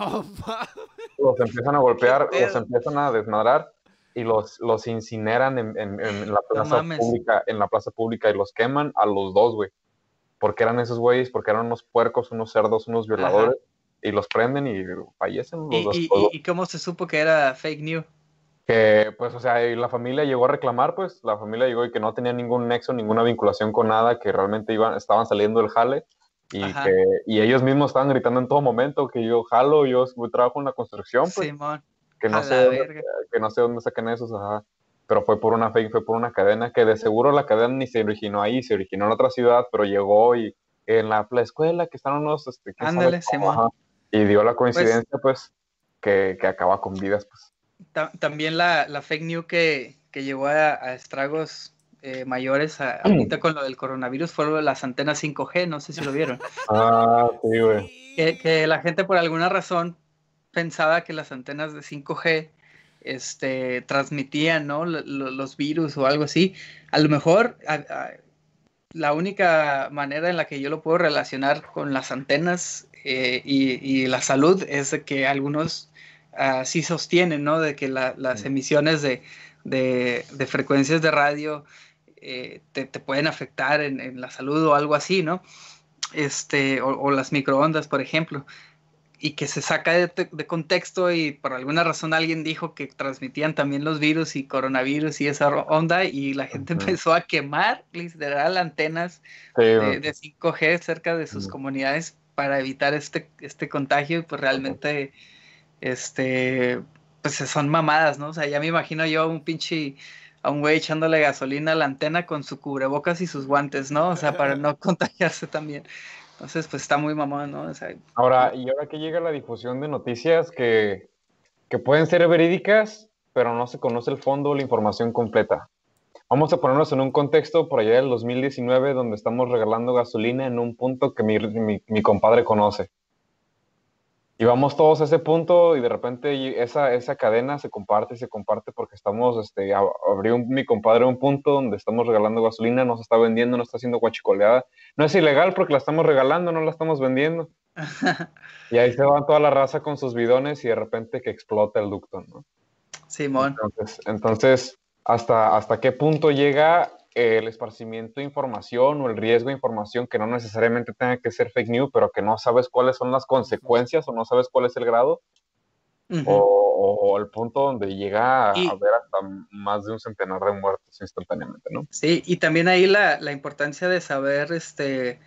los 1.19 1.39
empiezan 1.39 1.75
a 1.75 1.77
golpear, 1.77 2.27
los 2.31 2.55
empiezan 2.55 2.97
a 2.97 3.11
desmadrar 3.11 3.71
y 4.15 4.23
los, 4.23 4.59
los 4.61 4.87
incineran 4.87 5.59
en, 5.59 5.77
en, 5.77 6.33
la 6.33 6.39
plaza 6.49 6.81
pública, 6.97 7.43
en 7.45 7.59
la 7.59 7.67
plaza 7.67 7.91
pública 7.91 8.31
y 8.31 8.33
los 8.33 8.51
queman 8.51 8.91
a 8.95 9.05
los 9.05 9.35
dos, 9.35 9.53
güey. 9.53 9.69
Porque 10.39 10.63
eran 10.63 10.79
esos 10.79 10.97
güeyes, 10.97 11.29
porque 11.29 11.51
eran 11.51 11.67
unos 11.67 11.83
puercos, 11.83 12.31
unos 12.31 12.51
cerdos, 12.51 12.87
unos 12.87 13.07
violadores, 13.07 13.57
y 14.01 14.11
los 14.11 14.27
prenden 14.27 14.65
y 14.65 14.83
fallecen 15.19 15.69
los 15.69 15.95
¿Y, 15.95 16.07
dos. 16.07 16.31
Y, 16.31 16.37
¿Y 16.37 16.41
cómo 16.41 16.65
se 16.65 16.79
supo 16.79 17.05
que 17.05 17.19
era 17.19 17.53
fake 17.53 17.81
news? 17.81 18.05
Que 18.65 19.13
pues, 19.17 19.33
o 19.33 19.39
sea, 19.39 19.59
la 19.75 19.89
familia 19.89 20.23
llegó 20.23 20.45
a 20.45 20.49
reclamar, 20.49 20.95
pues, 20.95 21.21
la 21.23 21.37
familia 21.37 21.67
llegó 21.67 21.85
y 21.85 21.91
que 21.91 21.99
no 21.99 22.13
tenía 22.13 22.33
ningún 22.33 22.67
nexo, 22.67 22.93
ninguna 22.93 23.23
vinculación 23.23 23.71
con 23.71 23.87
nada, 23.87 24.19
que 24.19 24.31
realmente 24.31 24.73
iban, 24.73 24.95
estaban 24.95 25.25
saliendo 25.25 25.59
del 25.59 25.69
jale 25.69 26.05
y 26.51 26.61
que 26.73 27.05
y 27.25 27.39
ellos 27.39 27.63
mismos 27.63 27.91
estaban 27.91 28.09
gritando 28.09 28.39
en 28.39 28.47
todo 28.47 28.61
momento 28.61 29.07
que 29.07 29.25
yo 29.25 29.43
jalo, 29.43 29.85
yo 29.85 30.05
trabajo 30.31 30.59
en 30.59 30.65
la 30.65 30.73
construcción, 30.73 31.25
pues, 31.33 31.53
que 32.19 32.29
no 32.29 32.43
sé, 32.43 32.65
dónde, 32.65 33.03
que 33.31 33.39
no 33.39 33.49
sé 33.49 33.61
dónde 33.61 33.81
sacan 33.81 34.09
esos, 34.09 34.31
ajá. 34.31 34.63
Pero 35.07 35.23
fue 35.23 35.39
por 35.39 35.53
una 35.53 35.71
fake, 35.71 35.91
fue 35.91 36.05
por 36.05 36.15
una 36.15 36.31
cadena 36.31 36.71
que 36.71 36.85
de 36.85 36.95
seguro 36.95 37.31
la 37.31 37.45
cadena 37.45 37.73
ni 37.73 37.87
se 37.87 38.01
originó 38.01 38.41
ahí, 38.41 38.61
se 38.63 38.75
originó 38.75 39.05
en 39.05 39.11
otra 39.11 39.29
ciudad, 39.29 39.65
pero 39.71 39.85
llegó 39.85 40.35
y 40.35 40.55
en 40.85 41.09
la, 41.09 41.27
escuela 41.41 41.87
que 41.87 41.97
están 41.97 42.17
unos, 42.17 42.47
este, 42.47 42.73
Ándale, 42.77 43.21
y 44.11 44.23
dio 44.25 44.43
la 44.43 44.55
pues 44.55 44.75
coincidencia, 44.75 45.19
pues, 45.21 45.51
que, 45.99 46.37
que 46.39 46.47
acaba 46.47 46.79
con 46.79 46.93
vidas, 46.93 47.25
pues 47.25 47.53
también 48.19 48.57
la, 48.57 48.87
la, 48.87 49.01
fake 49.01 49.23
news 49.23 49.45
que, 49.45 49.97
que 50.11 50.23
llevó 50.23 50.47
a, 50.47 50.93
estragos 50.93 51.73
eh, 52.01 52.25
mayores 52.25 52.81
a, 52.81 52.97
ahorita 52.97 53.39
con 53.39 53.53
lo 53.53 53.63
del 53.63 53.77
coronavirus 53.77 54.31
fueron 54.31 54.63
las 54.65 54.83
antenas 54.83 55.23
5G, 55.23 55.67
no 55.67 55.79
sé 55.79 55.93
si 55.93 56.01
lo 56.01 56.11
vieron. 56.11 56.39
ah, 56.69 57.29
sí, 57.41 57.59
güey. 57.59 58.15
Que, 58.15 58.37
que, 58.37 58.67
la 58.67 58.81
gente 58.81 59.03
por 59.03 59.17
alguna 59.17 59.49
razón 59.49 59.97
pensaba 60.51 61.03
que 61.03 61.13
las 61.13 61.31
antenas 61.31 61.73
de 61.73 61.79
5G 61.79 62.49
este, 63.01 63.81
transmitían 63.81 64.67
¿no? 64.67 64.85
los 64.85 65.57
virus 65.57 65.97
o 65.97 66.05
algo 66.05 66.23
así. 66.23 66.53
A 66.91 66.99
lo 66.99 67.09
mejor 67.09 67.57
la 68.93 69.13
única 69.13 69.89
manera 69.91 70.29
en 70.29 70.37
la 70.37 70.45
que 70.45 70.59
yo 70.59 70.69
lo 70.69 70.81
puedo 70.81 70.97
relacionar 70.97 71.63
con 71.63 71.93
las 71.93 72.11
antenas 72.11 72.87
eh, 73.03 73.41
y, 73.43 73.79
y, 73.81 74.07
la 74.07 74.21
salud 74.21 74.63
es 74.67 74.93
que 75.05 75.25
algunos 75.25 75.90
así 76.33 76.83
sostienen, 76.83 77.43
¿no? 77.43 77.59
De 77.59 77.75
que 77.75 77.87
las 77.87 78.45
emisiones 78.45 79.01
de, 79.01 80.25
frecuencias 80.47 81.01
de 81.01 81.11
radio 81.11 81.65
eh, 82.17 82.61
te, 82.71 82.85
pueden 82.85 83.27
afectar 83.27 83.81
en, 83.81 84.19
la 84.19 84.29
salud 84.29 84.65
o 84.65 84.75
algo 84.75 84.95
así, 84.95 85.23
¿no? 85.23 85.41
este, 86.13 86.81
o, 86.81 87.11
las 87.11 87.31
microondas, 87.31 87.87
por 87.87 88.01
ejemplo, 88.01 88.45
y 89.19 89.31
que 89.33 89.47
se 89.47 89.61
saca 89.61 89.93
de, 89.93 90.47
contexto 90.47 91.11
y 91.11 91.31
por 91.31 91.53
alguna 91.53 91.83
razón 91.83 92.13
alguien 92.13 92.43
dijo 92.43 92.73
que 92.73 92.87
transmitían 92.87 93.53
también 93.53 93.83
los 93.83 93.99
virus 93.99 94.35
y 94.35 94.45
coronavirus 94.45 95.21
y 95.21 95.27
esa 95.27 95.49
onda 95.49 96.05
y 96.05 96.33
la 96.33 96.47
gente 96.47 96.73
empezó 96.73 97.13
a 97.13 97.21
quemar 97.21 97.85
literal 97.91 98.57
antenas 98.57 99.21
de, 99.55 100.01
5G 100.01 100.79
cerca 100.81 101.15
de 101.15 101.27
sus 101.27 101.47
comunidades 101.47 102.17
para 102.33 102.59
evitar 102.59 102.95
este, 102.95 103.29
este 103.41 103.69
contagio 103.69 104.19
y 104.19 104.21
pues 104.23 104.41
realmente 104.41 105.13
este 105.81 106.81
pues 107.21 107.35
son 107.35 107.69
mamadas, 107.69 108.17
¿no? 108.17 108.29
O 108.29 108.33
sea, 108.33 108.47
ya 108.47 108.59
me 108.59 108.67
imagino 108.67 109.05
yo 109.05 109.27
un 109.27 109.43
pinche 109.43 109.95
a 110.43 110.49
un 110.49 110.61
güey 110.61 110.77
echándole 110.77 111.19
gasolina 111.19 111.73
a 111.73 111.75
la 111.75 111.85
antena 111.85 112.25
con 112.25 112.43
su 112.43 112.59
cubrebocas 112.59 113.21
y 113.21 113.27
sus 113.27 113.45
guantes, 113.45 113.91
¿no? 113.91 114.09
O 114.09 114.15
sea, 114.15 114.37
para 114.37 114.55
no 114.55 114.77
contagiarse 114.77 115.47
también. 115.47 115.83
Entonces, 116.33 116.67
pues 116.67 116.81
está 116.81 116.97
muy 116.97 117.13
mamón, 117.13 117.51
¿no? 117.51 117.71
ahora, 118.15 118.55
y 118.55 118.67
ahora 118.67 118.87
que 118.87 118.97
llega 118.97 119.19
la 119.19 119.29
difusión 119.29 119.79
de 119.79 119.87
noticias 119.87 120.49
que, 120.49 121.09
que 121.69 121.77
pueden 121.77 122.07
ser 122.07 122.27
verídicas, 122.27 123.09
pero 123.33 123.53
no 123.53 123.67
se 123.67 123.79
conoce 123.79 124.09
el 124.09 124.17
fondo 124.17 124.49
o 124.49 124.55
la 124.55 124.63
información 124.63 125.13
completa. 125.13 125.69
Vamos 126.27 126.51
a 126.53 126.57
ponernos 126.57 126.91
en 126.93 127.01
un 127.01 127.11
contexto 127.11 127.69
por 127.69 127.79
allá 127.79 127.91
del 127.91 128.09
2019 128.09 128.93
donde 128.93 129.15
estamos 129.15 129.49
regalando 129.49 129.93
gasolina 129.93 130.47
en 130.47 130.57
un 130.57 130.75
punto 130.75 131.13
que 131.13 131.21
mi, 131.21 131.37
mi, 131.37 131.83
mi 131.85 132.01
compadre 132.01 132.43
conoce. 132.43 132.89
Y 134.41 134.45
vamos 134.45 134.75
todos 134.75 134.99
a 135.01 135.03
ese 135.03 135.19
punto 135.19 135.77
y 135.77 135.81
de 135.81 135.87
repente 135.87 136.63
esa, 136.63 136.95
esa 136.95 137.15
cadena 137.15 137.59
se 137.59 137.69
comparte 137.69 138.15
y 138.15 138.17
se 138.17 138.27
comparte 138.27 138.71
porque 138.71 138.95
estamos, 138.95 139.37
este, 139.37 139.71
abrió 139.71 140.39
mi 140.39 140.65
compadre 140.65 141.05
un 141.05 141.19
punto 141.19 141.51
donde 141.51 141.77
estamos 141.77 142.07
regalando 142.07 142.41
gasolina, 142.41 142.83
no 142.83 142.95
se 142.97 143.03
está 143.03 143.17
vendiendo, 143.17 143.55
no 143.55 143.61
está 143.61 143.77
haciendo 143.77 143.99
guachicoleada. 143.99 144.65
No 144.97 145.05
es 145.05 145.13
ilegal 145.13 145.53
porque 145.53 145.73
la 145.73 145.77
estamos 145.77 146.07
regalando, 146.07 146.51
no 146.51 146.61
la 146.61 146.71
estamos 146.71 146.99
vendiendo. 146.99 147.49
y 148.71 148.79
ahí 148.79 148.91
se 148.93 149.03
van 149.03 149.27
toda 149.27 149.39
la 149.39 149.51
raza 149.51 149.83
con 149.83 149.99
sus 149.99 150.15
bidones 150.15 150.65
y 150.65 150.69
de 150.69 150.75
repente 150.75 151.21
que 151.21 151.29
explota 151.29 151.79
el 151.79 151.91
ducto, 151.91 152.21
¿no? 152.21 152.43
Simón. 153.05 153.55
Entonces, 153.61 153.99
entonces 154.07 154.79
hasta, 155.05 155.55
hasta 155.55 155.79
qué 155.79 155.91
punto 155.91 156.31
llega 156.31 156.91
el 157.13 157.47
esparcimiento 157.47 158.21
de 158.21 158.25
información 158.25 159.01
o 159.01 159.09
el 159.09 159.17
riesgo 159.17 159.47
de 159.47 159.55
información 159.55 160.07
que 160.07 160.17
no 160.17 160.27
necesariamente 160.27 160.93
tenga 160.93 161.17
que 161.17 161.31
ser 161.31 161.51
fake 161.51 161.69
news, 161.69 161.89
pero 161.93 162.09
que 162.09 162.21
no 162.21 162.37
sabes 162.37 162.69
cuáles 162.69 162.97
son 162.97 163.11
las 163.11 163.25
consecuencias 163.25 164.07
o 164.07 164.13
no 164.13 164.23
sabes 164.23 164.47
cuál 164.49 164.65
es 164.65 164.77
el 164.77 164.85
grado, 164.85 165.21
o, 166.25 167.17
el 167.17 167.27
punto 167.27 167.61
donde 167.61 167.95
llega 167.95 168.47
a 168.47 168.51
haber 168.51 168.93
hasta 168.93 169.17
más 169.51 169.85
de 169.85 169.93
un 169.93 169.99
centenar 169.99 170.41
de 170.41 170.53
muertos 170.53 170.99
instantáneamente, 170.99 171.69
¿no? 171.71 171.87
Sí, 171.89 172.23
y 172.25 172.37
también 172.37 172.67
ahí 172.67 172.87
la, 172.87 173.31
importancia 173.31 173.87
de 173.87 174.01
saber 174.01 174.51
este 174.51 175.19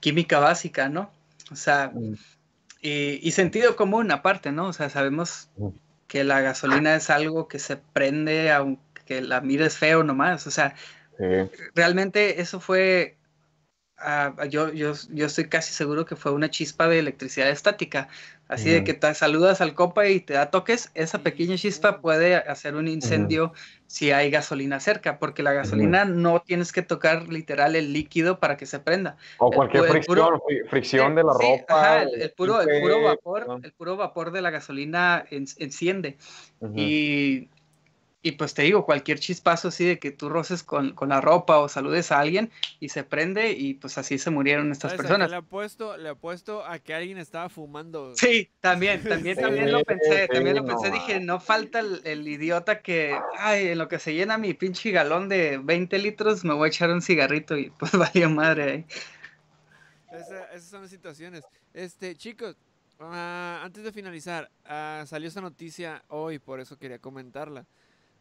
química 0.00 0.38
básica, 0.38 0.88
¿no? 0.88 1.10
O 1.52 1.56
sea, 1.56 1.92
mm. 1.94 2.14
y, 2.82 3.30
sentido 3.32 3.76
común 3.76 4.10
aparte, 4.10 4.50
¿no? 4.52 4.68
O 4.68 4.72
sea, 4.72 4.88
sabemos 4.88 5.50
que 6.06 6.24
la 6.24 6.40
gasolina 6.40 6.94
es 6.94 7.10
algo 7.10 7.48
que 7.48 7.58
se 7.58 7.76
prende 7.76 8.50
aunque 8.50 8.87
que 9.08 9.22
la 9.22 9.40
mires 9.40 9.78
feo 9.78 10.04
nomás. 10.04 10.46
O 10.46 10.50
sea, 10.50 10.74
realmente 11.74 12.42
eso 12.42 12.60
fue, 12.60 13.16
ah, 13.96 14.34
yo, 14.50 14.70
yo, 14.72 14.92
yo 15.10 15.26
estoy 15.26 15.48
casi 15.48 15.72
seguro 15.72 16.04
que 16.04 16.14
fue 16.14 16.32
una 16.32 16.50
chispa 16.50 16.88
de 16.88 16.98
electricidad 16.98 17.48
estática. 17.48 18.08
Así 18.48 18.70
de 18.70 18.82
que 18.82 18.94
te 18.94 19.12
saludas 19.12 19.60
al 19.60 19.74
copa 19.74 20.08
y 20.08 20.20
te 20.20 20.32
da 20.32 20.50
toques, 20.50 20.90
esa 20.94 21.18
pequeña 21.18 21.56
chispa 21.56 22.00
puede 22.00 22.34
hacer 22.34 22.76
un 22.76 22.88
incendio 22.88 23.52
si 23.86 24.10
hay 24.10 24.30
gasolina 24.30 24.80
cerca, 24.80 25.18
porque 25.18 25.42
la 25.42 25.52
gasolina 25.52 26.06
no 26.06 26.40
tienes 26.40 26.72
que 26.72 26.80
tocar 26.80 27.28
literal 27.28 27.76
el 27.76 27.92
líquido 27.92 28.40
para 28.40 28.56
que 28.56 28.64
se 28.64 28.78
prenda. 28.78 29.18
O 29.36 29.50
cualquier 29.50 29.84
fricción, 29.84 30.40
fricción 30.70 31.14
de 31.14 31.24
la 31.24 31.32
ropa. 31.34 32.02
el, 32.04 32.30
puro, 32.30 32.62
el, 32.62 32.80
puro, 32.80 33.02
vapor, 33.02 33.60
el 33.62 33.72
puro 33.72 33.98
vapor 33.98 34.30
de 34.30 34.40
la 34.40 34.48
gasolina 34.48 35.26
enciende. 35.30 36.16
Y 36.74 37.50
y 38.20 38.32
pues 38.32 38.52
te 38.52 38.62
digo, 38.62 38.84
cualquier 38.84 39.20
chispazo 39.20 39.68
así 39.68 39.84
de 39.84 39.98
que 40.00 40.10
tú 40.10 40.28
roces 40.28 40.64
con, 40.64 40.94
la 41.06 41.20
ropa 41.20 41.58
o 41.58 41.68
saludes 41.68 42.10
a 42.10 42.18
alguien 42.18 42.50
y 42.80 42.88
se 42.88 43.04
prende 43.04 43.52
y 43.52 43.74
pues 43.74 43.96
así 43.96 44.18
se 44.18 44.30
murieron 44.30 44.72
estas 44.72 44.94
personas. 44.94 45.30
Le 45.30 45.36
apuesto, 45.36 45.96
le 45.96 46.08
apuesto 46.08 46.64
a 46.66 46.80
que 46.80 46.94
alguien 46.94 47.18
estaba 47.18 47.48
fumando. 47.48 48.14
Sí, 48.16 48.50
también, 48.60 49.04
también, 49.04 49.36
también 49.36 49.70
lo 49.70 49.84
pensé, 49.84 50.26
también 50.26 50.56
lo 50.56 50.64
pensé, 50.64 50.90
dije, 50.90 51.20
no 51.20 51.38
falta 51.38 51.78
el, 51.78 52.26
idiota 52.26 52.80
que, 52.80 53.16
ay, 53.38 53.68
en 53.68 53.78
lo 53.78 53.86
que 53.86 54.00
se 54.00 54.12
llena 54.14 54.36
mi 54.36 54.52
pinche 54.52 54.90
galón 54.90 55.28
de 55.28 55.58
20 55.58 55.98
litros 55.98 56.44
me 56.44 56.54
voy 56.54 56.66
a 56.66 56.68
echar 56.68 56.90
un 56.90 57.02
cigarrito 57.02 57.56
y 57.56 57.70
pues 57.70 57.92
vaya 57.98 58.28
madre 58.28 58.62
ahí. 58.64 58.86
esas 60.52 60.68
son 60.68 60.82
las 60.82 60.90
situaciones. 60.90 61.44
Este, 61.72 62.16
chicos, 62.16 62.56
ah, 62.98 63.60
antes 63.62 63.84
de 63.84 63.92
finalizar, 63.92 64.50
ah, 64.64 65.04
salió 65.06 65.28
esa 65.28 65.40
noticia 65.40 66.02
hoy, 66.08 66.40
por 66.40 66.58
eso 66.58 66.76
quería 66.76 66.98
comentarla. 66.98 67.64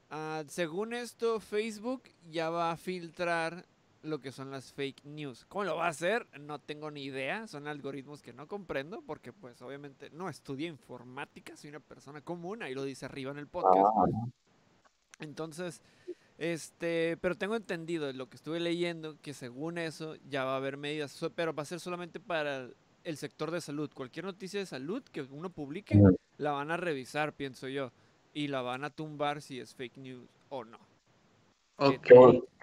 Ah, 0.10 0.44
según 0.48 0.94
esto, 0.94 1.40
Facebook 1.40 2.04
ya 2.30 2.50
va 2.50 2.72
a 2.72 2.78
filtrar 2.78 3.66
lo 4.04 4.20
que 4.20 4.32
son 4.32 4.52
las 4.52 4.72
fake 4.72 5.04
news. 5.04 5.46
¿Cómo 5.46 5.66
lo 5.66 5.76
va 5.76 5.88
a 5.88 5.90
hacer? 5.90 6.28
No 6.40 6.60
tengo 6.60 6.90
ni 6.92 7.04
idea. 7.04 7.48
Son 7.48 7.68
algoritmos 7.68 8.22
que 8.22 8.34
no 8.34 8.48
comprendo 8.48 9.02
porque 9.02 9.34
pues 9.34 9.62
obviamente 9.62 10.10
no 10.12 10.30
estudié 10.30 10.68
informática, 10.68 11.58
soy 11.58 11.72
una 11.72 11.80
persona 11.80 12.22
común, 12.22 12.64
ahí 12.64 12.74
lo 12.74 12.84
dice 12.84 13.06
arriba 13.06 13.32
en 13.32 13.38
el 13.38 13.48
podcast. 13.48 13.76
Ah. 13.78 14.30
Entonces, 15.20 15.82
este, 16.38 17.18
pero 17.18 17.36
tengo 17.36 17.56
entendido 17.56 18.12
lo 18.14 18.30
que 18.30 18.38
estuve 18.38 18.60
leyendo 18.60 19.20
que 19.22 19.34
según 19.34 19.78
eso 19.78 20.16
ya 20.30 20.46
va 20.46 20.54
a 20.54 20.58
haber 20.58 20.78
medidas, 20.78 21.20
pero 21.36 21.54
va 21.54 21.64
a 21.64 21.66
ser 21.66 21.80
solamente 21.80 22.20
para 22.20 22.70
el 23.04 23.18
sector 23.18 23.52
de 23.52 23.62
salud. 23.62 23.92
Cualquier 23.94 24.26
noticia 24.26 24.60
de 24.60 24.66
salud 24.66 25.04
que 25.04 25.22
uno 25.24 25.50
publique 25.50 26.00
la 26.38 26.52
van 26.52 26.72
a 26.72 26.78
revisar, 26.78 27.34
pienso 27.34 27.68
yo 27.68 27.92
y 28.34 28.48
la 28.48 28.62
van 28.62 28.84
a 28.84 28.90
tumbar 28.90 29.42
si 29.42 29.60
es 29.60 29.74
fake 29.76 29.98
news 29.98 30.28
o 30.50 30.64
no. 30.64 30.78
Okay. 31.80 32.00
Qué, 32.00 32.14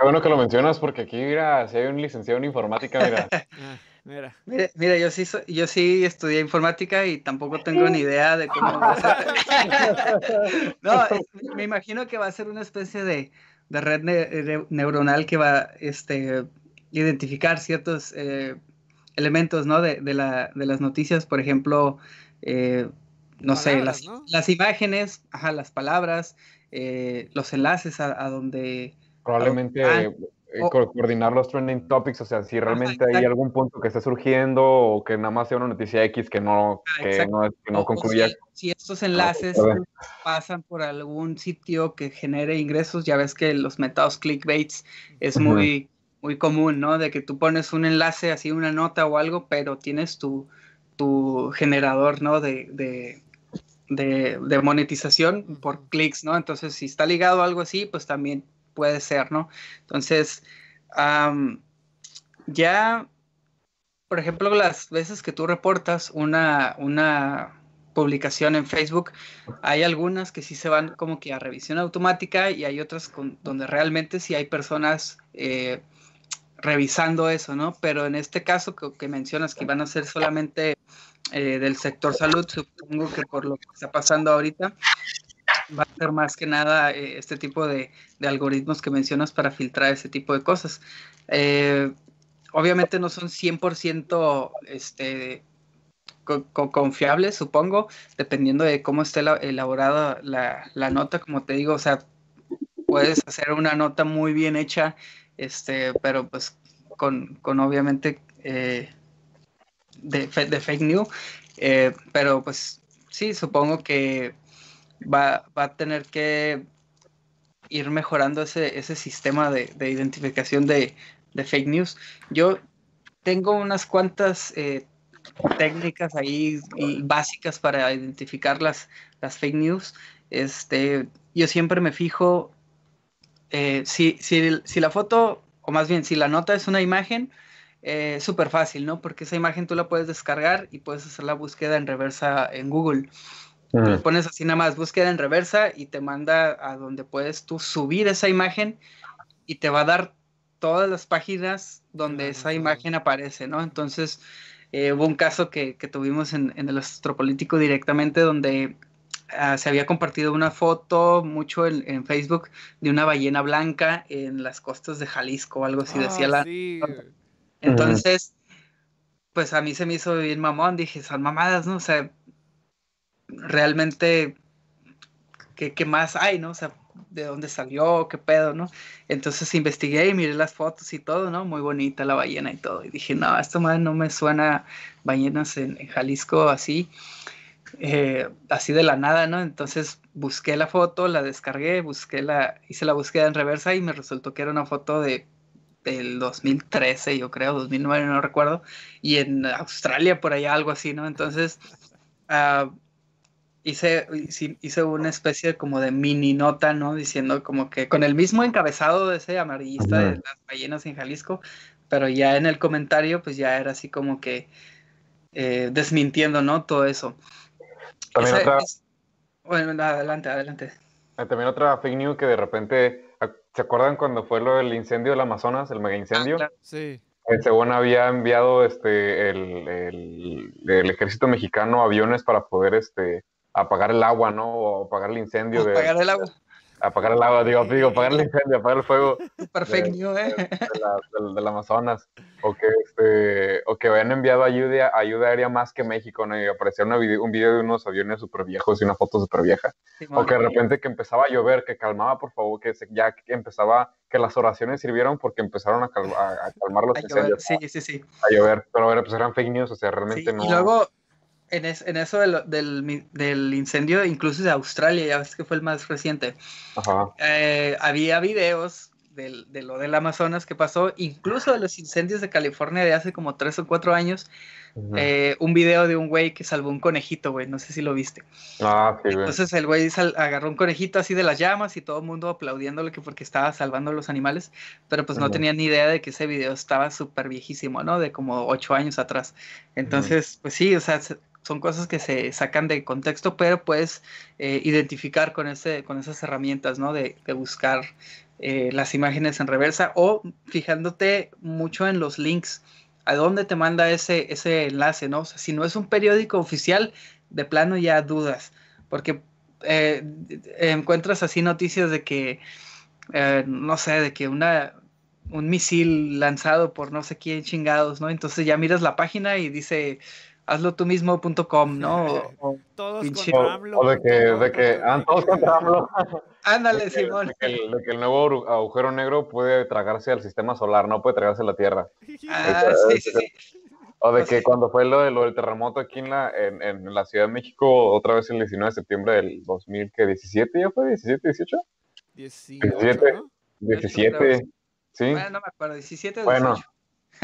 bueno, 0.03 0.21
que 0.21 0.29
lo 0.29 0.37
mencionas 0.37 0.81
porque 0.81 1.03
aquí, 1.03 1.17
mira, 1.17 1.69
si 1.69 1.77
hay 1.77 1.87
un 1.87 2.03
licenciado 2.03 2.39
en 2.39 2.45
informática, 2.45 3.01
mira. 3.05 3.29
Ah, 3.53 3.79
mira. 4.05 4.37
mira. 4.45 4.99
yo 4.99 5.11
sí 5.11 5.25
yo 5.47 5.67
sí 5.67 6.05
estudié 6.05 6.41
informática 6.41 7.07
y 7.07 7.17
tampoco 7.17 7.61
tengo 7.61 7.89
ni 7.89 8.01
idea 8.01 8.37
de 8.37 8.49
cómo 8.49 8.79
va 8.79 8.93
a 8.93 9.01
ser. 9.01 10.77
no, 10.83 11.05
me 11.55 11.63
imagino 11.63 12.07
que 12.07 12.19
va 12.19 12.27
a 12.27 12.33
ser 12.33 12.49
una 12.49 12.61
especie 12.61 13.03
de, 13.05 13.31
red 13.71 14.03
neuronal 14.69 15.25
que 15.25 15.39
va 15.39 15.59
a 15.59 15.71
este, 15.81 16.45
identificar 16.91 17.59
ciertos 17.59 18.13
eh, 18.15 18.57
elementos 19.17 19.65
¿no? 19.65 19.81
de, 19.81 20.01
de, 20.01 20.15
la, 20.15 20.51
de, 20.55 20.67
las 20.67 20.81
noticias, 20.81 21.25
por 21.25 21.41
ejemplo, 21.41 21.99
eh, 22.43 22.89
no 23.45 23.57
sé, 23.57 23.81
las, 23.81 24.03
las, 24.29 24.49
imágenes, 24.49 25.23
ajá, 25.31 25.53
las 25.53 25.71
palabras, 25.71 26.37
eh, 26.71 27.29
los 27.35 27.53
enlaces 27.53 28.01
a, 28.01 28.29
donde... 28.31 28.95
Probablemente 29.25 29.83
eh, 30.55 30.61
coordinar 30.71 31.33
los 31.33 31.49
trending 31.49 31.89
topics, 31.89 32.21
o 32.21 32.25
sea, 32.25 32.45
si 32.45 32.61
realmente 32.61 33.05
hay 33.13 33.25
algún 33.25 33.51
punto 33.53 33.81
que 33.81 33.89
esté 33.89 34.01
surgiendo 34.01 34.63
o 34.65 35.03
que 35.03 35.17
nada 35.17 35.33
más 35.33 35.49
sea 35.49 35.57
una 35.57 35.67
noticia 35.67 36.05
X 36.05 36.31
que 36.31 36.41
no, 36.41 36.83
ah, 36.87 37.03
que 37.03 37.27
no, 37.27 37.41
que 37.65 37.73
no 37.73 37.85
concluya. 37.85 38.29
Si, 38.53 38.71
estos 38.71 39.03
enlaces 39.03 39.59
pasan 40.23 40.63
por 40.63 40.83
algún 40.83 41.39
sitio 41.39 41.95
que 41.97 42.11
genere 42.11 42.57
ingresos, 42.59 43.05
ya 43.05 43.17
ves 43.17 43.35
que 43.35 43.53
los 43.53 43.81
metados 43.81 44.17
clickbaits 44.19 44.85
es 45.19 45.41
muy, 45.41 45.89
muy 46.23 46.39
común, 46.39 46.79
¿no? 46.79 46.99
De 46.99 47.11
que 47.11 47.21
tú 47.21 47.37
pones 47.37 47.73
un 47.73 47.85
enlace, 47.85 48.31
así 48.31 48.53
una 48.53 48.71
nota 48.71 49.07
o 49.07 49.19
algo, 49.19 49.49
pero 49.49 49.79
tienes 49.79 50.19
tu, 50.19 50.47
tu 50.95 51.51
generador, 51.53 52.23
¿no? 52.23 52.41
de, 52.41 52.69
de, 52.71 53.24
monetización 54.63 55.57
por 55.57 55.89
clics, 55.89 56.25
¿no? 56.25 56.37
Entonces, 56.37 56.75
si 56.75 56.87
está 56.87 57.07
ligado 57.07 57.43
a 57.43 57.45
algo 57.45 57.61
así, 57.61 57.87
pues 57.87 58.07
también 58.07 58.45
puede 58.75 59.01
ser, 59.01 59.33
¿no? 59.33 59.49
Entonces, 59.81 60.43
ya, 62.47 63.09
por 64.09 64.19
ejemplo, 64.19 64.55
las 64.55 64.91
veces 64.91 65.23
que 65.23 65.33
tú 65.33 65.47
reportas 65.47 66.11
una, 66.11 66.77
una 66.79 67.61
publicación 67.95 68.57
en 68.57 68.67
Facebook, 68.67 69.13
hay 69.63 69.83
algunas 69.83 70.33
que 70.33 70.43
sí 70.43 70.55
se 70.55 70.69
van 70.69 70.95
como 70.97 71.21
que 71.21 71.33
a 71.33 71.39
revisión 71.39 71.79
automática 71.79 72.51
y 72.51 72.65
hay 72.65 72.81
otras 72.81 73.09
con, 73.09 73.39
donde 73.43 73.67
realmente 73.67 74.21
sí 74.21 74.35
hay 74.35 74.47
personas 74.47 75.19
eh, 75.33 75.81
revisando 76.59 77.31
eso, 77.31 77.57
¿no? 77.57 77.75
Pero 77.81 78.05
en 78.07 78.15
este 78.15 78.43
caso 78.43 78.75
que, 78.75 78.93
que 78.93 79.09
mencionas 79.09 79.55
que 79.55 79.65
van 79.65 79.81
a 79.81 79.87
ser 79.87 80.05
solamente 80.07 80.77
eh, 81.33 81.59
del 81.59 81.77
sector 81.77 82.15
salud, 82.15 82.47
supongo 82.49 83.13
que 83.13 83.23
por 83.23 83.45
lo 83.45 83.57
que 83.57 83.67
está 83.73 83.91
pasando 83.91 84.31
ahorita, 84.33 84.75
va 85.77 85.83
a 85.85 85.99
ser 85.99 86.13
más 86.13 86.37
que 86.37 86.47
nada 86.47 86.91
eh, 86.93 87.19
este 87.19 87.37
tipo 87.37 87.67
de, 87.67 87.91
algoritmos 88.23 88.83
que 88.83 88.91
mencionas 88.91 89.33
para 89.33 89.51
filtrar 89.51 89.93
ese 89.93 90.09
tipo 90.09 90.35
de 90.35 90.43
cosas. 90.43 90.81
Eh, 91.29 91.93
obviamente 92.53 92.99
no 92.99 93.09
son 93.09 93.29
100% 93.29 94.51
este, 94.67 95.43
confiables, 96.53 97.35
supongo, 97.35 97.89
dependiendo 98.17 98.65
de 98.65 98.83
cómo 98.83 99.03
esté 99.03 99.21
elaborada 99.21 100.21
la, 100.23 100.71
la, 100.75 100.91
nota, 100.91 101.19
como 101.19 101.45
te 101.45 101.55
digo, 101.55 101.75
o 101.75 101.79
sea, 101.79 102.01
puedes 102.87 103.23
hacer 103.27 103.53
una 103.53 103.75
nota 103.75 104.05
muy 104.05 104.33
bien 104.33 104.57
hecha, 104.57 104.97
este, 105.37 105.93
pero 106.01 106.29
pues 106.29 106.57
con, 106.97 107.35
con 107.43 107.61
obviamente 107.61 108.21
de, 110.05 110.27
de, 110.27 110.61
fake 110.61 110.83
news, 110.83 111.09
eh, 111.57 111.93
pero 112.13 112.43
pues 112.43 112.83
sí, 113.11 113.35
supongo 113.35 113.83
que 113.83 114.35
va, 115.03 115.45
va, 115.57 115.65
a 115.65 115.77
tener 115.77 116.05
que 116.07 116.65
ir 117.69 117.91
mejorando 117.91 118.43
ese, 118.43 118.79
ese 118.79 118.97
sistema 118.97 119.51
de, 119.51 119.67
de 119.77 119.91
identificación 119.91 120.67
de, 120.67 120.95
de, 121.33 121.45
fake 121.45 121.67
news. 121.67 121.97
Yo 122.31 122.59
tengo 123.23 123.53
unas 123.53 123.87
cuantas 123.87 124.53
eh, 124.57 124.87
técnicas 125.59 126.15
ahí 126.15 126.61
básicas 127.03 127.59
para 127.59 127.93
identificar 127.93 128.61
las, 128.61 128.89
las 129.21 129.39
fake 129.39 129.55
news. 129.55 129.95
Este, 130.31 131.09
yo 131.35 131.47
siempre 131.47 131.81
me 131.81 131.93
fijo 131.93 132.53
eh, 133.51 133.83
si, 133.87 134.19
si, 134.21 134.61
si, 134.65 134.81
la 134.81 134.91
foto, 134.91 135.43
o 135.63 135.73
más 135.73 135.89
bien 135.89 136.05
si 136.05 136.17
la 136.17 136.29
nota 136.29 136.55
es 136.55 136.67
una 136.67 136.81
imagen, 136.81 137.31
eh, 137.87 138.19
súper 138.19 138.49
fácil, 138.49 138.87
¿no? 138.87 139.03
Porque 139.03 139.25
esa 139.25 139.37
imagen 139.37 139.67
tú 139.67 139.75
la 139.75 139.89
puedes 139.89 140.07
descargar 140.07 140.69
y 140.71 140.79
puedes 140.79 141.05
hacer 141.05 141.27
la 141.27 141.35
búsqueda 141.35 141.77
en 141.77 141.87
reversa 141.87 142.49
en 142.51 142.71
Google. 142.71 143.11
Pones 144.03 144.27
así 144.27 144.45
nada 144.45 144.57
más 144.57 144.77
búsqueda 144.77 145.11
en 145.11 145.19
reversa 145.19 145.71
y 145.75 145.87
te 145.87 146.01
manda 146.01 146.57
a 146.61 146.77
donde 146.77 147.05
puedes 147.05 147.45
tú 147.45 147.59
subir 147.59 148.07
esa 148.09 148.29
imagen 148.29 148.79
y 149.47 149.57
te 149.57 149.69
va 149.69 149.81
a 149.81 149.85
dar 149.85 150.15
todas 150.61 150.89
las 150.89 151.05
páginas 151.07 151.83
donde 151.93 152.29
esa 152.29 152.55
imagen 152.55 152.95
aparece, 152.95 153.49
¿no? 153.49 153.61
Entonces, 153.61 154.21
eh, 154.73 154.93
hubo 154.93 155.07
un 155.07 155.17
caso 155.17 155.51
que, 155.51 155.77
que 155.77 155.89
tuvimos 155.89 156.33
en, 156.33 156.55
en, 156.57 156.69
el 156.69 156.79
astropolítico 156.79 157.59
directamente 157.59 158.21
donde 158.21 158.77
uh, 159.33 159.59
se 159.59 159.69
había 159.69 159.85
compartido 159.85 160.33
una 160.33 160.53
foto 160.53 161.23
mucho 161.23 161.67
en, 161.67 161.85
en, 161.87 162.07
Facebook 162.07 162.49
de 162.81 162.91
una 162.91 163.05
ballena 163.05 163.43
blanca 163.43 164.07
en 164.09 164.43
las 164.43 164.61
costas 164.61 165.01
de 165.01 165.07
Jalisco 165.07 165.61
o 165.61 165.65
algo 165.67 165.83
así, 165.83 165.99
decía 165.99 166.29
la... 166.29 166.45
Sí. 166.45 166.81
Entonces, 167.65 168.35
pues 169.33 169.53
a 169.53 169.63
mí 169.63 169.75
se 169.75 169.87
me 169.87 169.95
hizo 169.95 170.17
bien 170.17 170.41
mamón, 170.41 170.77
dije, 170.77 171.03
son 171.03 171.23
mamadas, 171.23 171.67
¿no? 171.67 171.77
O 171.77 171.81
sea, 171.81 172.11
realmente, 173.29 174.37
¿qué, 175.57 175.75
qué 175.75 175.85
más 175.85 176.17
hay, 176.17 176.39
no? 176.39 176.51
O 176.51 176.55
sea, 176.55 176.73
de 177.11 177.25
dónde 177.25 177.49
salió, 177.49 178.09
qué 178.09 178.19
pedo, 178.19 178.55
¿no? 178.55 178.71
Entonces 179.09 179.55
investigué 179.55 180.09
y 180.09 180.15
miré 180.15 180.35
las 180.35 180.53
fotos 180.53 180.93
y 180.93 180.99
todo, 180.99 181.31
¿no? 181.31 181.45
Muy 181.45 181.61
bonita 181.61 182.05
la 182.05 182.15
ballena 182.15 182.53
y 182.53 182.57
todo. 182.57 182.85
Y 182.85 182.91
dije, 182.91 183.15
no, 183.15 183.39
esto 183.39 183.61
más 183.61 183.79
no 183.79 183.95
me 183.95 184.11
suena 184.11 184.65
ballenas 185.05 185.57
en, 185.57 185.77
en 185.81 185.89
Jalisco 185.89 186.49
así, 186.49 186.89
eh, 187.81 188.29
así 188.49 188.73
de 188.73 188.83
la 188.83 188.97
nada, 188.97 189.27
¿no? 189.27 189.41
Entonces 189.41 190.01
busqué 190.13 190.57
la 190.57 190.67
foto, 190.67 191.09
la 191.09 191.23
descargué, 191.23 191.81
busqué 191.81 192.23
la, 192.23 192.61
hice 192.69 192.85
la 192.85 192.93
búsqueda 192.93 193.27
en 193.27 193.35
reversa 193.35 193.75
y 193.75 193.81
me 193.81 193.93
resultó 193.93 194.35
que 194.35 194.43
era 194.43 194.51
una 194.51 194.67
foto 194.67 195.01
de 195.01 195.27
del 195.85 196.19
2013, 196.19 197.19
yo 197.19 197.31
creo, 197.31 197.53
2009, 197.53 198.07
no 198.07 198.21
recuerdo, 198.21 198.63
y 199.03 199.17
en 199.17 199.47
Australia 199.47 200.21
por 200.21 200.33
allá 200.33 200.55
algo 200.55 200.71
así, 200.71 200.95
¿no? 200.95 201.07
Entonces, 201.07 201.61
uh, 202.31 202.71
hice, 203.63 204.07
hice 204.61 204.83
una 204.83 205.09
especie 205.09 205.57
como 205.57 205.81
de 205.81 205.91
mini 205.91 206.35
nota, 206.35 206.73
¿no? 206.73 206.95
Diciendo 206.95 207.43
como 207.43 207.71
que 207.71 207.89
con 207.89 208.03
el 208.03 208.15
mismo 208.15 208.45
encabezado 208.45 209.09
de 209.09 209.19
ese 209.19 209.39
amarillista 209.39 209.99
de 209.99 210.11
las 210.17 210.37
ballenas 210.47 210.87
en 210.87 210.97
Jalisco, 210.97 211.41
pero 211.89 212.09
ya 212.09 212.37
en 212.37 212.47
el 212.47 212.59
comentario 212.59 213.23
pues 213.23 213.37
ya 213.37 213.59
era 213.59 213.73
así 213.73 213.89
como 213.89 214.21
que 214.21 214.49
eh, 215.33 215.71
desmintiendo, 215.73 216.43
¿no? 216.43 216.65
Todo 216.65 216.87
eso. 216.87 217.17
También 218.13 218.37
otra... 218.37 218.59
es... 218.59 218.83
Bueno, 219.43 219.83
adelante, 219.83 220.29
adelante. 220.29 220.73
Eh, 221.19 221.27
también 221.27 221.49
otra 221.49 221.77
fake 221.79 221.97
news 221.97 222.17
que 222.17 222.27
de 222.27 222.37
repente, 222.37 223.14
¿se 223.55 223.63
acuerdan 223.63 223.97
cuando 223.97 224.25
fue 224.25 224.41
lo 224.41 224.57
del 224.57 224.75
incendio 224.75 225.13
del 225.13 225.21
Amazonas, 225.21 225.71
el 225.71 225.81
mega 225.81 225.97
incendio? 225.97 226.35
Ah, 226.35 226.39
claro. 226.39 226.55
Sí. 226.61 227.01
El 227.27 227.43
según 227.43 227.73
había 227.73 228.09
enviado 228.09 228.65
este 228.65 229.31
el, 229.31 229.67
el, 229.67 230.55
el, 230.69 230.91
ejército 230.91 231.27
mexicano 231.27 231.83
aviones 231.83 232.23
para 232.23 232.45
poder 232.47 232.75
este 232.75 233.25
apagar 233.55 233.93
el 233.93 234.03
agua, 234.03 234.31
¿no? 234.31 234.53
O 234.53 234.85
apagar 234.85 235.11
el 235.11 235.19
incendio. 235.19 235.63
Apagar 235.63 235.97
de, 235.97 236.03
el 236.03 236.11
agua. 236.11 236.25
Apagar 236.85 237.13
el 237.13 237.23
agua, 237.23 237.45
digo, 237.45 237.65
digo, 237.65 237.89
apagar 237.89 238.13
el 238.13 238.21
incendio, 238.21 238.59
apagar 238.59 238.79
el 238.79 238.85
fuego. 238.85 239.17
Perfecto, 239.53 240.19
¿eh? 240.19 240.35
De, 240.37 240.45
de, 240.45 240.81
la, 240.81 241.35
del, 241.35 241.47
Amazonas. 241.47 242.11
O 242.43 242.55
que, 242.55 242.67
este, 242.85 243.63
o 243.65 243.77
que 243.77 243.89
habían 243.89 244.13
enviado 244.13 244.45
ayuda, 244.45 244.93
ayuda 244.95 245.29
aérea 245.29 245.49
más 245.49 245.73
que 245.73 245.83
México, 245.83 246.27
¿no? 246.27 246.39
Y 246.39 246.47
aparecía 246.47 246.85
una 246.85 246.99
video, 246.99 247.23
un 247.23 247.33
video 247.33 247.55
de 247.55 247.61
unos 247.61 247.87
aviones 247.87 248.21
súper 248.21 248.45
viejos 248.45 248.83
y 248.83 248.85
una 248.85 248.95
foto 248.95 249.19
súper 249.19 249.41
vieja. 249.41 249.73
Sí, 249.99 250.07
o 250.11 250.27
que 250.27 250.35
de 250.35 250.41
repente 250.41 250.79
que 250.79 250.89
empezaba 250.89 251.23
a 251.23 251.33
llover, 251.33 251.65
que 251.65 251.79
calmaba, 251.79 252.19
por 252.19 252.33
favor, 252.33 252.61
que 252.61 252.75
se, 252.75 252.87
ya 252.91 253.13
que 253.13 253.33
empezaba, 253.33 253.95
que 254.11 254.19
las 254.19 254.37
oraciones 254.37 254.83
sirvieron 254.83 255.17
porque 255.17 255.41
empezaron 255.41 255.83
a, 255.83 255.89
cal, 255.89 256.13
a, 256.13 256.49
a 256.49 256.53
calmar 256.61 256.85
los 256.85 256.99
a 256.99 257.01
incendios. 257.01 257.45
Llover, 257.49 257.71
sí, 257.71 257.81
sí, 257.81 257.81
sí. 257.81 258.05
A 258.23 258.35
llover, 258.35 258.67
pero 258.73 259.03
pues 259.03 259.15
eran 259.15 259.33
fake 259.33 259.51
news, 259.51 259.71
o 259.71 259.77
sea, 259.77 259.91
realmente 259.91 260.31
sí, 260.31 260.37
no. 260.37 260.45
Y 260.45 260.49
luego 260.51 260.87
en, 261.57 261.65
es, 261.65 261.83
en 261.83 261.97
eso 261.97 262.19
del, 262.19 262.43
del, 262.47 263.05
del, 263.13 263.55
incendio, 263.55 264.05
incluso 264.05 264.43
de 264.43 264.51
Australia, 264.51 265.07
ya 265.07 265.19
ves 265.19 265.37
que 265.37 265.45
fue 265.45 265.57
el 265.57 265.63
más 265.63 265.89
reciente, 265.89 266.35
eh, 267.19 267.77
había 267.81 268.21
videos 268.21 268.91
del, 269.15 269.47
de 269.53 269.63
lo 269.63 269.79
del 269.79 269.95
Amazonas 269.95 270.47
que 270.47 270.55
pasó, 270.55 270.93
incluso 270.97 271.53
de 271.53 271.61
los 271.61 271.79
incendios 271.79 272.21
de 272.21 272.29
California 272.29 272.85
de 272.85 272.93
hace 272.93 273.13
como 273.13 273.37
tres 273.37 273.59
o 273.59 273.67
cuatro 273.67 273.95
años, 273.95 274.29
uh 274.75 274.81
-huh. 274.81 274.99
eh, 274.99 275.37
un 275.39 275.55
video 275.55 275.87
de 275.87 275.97
un 275.97 276.09
güey 276.09 276.35
que 276.35 276.45
salvó 276.45 276.69
un 276.69 276.81
conejito, 276.81 277.33
güey, 277.33 277.47
no 277.47 277.59
sé 277.59 277.73
si 277.73 277.81
lo 277.83 277.95
viste. 277.95 278.25
Ah, 278.61 278.99
sí, 279.03 279.11
Entonces 279.11 279.53
el 279.53 279.67
güey 279.67 279.89
agarró 280.17 280.49
un 280.49 280.57
conejito 280.57 280.99
así 280.99 281.15
de 281.15 281.23
las 281.23 281.39
llamas 281.39 281.77
y 281.77 281.81
todo 281.81 281.99
el 281.99 282.05
mundo 282.05 282.29
aplaudiéndole 282.29 282.91
que 282.91 283.01
porque 283.01 283.25
estaba 283.25 283.53
salvando 283.53 283.91
a 283.91 283.95
los 283.95 284.09
animales, 284.09 284.51
pero 284.89 285.07
pues 285.07 285.17
uh 285.17 285.21
-huh. 285.21 285.25
no 285.25 285.31
tenía 285.31 285.53
ni 285.53 285.65
idea 285.65 285.87
de 285.87 286.01
que 286.01 286.11
ese 286.11 286.27
video 286.27 286.53
estaba 286.53 286.91
súper 286.91 287.29
viejísimo, 287.29 287.83
¿no? 287.85 287.99
De 287.99 288.11
como 288.11 288.47
ocho 288.47 288.75
años 288.75 288.99
atrás. 288.99 289.35
Entonces, 289.77 290.35
uh 290.35 290.39
-huh. 290.39 290.43
pues 290.43 290.55
sí, 290.55 290.75
o 290.75 290.81
sea, 290.81 291.01
son 291.45 291.61
cosas 291.61 291.87
que 291.87 291.99
se 291.99 292.33
sacan 292.33 292.69
de 292.69 292.85
contexto, 292.85 293.37
pero 293.37 293.65
puedes 293.65 294.03
eh, 294.39 294.61
identificar 294.65 295.33
con, 295.33 295.47
ese, 295.47 295.85
con 295.85 295.99
esas 295.99 296.23
herramientas, 296.23 296.79
¿no? 296.79 296.93
De, 296.93 297.17
de 297.27 297.33
buscar 297.35 297.85
eh, 298.39 298.71
las 298.73 298.95
imágenes 298.95 299.39
en 299.41 299.47
reversa 299.47 299.93
o 299.95 300.23
fijándote 300.47 301.31
mucho 301.41 301.87
en 301.87 302.01
los 302.01 302.19
links, 302.19 302.63
a 303.05 303.15
dónde 303.15 303.45
te 303.45 303.57
manda 303.57 303.91
ese, 303.91 304.33
ese 304.33 304.67
enlace, 304.67 305.09
¿no? 305.09 305.21
O 305.21 305.25
sea, 305.27 305.39
si 305.39 305.53
no 305.53 305.65
es 305.65 305.77
un 305.77 305.87
periódico 305.87 306.39
oficial, 306.39 306.93
de 307.29 307.45
plano 307.45 307.77
ya 307.77 308.01
dudas, 308.01 308.53
porque 308.89 309.21
eh, 309.63 310.03
encuentras 310.59 311.23
así 311.23 311.43
noticias 311.43 311.91
de 311.91 312.05
que, 312.05 312.41
no 313.47 313.77
sé, 313.77 314.01
de 314.01 314.13
que 314.15 314.29
una, 314.29 314.75
un 315.31 315.49
misil 315.51 316.21
lanzado 316.21 316.73
por 316.75 316.93
no 316.93 317.03
sé 317.03 317.19
quién 317.19 317.43
chingados, 317.43 318.01
¿no? 318.01 318.09
Entonces 318.09 318.47
ya 318.47 318.57
miras 318.57 318.83
la 318.83 318.97
página 318.97 319.37
y 319.37 319.49
dice 319.49 319.99
hazlo 320.47 320.75
tú 320.75 320.87
mismo.com, 320.87 321.79
¿no? 321.79 322.07
O, 322.07 322.35
o, 322.39 322.59
todos 322.75 323.03
pinche... 323.03 323.33
contra 323.33 323.55
AMLO. 323.55 323.79
O 323.79 323.89
de 323.89 324.01
que, 324.01 324.11
de 324.11 324.53
que 324.53 324.81
ah, 324.85 325.03
todos 325.07 325.25
contra 325.27 325.57
AMLO. 325.57 325.89
Ándale, 326.45 326.85
de 326.85 326.91
que, 326.91 327.01
Simón. 327.01 327.29
De 327.29 327.35
que, 327.39 327.47
el, 327.47 327.71
de 327.71 327.83
que, 327.83 327.91
el, 327.93 328.01
nuevo 328.01 328.49
agujero 328.49 328.93
negro 328.93 329.29
puede 329.29 329.65
tragarse 329.65 330.13
al 330.13 330.23
sistema 330.23 330.55
solar, 330.57 330.89
no 330.89 331.03
puede 331.03 331.17
tragarse 331.17 331.45
la 331.45 331.57
Tierra. 331.57 331.89
Ah, 332.29 332.73
sí, 332.89 333.01
sí, 333.01 333.11
sí. 333.13 333.61
O 334.07 334.13
de 334.13 334.25
que 334.25 334.43
cuando 334.43 334.69
fue 334.69 334.85
lo, 334.85 335.01
de, 335.01 335.11
lo 335.11 335.23
del 335.23 335.35
terremoto 335.35 335.81
aquí 335.81 336.01
en 336.01 336.11
la, 336.11 336.31
en, 336.31 336.61
en, 336.61 336.93
la 336.93 337.07
Ciudad 337.07 337.27
de 337.27 337.33
México, 337.33 337.91
otra 337.91 338.15
vez 338.15 338.29
el 338.29 338.37
19 338.37 338.67
de 338.67 338.75
septiembre 338.75 339.15
del 339.15 339.43
2017, 339.45 340.61
¿ya 340.61 340.71
fue? 340.71 340.93
¿17, 340.93 341.21
18? 341.23 341.57
18, 342.13 342.79
17, 342.81 343.13
¿no? 343.15 343.31
17, 343.61 344.47
sí. 344.93 345.11
Bueno, 345.11 345.31
no 345.31 345.41
me 345.41 345.47
acuerdo, 345.47 345.75
17 345.75 346.21
o 346.21 346.23
18. 346.25 346.25
Bueno, 346.25 346.63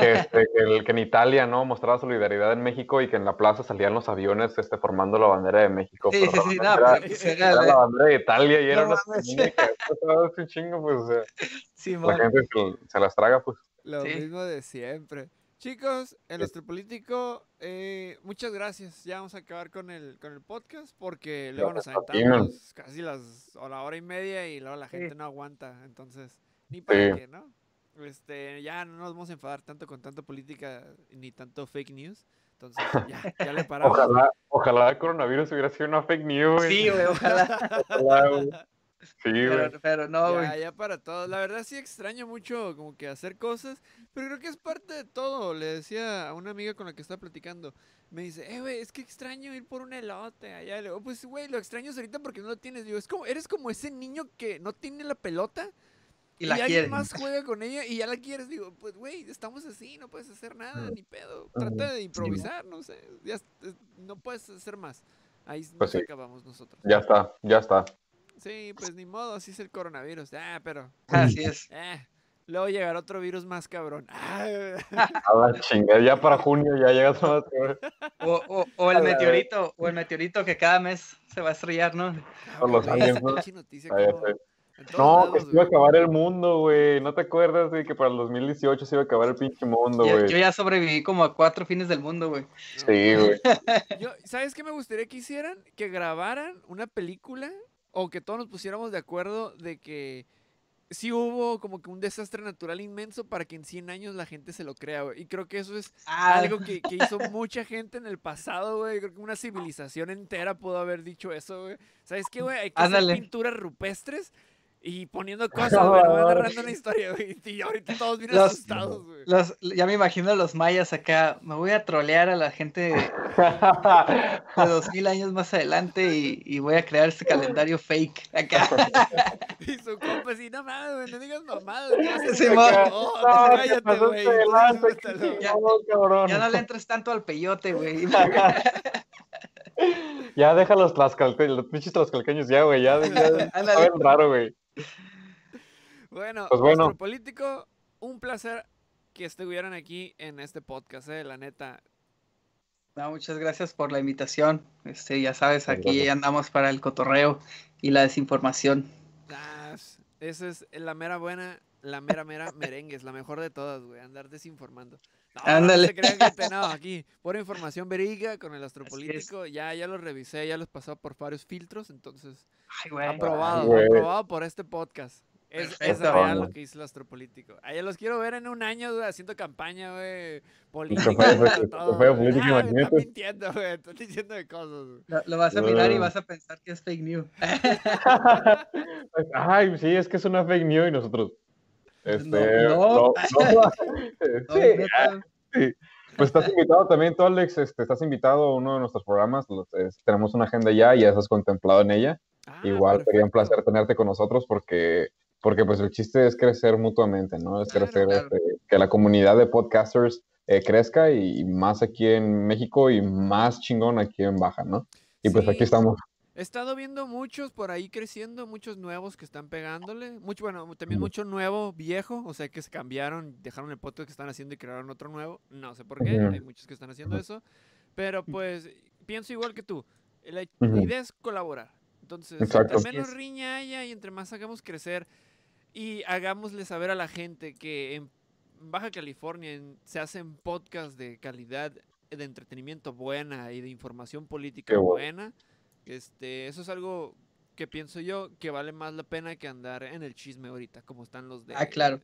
que, 0.01 0.12
este, 0.12 0.46
que, 0.55 0.62
el, 0.62 0.84
que, 0.84 0.92
en 0.92 0.98
Italia 0.98 1.46
no 1.46 1.64
mostraba 1.64 1.98
solidaridad 1.98 2.53
en 2.53 2.62
México 2.62 3.01
y 3.01 3.09
que 3.09 3.16
en 3.16 3.24
la 3.24 3.36
plaza 3.36 3.62
salían 3.62 3.94
los 3.94 4.09
aviones 4.09 4.57
este, 4.59 4.78
formando 4.78 5.18
la 5.18 5.26
bandera 5.26 5.62
de 5.62 5.68
México. 5.68 6.11
Sí, 6.12 6.26
sí, 6.26 6.40
sí, 6.48 6.57
no, 6.57 6.74
era, 6.74 6.96
era, 6.96 7.51
era 7.53 7.62
la 7.62 7.76
bandera 7.76 8.05
de 8.07 8.14
Italia 8.14 8.61
y 8.61 8.66
no, 8.66 8.72
era 8.72 8.86
una 8.86 8.96
un 10.36 10.46
chingo, 10.46 10.82
pues, 10.82 11.01
o 11.01 11.07
sea, 11.07 11.22
sí, 11.74 11.96
la 11.96 12.16
gente 12.16 12.40
se, 12.42 12.88
se, 12.88 13.01
las 13.01 13.14
traga, 13.14 13.42
pues. 13.42 13.59
Lo 13.84 14.03
sí. 14.03 14.09
mismo 14.09 14.42
de 14.42 14.62
siempre. 14.62 15.30
Chicos, 15.61 16.16
el 16.28 16.40
astropolítico, 16.40 17.46
eh, 17.59 18.18
muchas 18.22 18.51
gracias. 18.51 19.05
Ya 19.05 19.16
vamos 19.16 19.34
a 19.34 19.38
acabar 19.38 19.70
con 19.70 19.90
el, 19.90 20.18
con 20.18 20.32
el 20.32 20.40
podcast 20.40 20.96
porque 20.98 21.53
luego 21.55 21.74
nos 21.74 21.86
aventamos 21.86 22.72
casi 22.74 23.03
las, 23.03 23.55
o 23.57 23.68
la 23.68 23.82
hora 23.82 23.98
y 23.98 24.01
media 24.01 24.48
y 24.48 24.59
luego 24.59 24.76
la 24.76 24.88
gente 24.88 25.14
no 25.14 25.24
aguanta. 25.24 25.82
Entonces, 25.84 26.38
ni 26.70 26.80
para 26.80 27.14
qué, 27.14 27.28
¿no? 27.28 27.53
Este, 28.05 28.62
ya 28.62 28.84
no 28.84 28.98
nos 28.98 29.12
vamos 29.12 29.30
a 29.30 29.34
enfadar 29.34 29.62
tanto 29.62 29.86
con 29.86 30.01
tanta 30.01 30.22
política 30.22 30.84
ni 31.11 31.32
tanto 31.32 31.66
fake 31.66 31.90
news. 31.90 32.26
Entonces, 32.53 32.84
ya, 33.09 33.34
ya 33.38 33.53
le 33.53 33.64
paramos. 33.64 33.96
Ojalá, 33.96 34.30
ojalá 34.48 34.90
el 34.90 34.98
coronavirus 34.98 35.53
hubiera 35.53 35.70
sido 35.70 35.88
una 35.88 36.03
fake 36.03 36.24
news. 36.24 36.62
Sí, 36.62 36.88
güey, 36.88 37.07
ojalá. 37.07 37.84
ojalá 37.88 38.66
Sí, 39.03 39.30
pero, 39.32 39.80
pero, 39.80 40.09
no, 40.09 40.34
güey. 40.34 40.44
Ya, 40.44 40.57
ya, 40.57 40.72
para 40.72 40.98
todos. 40.98 41.28
La 41.28 41.38
verdad 41.38 41.64
sí 41.64 41.76
extraño 41.76 42.26
mucho 42.26 42.76
como 42.76 42.96
que 42.96 43.09
hacer 43.09 43.38
cosas, 43.38 43.80
pero 44.12 44.26
creo 44.26 44.38
que 44.40 44.48
es 44.48 44.57
parte 44.59 44.92
de 44.92 45.05
todo. 45.05 45.55
Le 45.55 45.66
decía 45.66 46.28
a 46.28 46.34
una 46.34 46.51
amiga 46.51 46.74
con 46.74 46.86
la 46.86 46.92
que 46.92 47.01
estaba 47.01 47.18
platicando, 47.18 47.74
me 48.11 48.22
dice, 48.22 48.55
eh, 48.55 48.61
güey, 48.61 48.78
es 48.78 48.92
que 48.92 49.01
extraño 49.01 49.55
ir 49.55 49.66
por 49.66 49.80
un 49.80 49.94
elote 49.94 50.53
allá. 50.53 50.76
Le 50.76 50.88
digo, 50.88 51.03
pues, 51.03 51.24
güey, 51.24 51.48
lo 51.48 51.57
extraño 51.57 51.92
ahorita 51.92 52.18
porque 52.18 52.42
no 52.42 52.48
lo 52.48 52.57
tienes. 52.57 52.84
Digo, 52.84 52.98
es 52.98 53.09
como, 53.09 53.24
eres 53.24 53.48
como 53.48 53.70
ese 53.70 53.90
niño 53.90 54.28
que 54.36 54.59
no 54.59 54.74
tiene 54.74 55.03
la 55.05 55.14
pelota 55.14 55.70
y 56.41 56.47
la 56.47 56.55
alguien 56.55 56.68
quieren. 56.68 56.91
más 56.91 57.12
juega 57.12 57.45
con 57.45 57.62
ella 57.62 57.84
y 57.86 57.99
ya 57.99 58.07
la 58.07 58.16
quieres, 58.16 58.49
digo, 58.49 58.74
pues 58.80 58.97
güey, 58.97 59.30
estamos 59.30 59.64
así, 59.66 59.97
no 59.99 60.09
puedes 60.09 60.28
hacer 60.30 60.57
nada, 60.57 60.91
Mm. 60.91 60.95
ni 60.95 61.03
pedo. 61.03 61.49
Trata 61.55 61.93
de 61.93 62.03
improvisar, 62.03 62.64
no 62.64 62.82
sé, 62.82 62.99
ya 63.22 63.38
no 63.99 64.16
puedes 64.16 64.49
hacer 64.51 64.76
más. 64.76 65.03
Ahí 65.47 65.61
Pues 65.62 65.78
nos 65.78 65.91
sí. 65.93 65.99
acabamos 65.99 66.45
nosotros. 66.45 66.80
Ya 66.84 66.99
está, 66.99 67.32
ya 67.43 67.59
está. 67.59 67.84
Sí, 68.38 68.72
pues 68.76 68.95
ni 68.95 69.05
modo, 69.07 69.34
así 69.34 69.51
es 69.51 69.61
el 69.61 69.70
coronavirus. 69.70 70.32
Ah, 70.34 70.61
pero 70.64 70.91
Así 71.09 71.43
es. 71.45 71.68
eh, 71.70 72.07
luego 72.47 72.68
llegará 72.68 72.99
otro 72.99 73.20
virus 73.20 73.45
más 73.45 73.68
cabrón. 73.68 74.07
Ah, 74.09 74.47
A 74.91 75.36
la 75.36 75.61
chingada, 75.61 76.01
ya 76.01 76.16
para 76.20 76.38
junio 76.38 76.72
ya 76.78 76.93
llega 76.93 77.12
todo. 77.14 77.45
O, 78.20 78.43
o, 78.49 78.66
o 78.76 78.93
el 78.93 79.03
meteorito, 79.03 79.74
o 79.76 79.88
el 79.88 79.95
meteorito 79.95 80.45
que 80.45 80.57
cada 80.57 80.80
mes 80.80 81.16
se 81.34 81.41
va 81.41 81.51
a 81.51 81.53
estrellar, 81.53 81.95
¿no? 81.95 82.14
Por 82.59 82.70
los 82.70 82.86
aliens, 82.88 83.22
¿no? 83.22 83.34
noticia 83.53 83.91
Ah, 83.93 84.07
como 84.11 84.26
No, 84.96 85.32
que 85.32 85.40
se 85.40 85.46
iba 85.52 85.62
a 85.62 85.66
acabar 85.66 85.94
el 85.96 86.08
mundo, 86.08 86.58
güey. 86.60 87.00
¿No 87.00 87.12
te 87.14 87.20
acuerdas 87.22 87.70
de 87.70 87.84
que 87.84 87.94
para 87.94 88.10
el 88.10 88.16
2018 88.16 88.86
se 88.86 88.94
iba 88.94 89.02
a 89.02 89.04
acabar 89.04 89.28
el 89.28 89.34
pinche 89.34 89.66
mundo, 89.66 90.06
Yo, 90.06 90.12
güey? 90.18 90.28
yo 90.28 90.38
ya 90.38 90.52
sobreviví 90.52 91.02
como 91.02 91.22
a 91.24 91.34
cuatro 91.34 91.66
fines 91.66 91.88
del 91.88 92.00
mundo, 92.00 92.28
güey. 92.30 92.46
Sí, 92.76 93.14
güey. 93.14 93.40
¿Sabes 94.24 94.54
qué 94.54 94.64
me 94.64 94.70
gustaría 94.70 95.06
que 95.06 95.18
hicieran? 95.18 95.58
Que 95.76 95.88
grabaran 95.88 96.60
una 96.68 96.86
película 96.86 97.50
o 97.92 98.08
que 98.10 98.20
todos 98.20 98.38
nos 98.38 98.48
pusiéramos 98.48 98.92
de 98.92 98.98
acuerdo 98.98 99.50
de 99.56 99.78
que 99.78 100.26
sí 100.92 101.12
hubo 101.12 101.60
como 101.60 101.80
que 101.80 101.88
un 101.90 102.00
desastre 102.00 102.42
natural 102.42 102.80
inmenso 102.80 103.22
para 103.24 103.44
que 103.44 103.54
en 103.54 103.64
100 103.64 103.90
años 103.90 104.14
la 104.16 104.26
gente 104.26 104.52
se 104.52 104.64
lo 104.64 104.74
crea, 104.74 105.02
güey. 105.02 105.22
Y 105.22 105.26
creo 105.26 105.46
que 105.46 105.58
eso 105.58 105.76
es 105.78 105.92
Ah, 106.06 106.38
algo 106.38 106.58
que, 106.58 106.80
que 106.82 106.96
hizo 106.96 107.18
mucha 107.30 107.64
gente 107.64 107.98
en 107.98 108.06
el 108.06 108.18
pasado, 108.18 108.78
güey. 108.78 108.98
Creo 108.98 109.14
que 109.14 109.20
una 109.20 109.36
civilización 109.36 110.10
entera 110.10 110.54
pudo 110.54 110.78
haber 110.78 111.04
dicho 111.04 111.32
eso, 111.32 111.62
güey. 111.64 111.76
¿Sabes 112.02 112.26
qué, 112.30 112.42
güey? 112.42 112.58
Hay 112.58 112.70
que 112.70 112.82
Ándale. 112.82 113.12
hacer 113.12 113.22
pinturas 113.22 113.54
rupestres 113.54 114.32
y 114.82 115.06
poniendo 115.06 115.48
cosas, 115.50 115.86
güey. 115.86 116.02
narrando 116.02 116.60
una 116.62 116.70
historia, 116.70 117.12
güey. 117.12 117.36
Y 117.44 117.60
ahorita 117.62 117.94
todos 117.98 118.18
bien 118.18 118.30
Los- 118.34 118.52
asustados, 118.52 119.04
güey. 119.04 119.22
los- 119.26 119.58
ya 119.60 119.84
me 119.86 119.92
imagino 119.92 120.30
a 120.30 120.34
los 120.34 120.54
mayas 120.54 120.92
acá. 120.92 121.38
Me 121.42 121.54
voy 121.54 121.70
a 121.72 121.84
trolear 121.84 122.28
a 122.30 122.36
la 122.36 122.50
gente 122.50 122.80
de, 122.80 122.94
de 122.96 124.66
dos 124.68 124.88
mil 124.92 125.06
años 125.06 125.32
más 125.32 125.52
adelante 125.54 126.02
y, 126.16 126.42
y 126.44 126.58
voy 126.60 126.74
a 126.76 126.84
crear 126.84 127.08
este 127.08 127.24
calendario 127.26 127.78
fake 127.78 128.30
acá. 128.32 128.68
Y 129.60 129.74
su 129.74 129.98
compa 129.98 130.32
así, 130.32 130.48
no 130.48 130.64
mames, 130.64 130.94
güey, 130.96 131.10
no 131.12 131.18
digas 131.18 131.42
mamadas. 131.44 131.92
¿qué 131.94 132.06
vas 132.08 132.20
a 132.30 132.34
Sí? 132.34 132.46
No, 132.48 132.88
No, 132.88 133.12
cállate, 133.56 133.96
güey. 133.98 134.24
Ya-. 135.40 135.54
Ya 136.28 136.38
no 136.38 136.48
le 136.48 136.58
entres 136.58 136.86
tanto 136.86 137.10
al 137.12 137.22
peyote, 137.24 137.74
güey. 137.74 138.06
Ya 140.36 140.54
deja 140.54 140.74
los 140.76 140.94
tlaxcalteños, 140.94 141.56
los 141.56 141.66
pinches 141.66 141.92
tlaxcalteños 141.92 142.48
ya, 142.48 142.62
güey. 142.62 142.82
Ya, 142.82 143.00
ya 143.00 143.50
saben 143.64 143.92
raro, 144.00 144.28
güey. 144.28 144.54
Bueno, 146.10 146.46
Pues 146.48 146.60
bueno. 146.60 146.84
nuestro 146.84 146.96
político, 146.98 147.68
un 148.00 148.20
placer 148.20 148.66
que 149.12 149.24
estuvieran 149.24 149.72
aquí 149.72 150.14
en 150.18 150.40
este 150.40 150.60
podcast, 150.60 151.08
eh, 151.08 151.24
la 151.24 151.36
neta. 151.36 151.82
No, 152.96 153.10
muchas 153.10 153.38
gracias 153.38 153.72
por 153.74 153.92
la 153.92 154.00
invitación. 154.00 154.62
Este, 154.84 155.20
ya 155.20 155.34
sabes, 155.34 155.68
aquí 155.68 155.82
gracias. 155.84 156.08
andamos 156.12 156.50
para 156.50 156.70
el 156.70 156.80
cotorreo 156.80 157.38
y 157.80 157.90
la 157.90 158.02
desinformación. 158.02 158.86
Ah, 159.30 159.76
esa 160.20 160.48
es 160.48 160.66
la 160.72 160.94
mera 160.94 161.16
buena, 161.16 161.60
la 161.82 162.00
mera 162.00 162.24
mera 162.24 162.52
merengue, 162.52 162.96
es 162.96 163.02
la 163.04 163.12
mejor 163.12 163.40
de 163.40 163.50
todas, 163.50 163.82
güey, 163.82 164.00
andar 164.00 164.28
desinformando. 164.28 164.98
No, 165.34 165.42
Ándale. 165.44 165.82
No, 165.82 165.86
se 165.88 165.94
crean 165.94 166.18
que 166.18 166.30
te- 166.42 166.48
no, 166.50 166.64
aquí, 166.66 167.04
pura 167.22 167.38
información 167.38 167.88
verídica 167.88 168.38
con 168.38 168.54
el 168.54 168.64
astropolítico, 168.64 169.46
ya, 169.46 169.72
ya 169.74 169.86
lo 169.86 169.96
revisé, 169.98 170.46
ya 170.46 170.56
los 170.56 170.68
pasó 170.68 170.96
por 170.96 171.16
varios 171.16 171.44
filtros, 171.46 171.90
entonces, 171.90 172.46
Ay, 172.84 172.90
güey. 172.90 173.06
aprobado, 173.06 173.66
güey. 173.66 173.86
aprobado 173.86 174.26
por 174.26 174.42
este 174.42 174.64
podcast. 174.64 175.24
Es, 175.50 175.80
es 175.80 175.98
real 175.98 176.38
lo 176.42 176.50
que 176.50 176.60
hizo 176.60 176.78
el 176.78 176.82
astropolítico. 176.84 177.56
Ahí 177.64 177.82
los 177.82 177.96
quiero 177.96 178.20
ver 178.20 178.34
en 178.34 178.46
un 178.46 178.62
año, 178.62 178.94
güey, 178.94 179.04
haciendo 179.08 179.34
campaña, 179.34 179.92
güey, 179.92 180.42
política. 180.70 181.10
Güey. 181.12 181.38
política, 181.38 181.76
Ah, 181.76 181.90
imagínate. 181.98 182.80
Están 182.82 182.96
mintiendo, 182.96 183.52
güey, 183.52 183.72
están 183.74 183.94
diciendo 183.96 184.34
de 184.36 184.46
cosas, 184.46 184.86
güey. 184.86 185.02
Lo, 185.08 185.22
lo 185.26 185.38
vas 185.38 185.56
a 185.56 185.62
mirar 185.62 185.90
y 185.90 185.98
vas 185.98 186.14
a 186.14 186.22
pensar 186.22 186.60
que 186.60 186.70
es 186.70 186.80
fake 186.82 187.02
news. 187.02 187.26
Ay, 189.34 189.76
sí, 189.78 189.88
es 189.88 190.08
que 190.08 190.16
es 190.18 190.24
una 190.24 190.44
fake 190.44 190.64
news 190.66 190.88
y 190.88 190.92
nosotros. 190.92 191.32
Este, 192.05 192.28
no. 192.68 192.76
no, 192.76 193.12
no. 193.53 193.62
Sí. 195.53 195.74
Pues 196.16 196.28
estás 196.28 196.48
invitado 196.48 196.86
también, 196.86 197.14
tú, 197.16 197.22
Alex. 197.24 197.59
Este, 197.59 197.82
estás 197.82 198.03
invitado 198.03 198.42
a 198.44 198.55
uno 198.57 198.74
de 198.74 198.80
nuestros 198.80 199.05
programas. 199.05 199.46
es- 199.72 200.01
tenemos 200.05 200.34
una 200.34 200.44
agenda 200.44 200.70
ya 200.72 200.94
y 200.94 201.01
ya 201.01 201.09
estás 201.11 201.28
contemplado 201.28 201.80
en 201.80 201.90
ella. 201.92 202.20
Ah, 202.46 202.61
Igual 202.64 203.05
sería 203.05 203.24
un 203.24 203.30
perfecto. 203.30 203.55
placer 203.55 203.64
tenerte 203.64 203.94
con 203.94 204.07
nosotros 204.07 204.44
porque, 204.46 205.09
porque 205.42 205.64
pues 205.64 205.80
el 205.80 205.90
chiste 205.90 206.26
es 206.26 206.36
crecer 206.36 206.76
mutuamente, 206.78 207.38
¿no? 207.38 207.62
Es 207.62 207.68
Claro, 207.70 207.86
crecer, 207.86 208.07
claro. 208.09 208.26
este, 208.26 208.40
que 208.68 208.78
la 208.78 208.88
comunidad 208.88 209.36
de 209.36 209.46
podcasters 209.46 210.22
eh, 210.46 210.62
crezca 210.64 211.11
y, 211.11 211.44
más 211.44 211.80
aquí 211.82 212.07
en 212.09 212.46
México 212.46 212.90
y 212.90 213.01
más 213.03 213.61
chingón 213.61 213.98
aquí 213.98 214.22
en 214.24 214.36
Baja, 214.36 214.64
¿no? 214.64 214.86
Y 215.22 215.30
pues 215.30 215.44
Sí. 215.44 215.51
aquí 215.53 215.62
estamos. 215.64 215.96
He 216.34 216.42
estado 216.42 216.76
viendo 216.76 217.06
muchos 217.06 217.50
por 217.50 217.70
ahí 217.70 217.88
creciendo, 217.88 218.46
muchos 218.46 218.76
nuevos 218.76 219.16
que 219.16 219.24
están 219.24 219.48
pegándole. 219.48 220.12
Mucho, 220.20 220.44
bueno, 220.44 220.74
también 220.76 221.00
mucho 221.00 221.24
nuevo, 221.24 221.72
viejo, 221.72 222.22
o 222.24 222.34
sea 222.34 222.48
que 222.48 222.62
se 222.62 222.70
cambiaron, 222.70 223.36
dejaron 223.42 223.70
el 223.70 223.78
podcast 223.78 224.06
que 224.06 224.12
están 224.12 224.28
haciendo 224.28 224.54
y 224.54 224.58
crearon 224.58 224.88
otro 224.90 225.08
nuevo. 225.08 225.40
No 225.50 225.74
sé 225.74 225.84
por 225.84 226.02
qué, 226.04 226.10
hay 226.10 226.40
muchos 226.40 226.66
que 226.66 226.74
están 226.74 226.90
haciendo 226.90 227.16
eso. 227.16 227.42
Pero 227.94 228.24
pues 228.24 228.70
pienso 229.06 229.32
igual 229.32 229.54
que 229.54 229.62
tú. 229.62 229.84
La, 230.24 230.42
idea 230.42 231.00
es 231.00 231.12
colaborar. 231.12 231.72
Entonces, 232.02 232.40
Exacto. 232.40 232.76
entre 232.76 232.92
menos 232.92 233.12
riña 233.12 233.56
haya 233.56 233.84
y 233.84 233.92
entre 233.92 234.10
más 234.10 234.32
hagamos 234.32 234.62
crecer 234.62 235.06
y 235.72 236.02
hagámosle 236.04 236.64
saber 236.64 236.90
a 236.90 236.94
la 236.94 237.08
gente 237.08 237.54
que 237.54 237.96
en 237.96 238.10
Baja 238.60 238.90
California 238.90 239.54
en- 239.54 239.78
se 239.84 240.00
hacen 240.00 240.34
podcasts 240.34 240.96
de 240.96 241.18
calidad 241.18 241.72
de 242.10 242.24
entretenimiento 242.24 242.92
buena 242.92 243.52
y 243.52 243.60
de 243.60 243.68
información 243.68 244.26
política 244.26 244.76
bueno. 244.76 244.88
buena. 244.90 245.32
Este, 245.86 246.46
eso 246.46 246.62
es 246.62 246.68
algo 246.68 247.16
que 247.54 247.66
pienso 247.66 248.00
yo 248.00 248.30
que 248.38 248.50
vale 248.50 248.72
más 248.72 248.94
la 248.94 249.02
pena 249.02 249.36
que 249.36 249.48
andar 249.48 249.82
en 249.82 250.02
el 250.02 250.14
chisme 250.14 250.48
ahorita, 250.48 250.82
como 250.82 251.02
están 251.02 251.28
los 251.28 251.46
de. 251.46 251.54
Ah, 251.54 251.66
claro. 251.66 252.00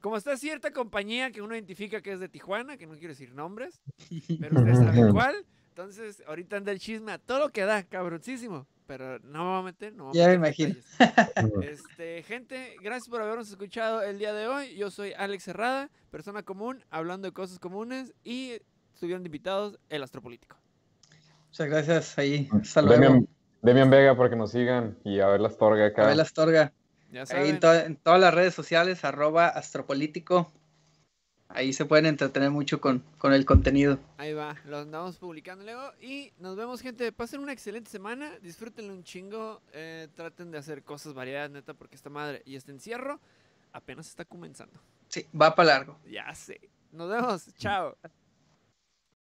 Como 0.00 0.16
está 0.16 0.36
cierta 0.36 0.70
compañía 0.70 1.30
que 1.30 1.40
uno 1.40 1.54
identifica 1.54 2.02
que 2.02 2.12
es 2.12 2.20
de 2.20 2.28
Tijuana, 2.28 2.76
que 2.76 2.86
no 2.86 2.92
quiero 2.92 3.08
decir 3.08 3.32
nombres, 3.32 3.80
pero 4.40 4.58
ustedes 4.58 4.78
saben 4.78 5.12
cuál. 5.12 5.46
Entonces, 5.68 6.22
ahorita 6.26 6.56
anda 6.56 6.72
el 6.72 6.78
chisme 6.78 7.12
a 7.12 7.18
todo 7.18 7.40
lo 7.40 7.48
que 7.50 7.64
da, 7.64 7.82
cabroncísimo. 7.82 8.66
Pero 8.86 9.18
no 9.20 9.44
me 9.44 9.50
voy 9.50 9.58
a 9.58 9.62
meter, 9.62 9.94
no 9.94 10.08
me 10.08 10.14
Ya 10.14 10.28
me 10.28 10.34
imagino. 10.34 10.74
Este, 11.62 12.22
gente, 12.22 12.76
gracias 12.82 13.08
por 13.08 13.22
habernos 13.22 13.50
escuchado 13.50 14.02
el 14.02 14.18
día 14.18 14.32
de 14.32 14.46
hoy. 14.46 14.74
Yo 14.76 14.90
soy 14.90 15.12
Alex 15.14 15.48
Herrada, 15.48 15.90
persona 16.10 16.42
común, 16.42 16.84
hablando 16.90 17.26
de 17.26 17.32
cosas 17.32 17.58
comunes 17.58 18.14
y 18.24 18.58
estuvieron 18.92 19.24
invitados 19.24 19.78
el 19.88 20.02
astropolítico. 20.02 20.56
Muchas 21.54 21.68
gracias 21.68 22.18
ahí. 22.18 22.48
Hasta 22.50 22.82
luego. 22.82 23.00
Demian, 23.00 23.28
Demian 23.62 23.88
Vega, 23.90 24.16
para 24.16 24.28
que 24.28 24.34
nos 24.34 24.50
sigan 24.50 24.98
y 25.04 25.20
a 25.20 25.28
ver 25.28 25.40
las 25.40 25.56
torgas 25.56 25.88
acá. 25.92 26.06
Abel 26.06 26.18
Astorga. 26.18 26.72
Ya 27.12 27.20
Ahí 27.20 27.26
saben. 27.28 27.46
en, 27.50 27.60
to- 27.60 27.72
en 27.74 27.96
todas 27.96 28.20
las 28.20 28.34
redes 28.34 28.54
sociales, 28.54 29.04
arroba 29.04 29.46
astropolítico. 29.46 30.50
Ahí 31.48 31.72
se 31.72 31.84
pueden 31.84 32.06
entretener 32.06 32.50
mucho 32.50 32.80
con, 32.80 33.04
con 33.18 33.32
el 33.32 33.44
contenido. 33.44 34.00
Ahí 34.18 34.32
va, 34.32 34.56
lo 34.66 34.78
andamos 34.78 35.18
publicando 35.18 35.62
luego. 35.64 35.92
Y 36.00 36.32
nos 36.40 36.56
vemos, 36.56 36.80
gente. 36.80 37.12
Pasen 37.12 37.38
una 37.38 37.52
excelente 37.52 37.88
semana. 37.88 38.32
Disfrútenlo 38.42 38.92
un 38.92 39.04
chingo. 39.04 39.62
eh, 39.72 40.08
traten 40.16 40.50
de 40.50 40.58
hacer 40.58 40.82
cosas 40.82 41.14
variadas, 41.14 41.52
neta, 41.52 41.72
porque 41.74 41.94
esta 41.94 42.10
madre 42.10 42.42
y 42.44 42.56
este 42.56 42.72
encierro 42.72 43.20
apenas 43.72 44.08
está 44.08 44.24
comenzando. 44.24 44.80
Sí, 45.06 45.24
va 45.40 45.54
para 45.54 45.68
largo. 45.68 45.96
Ya 46.10 46.34
sé. 46.34 46.60
Nos 46.90 47.08
vemos. 47.08 47.54
Chao. 47.58 47.96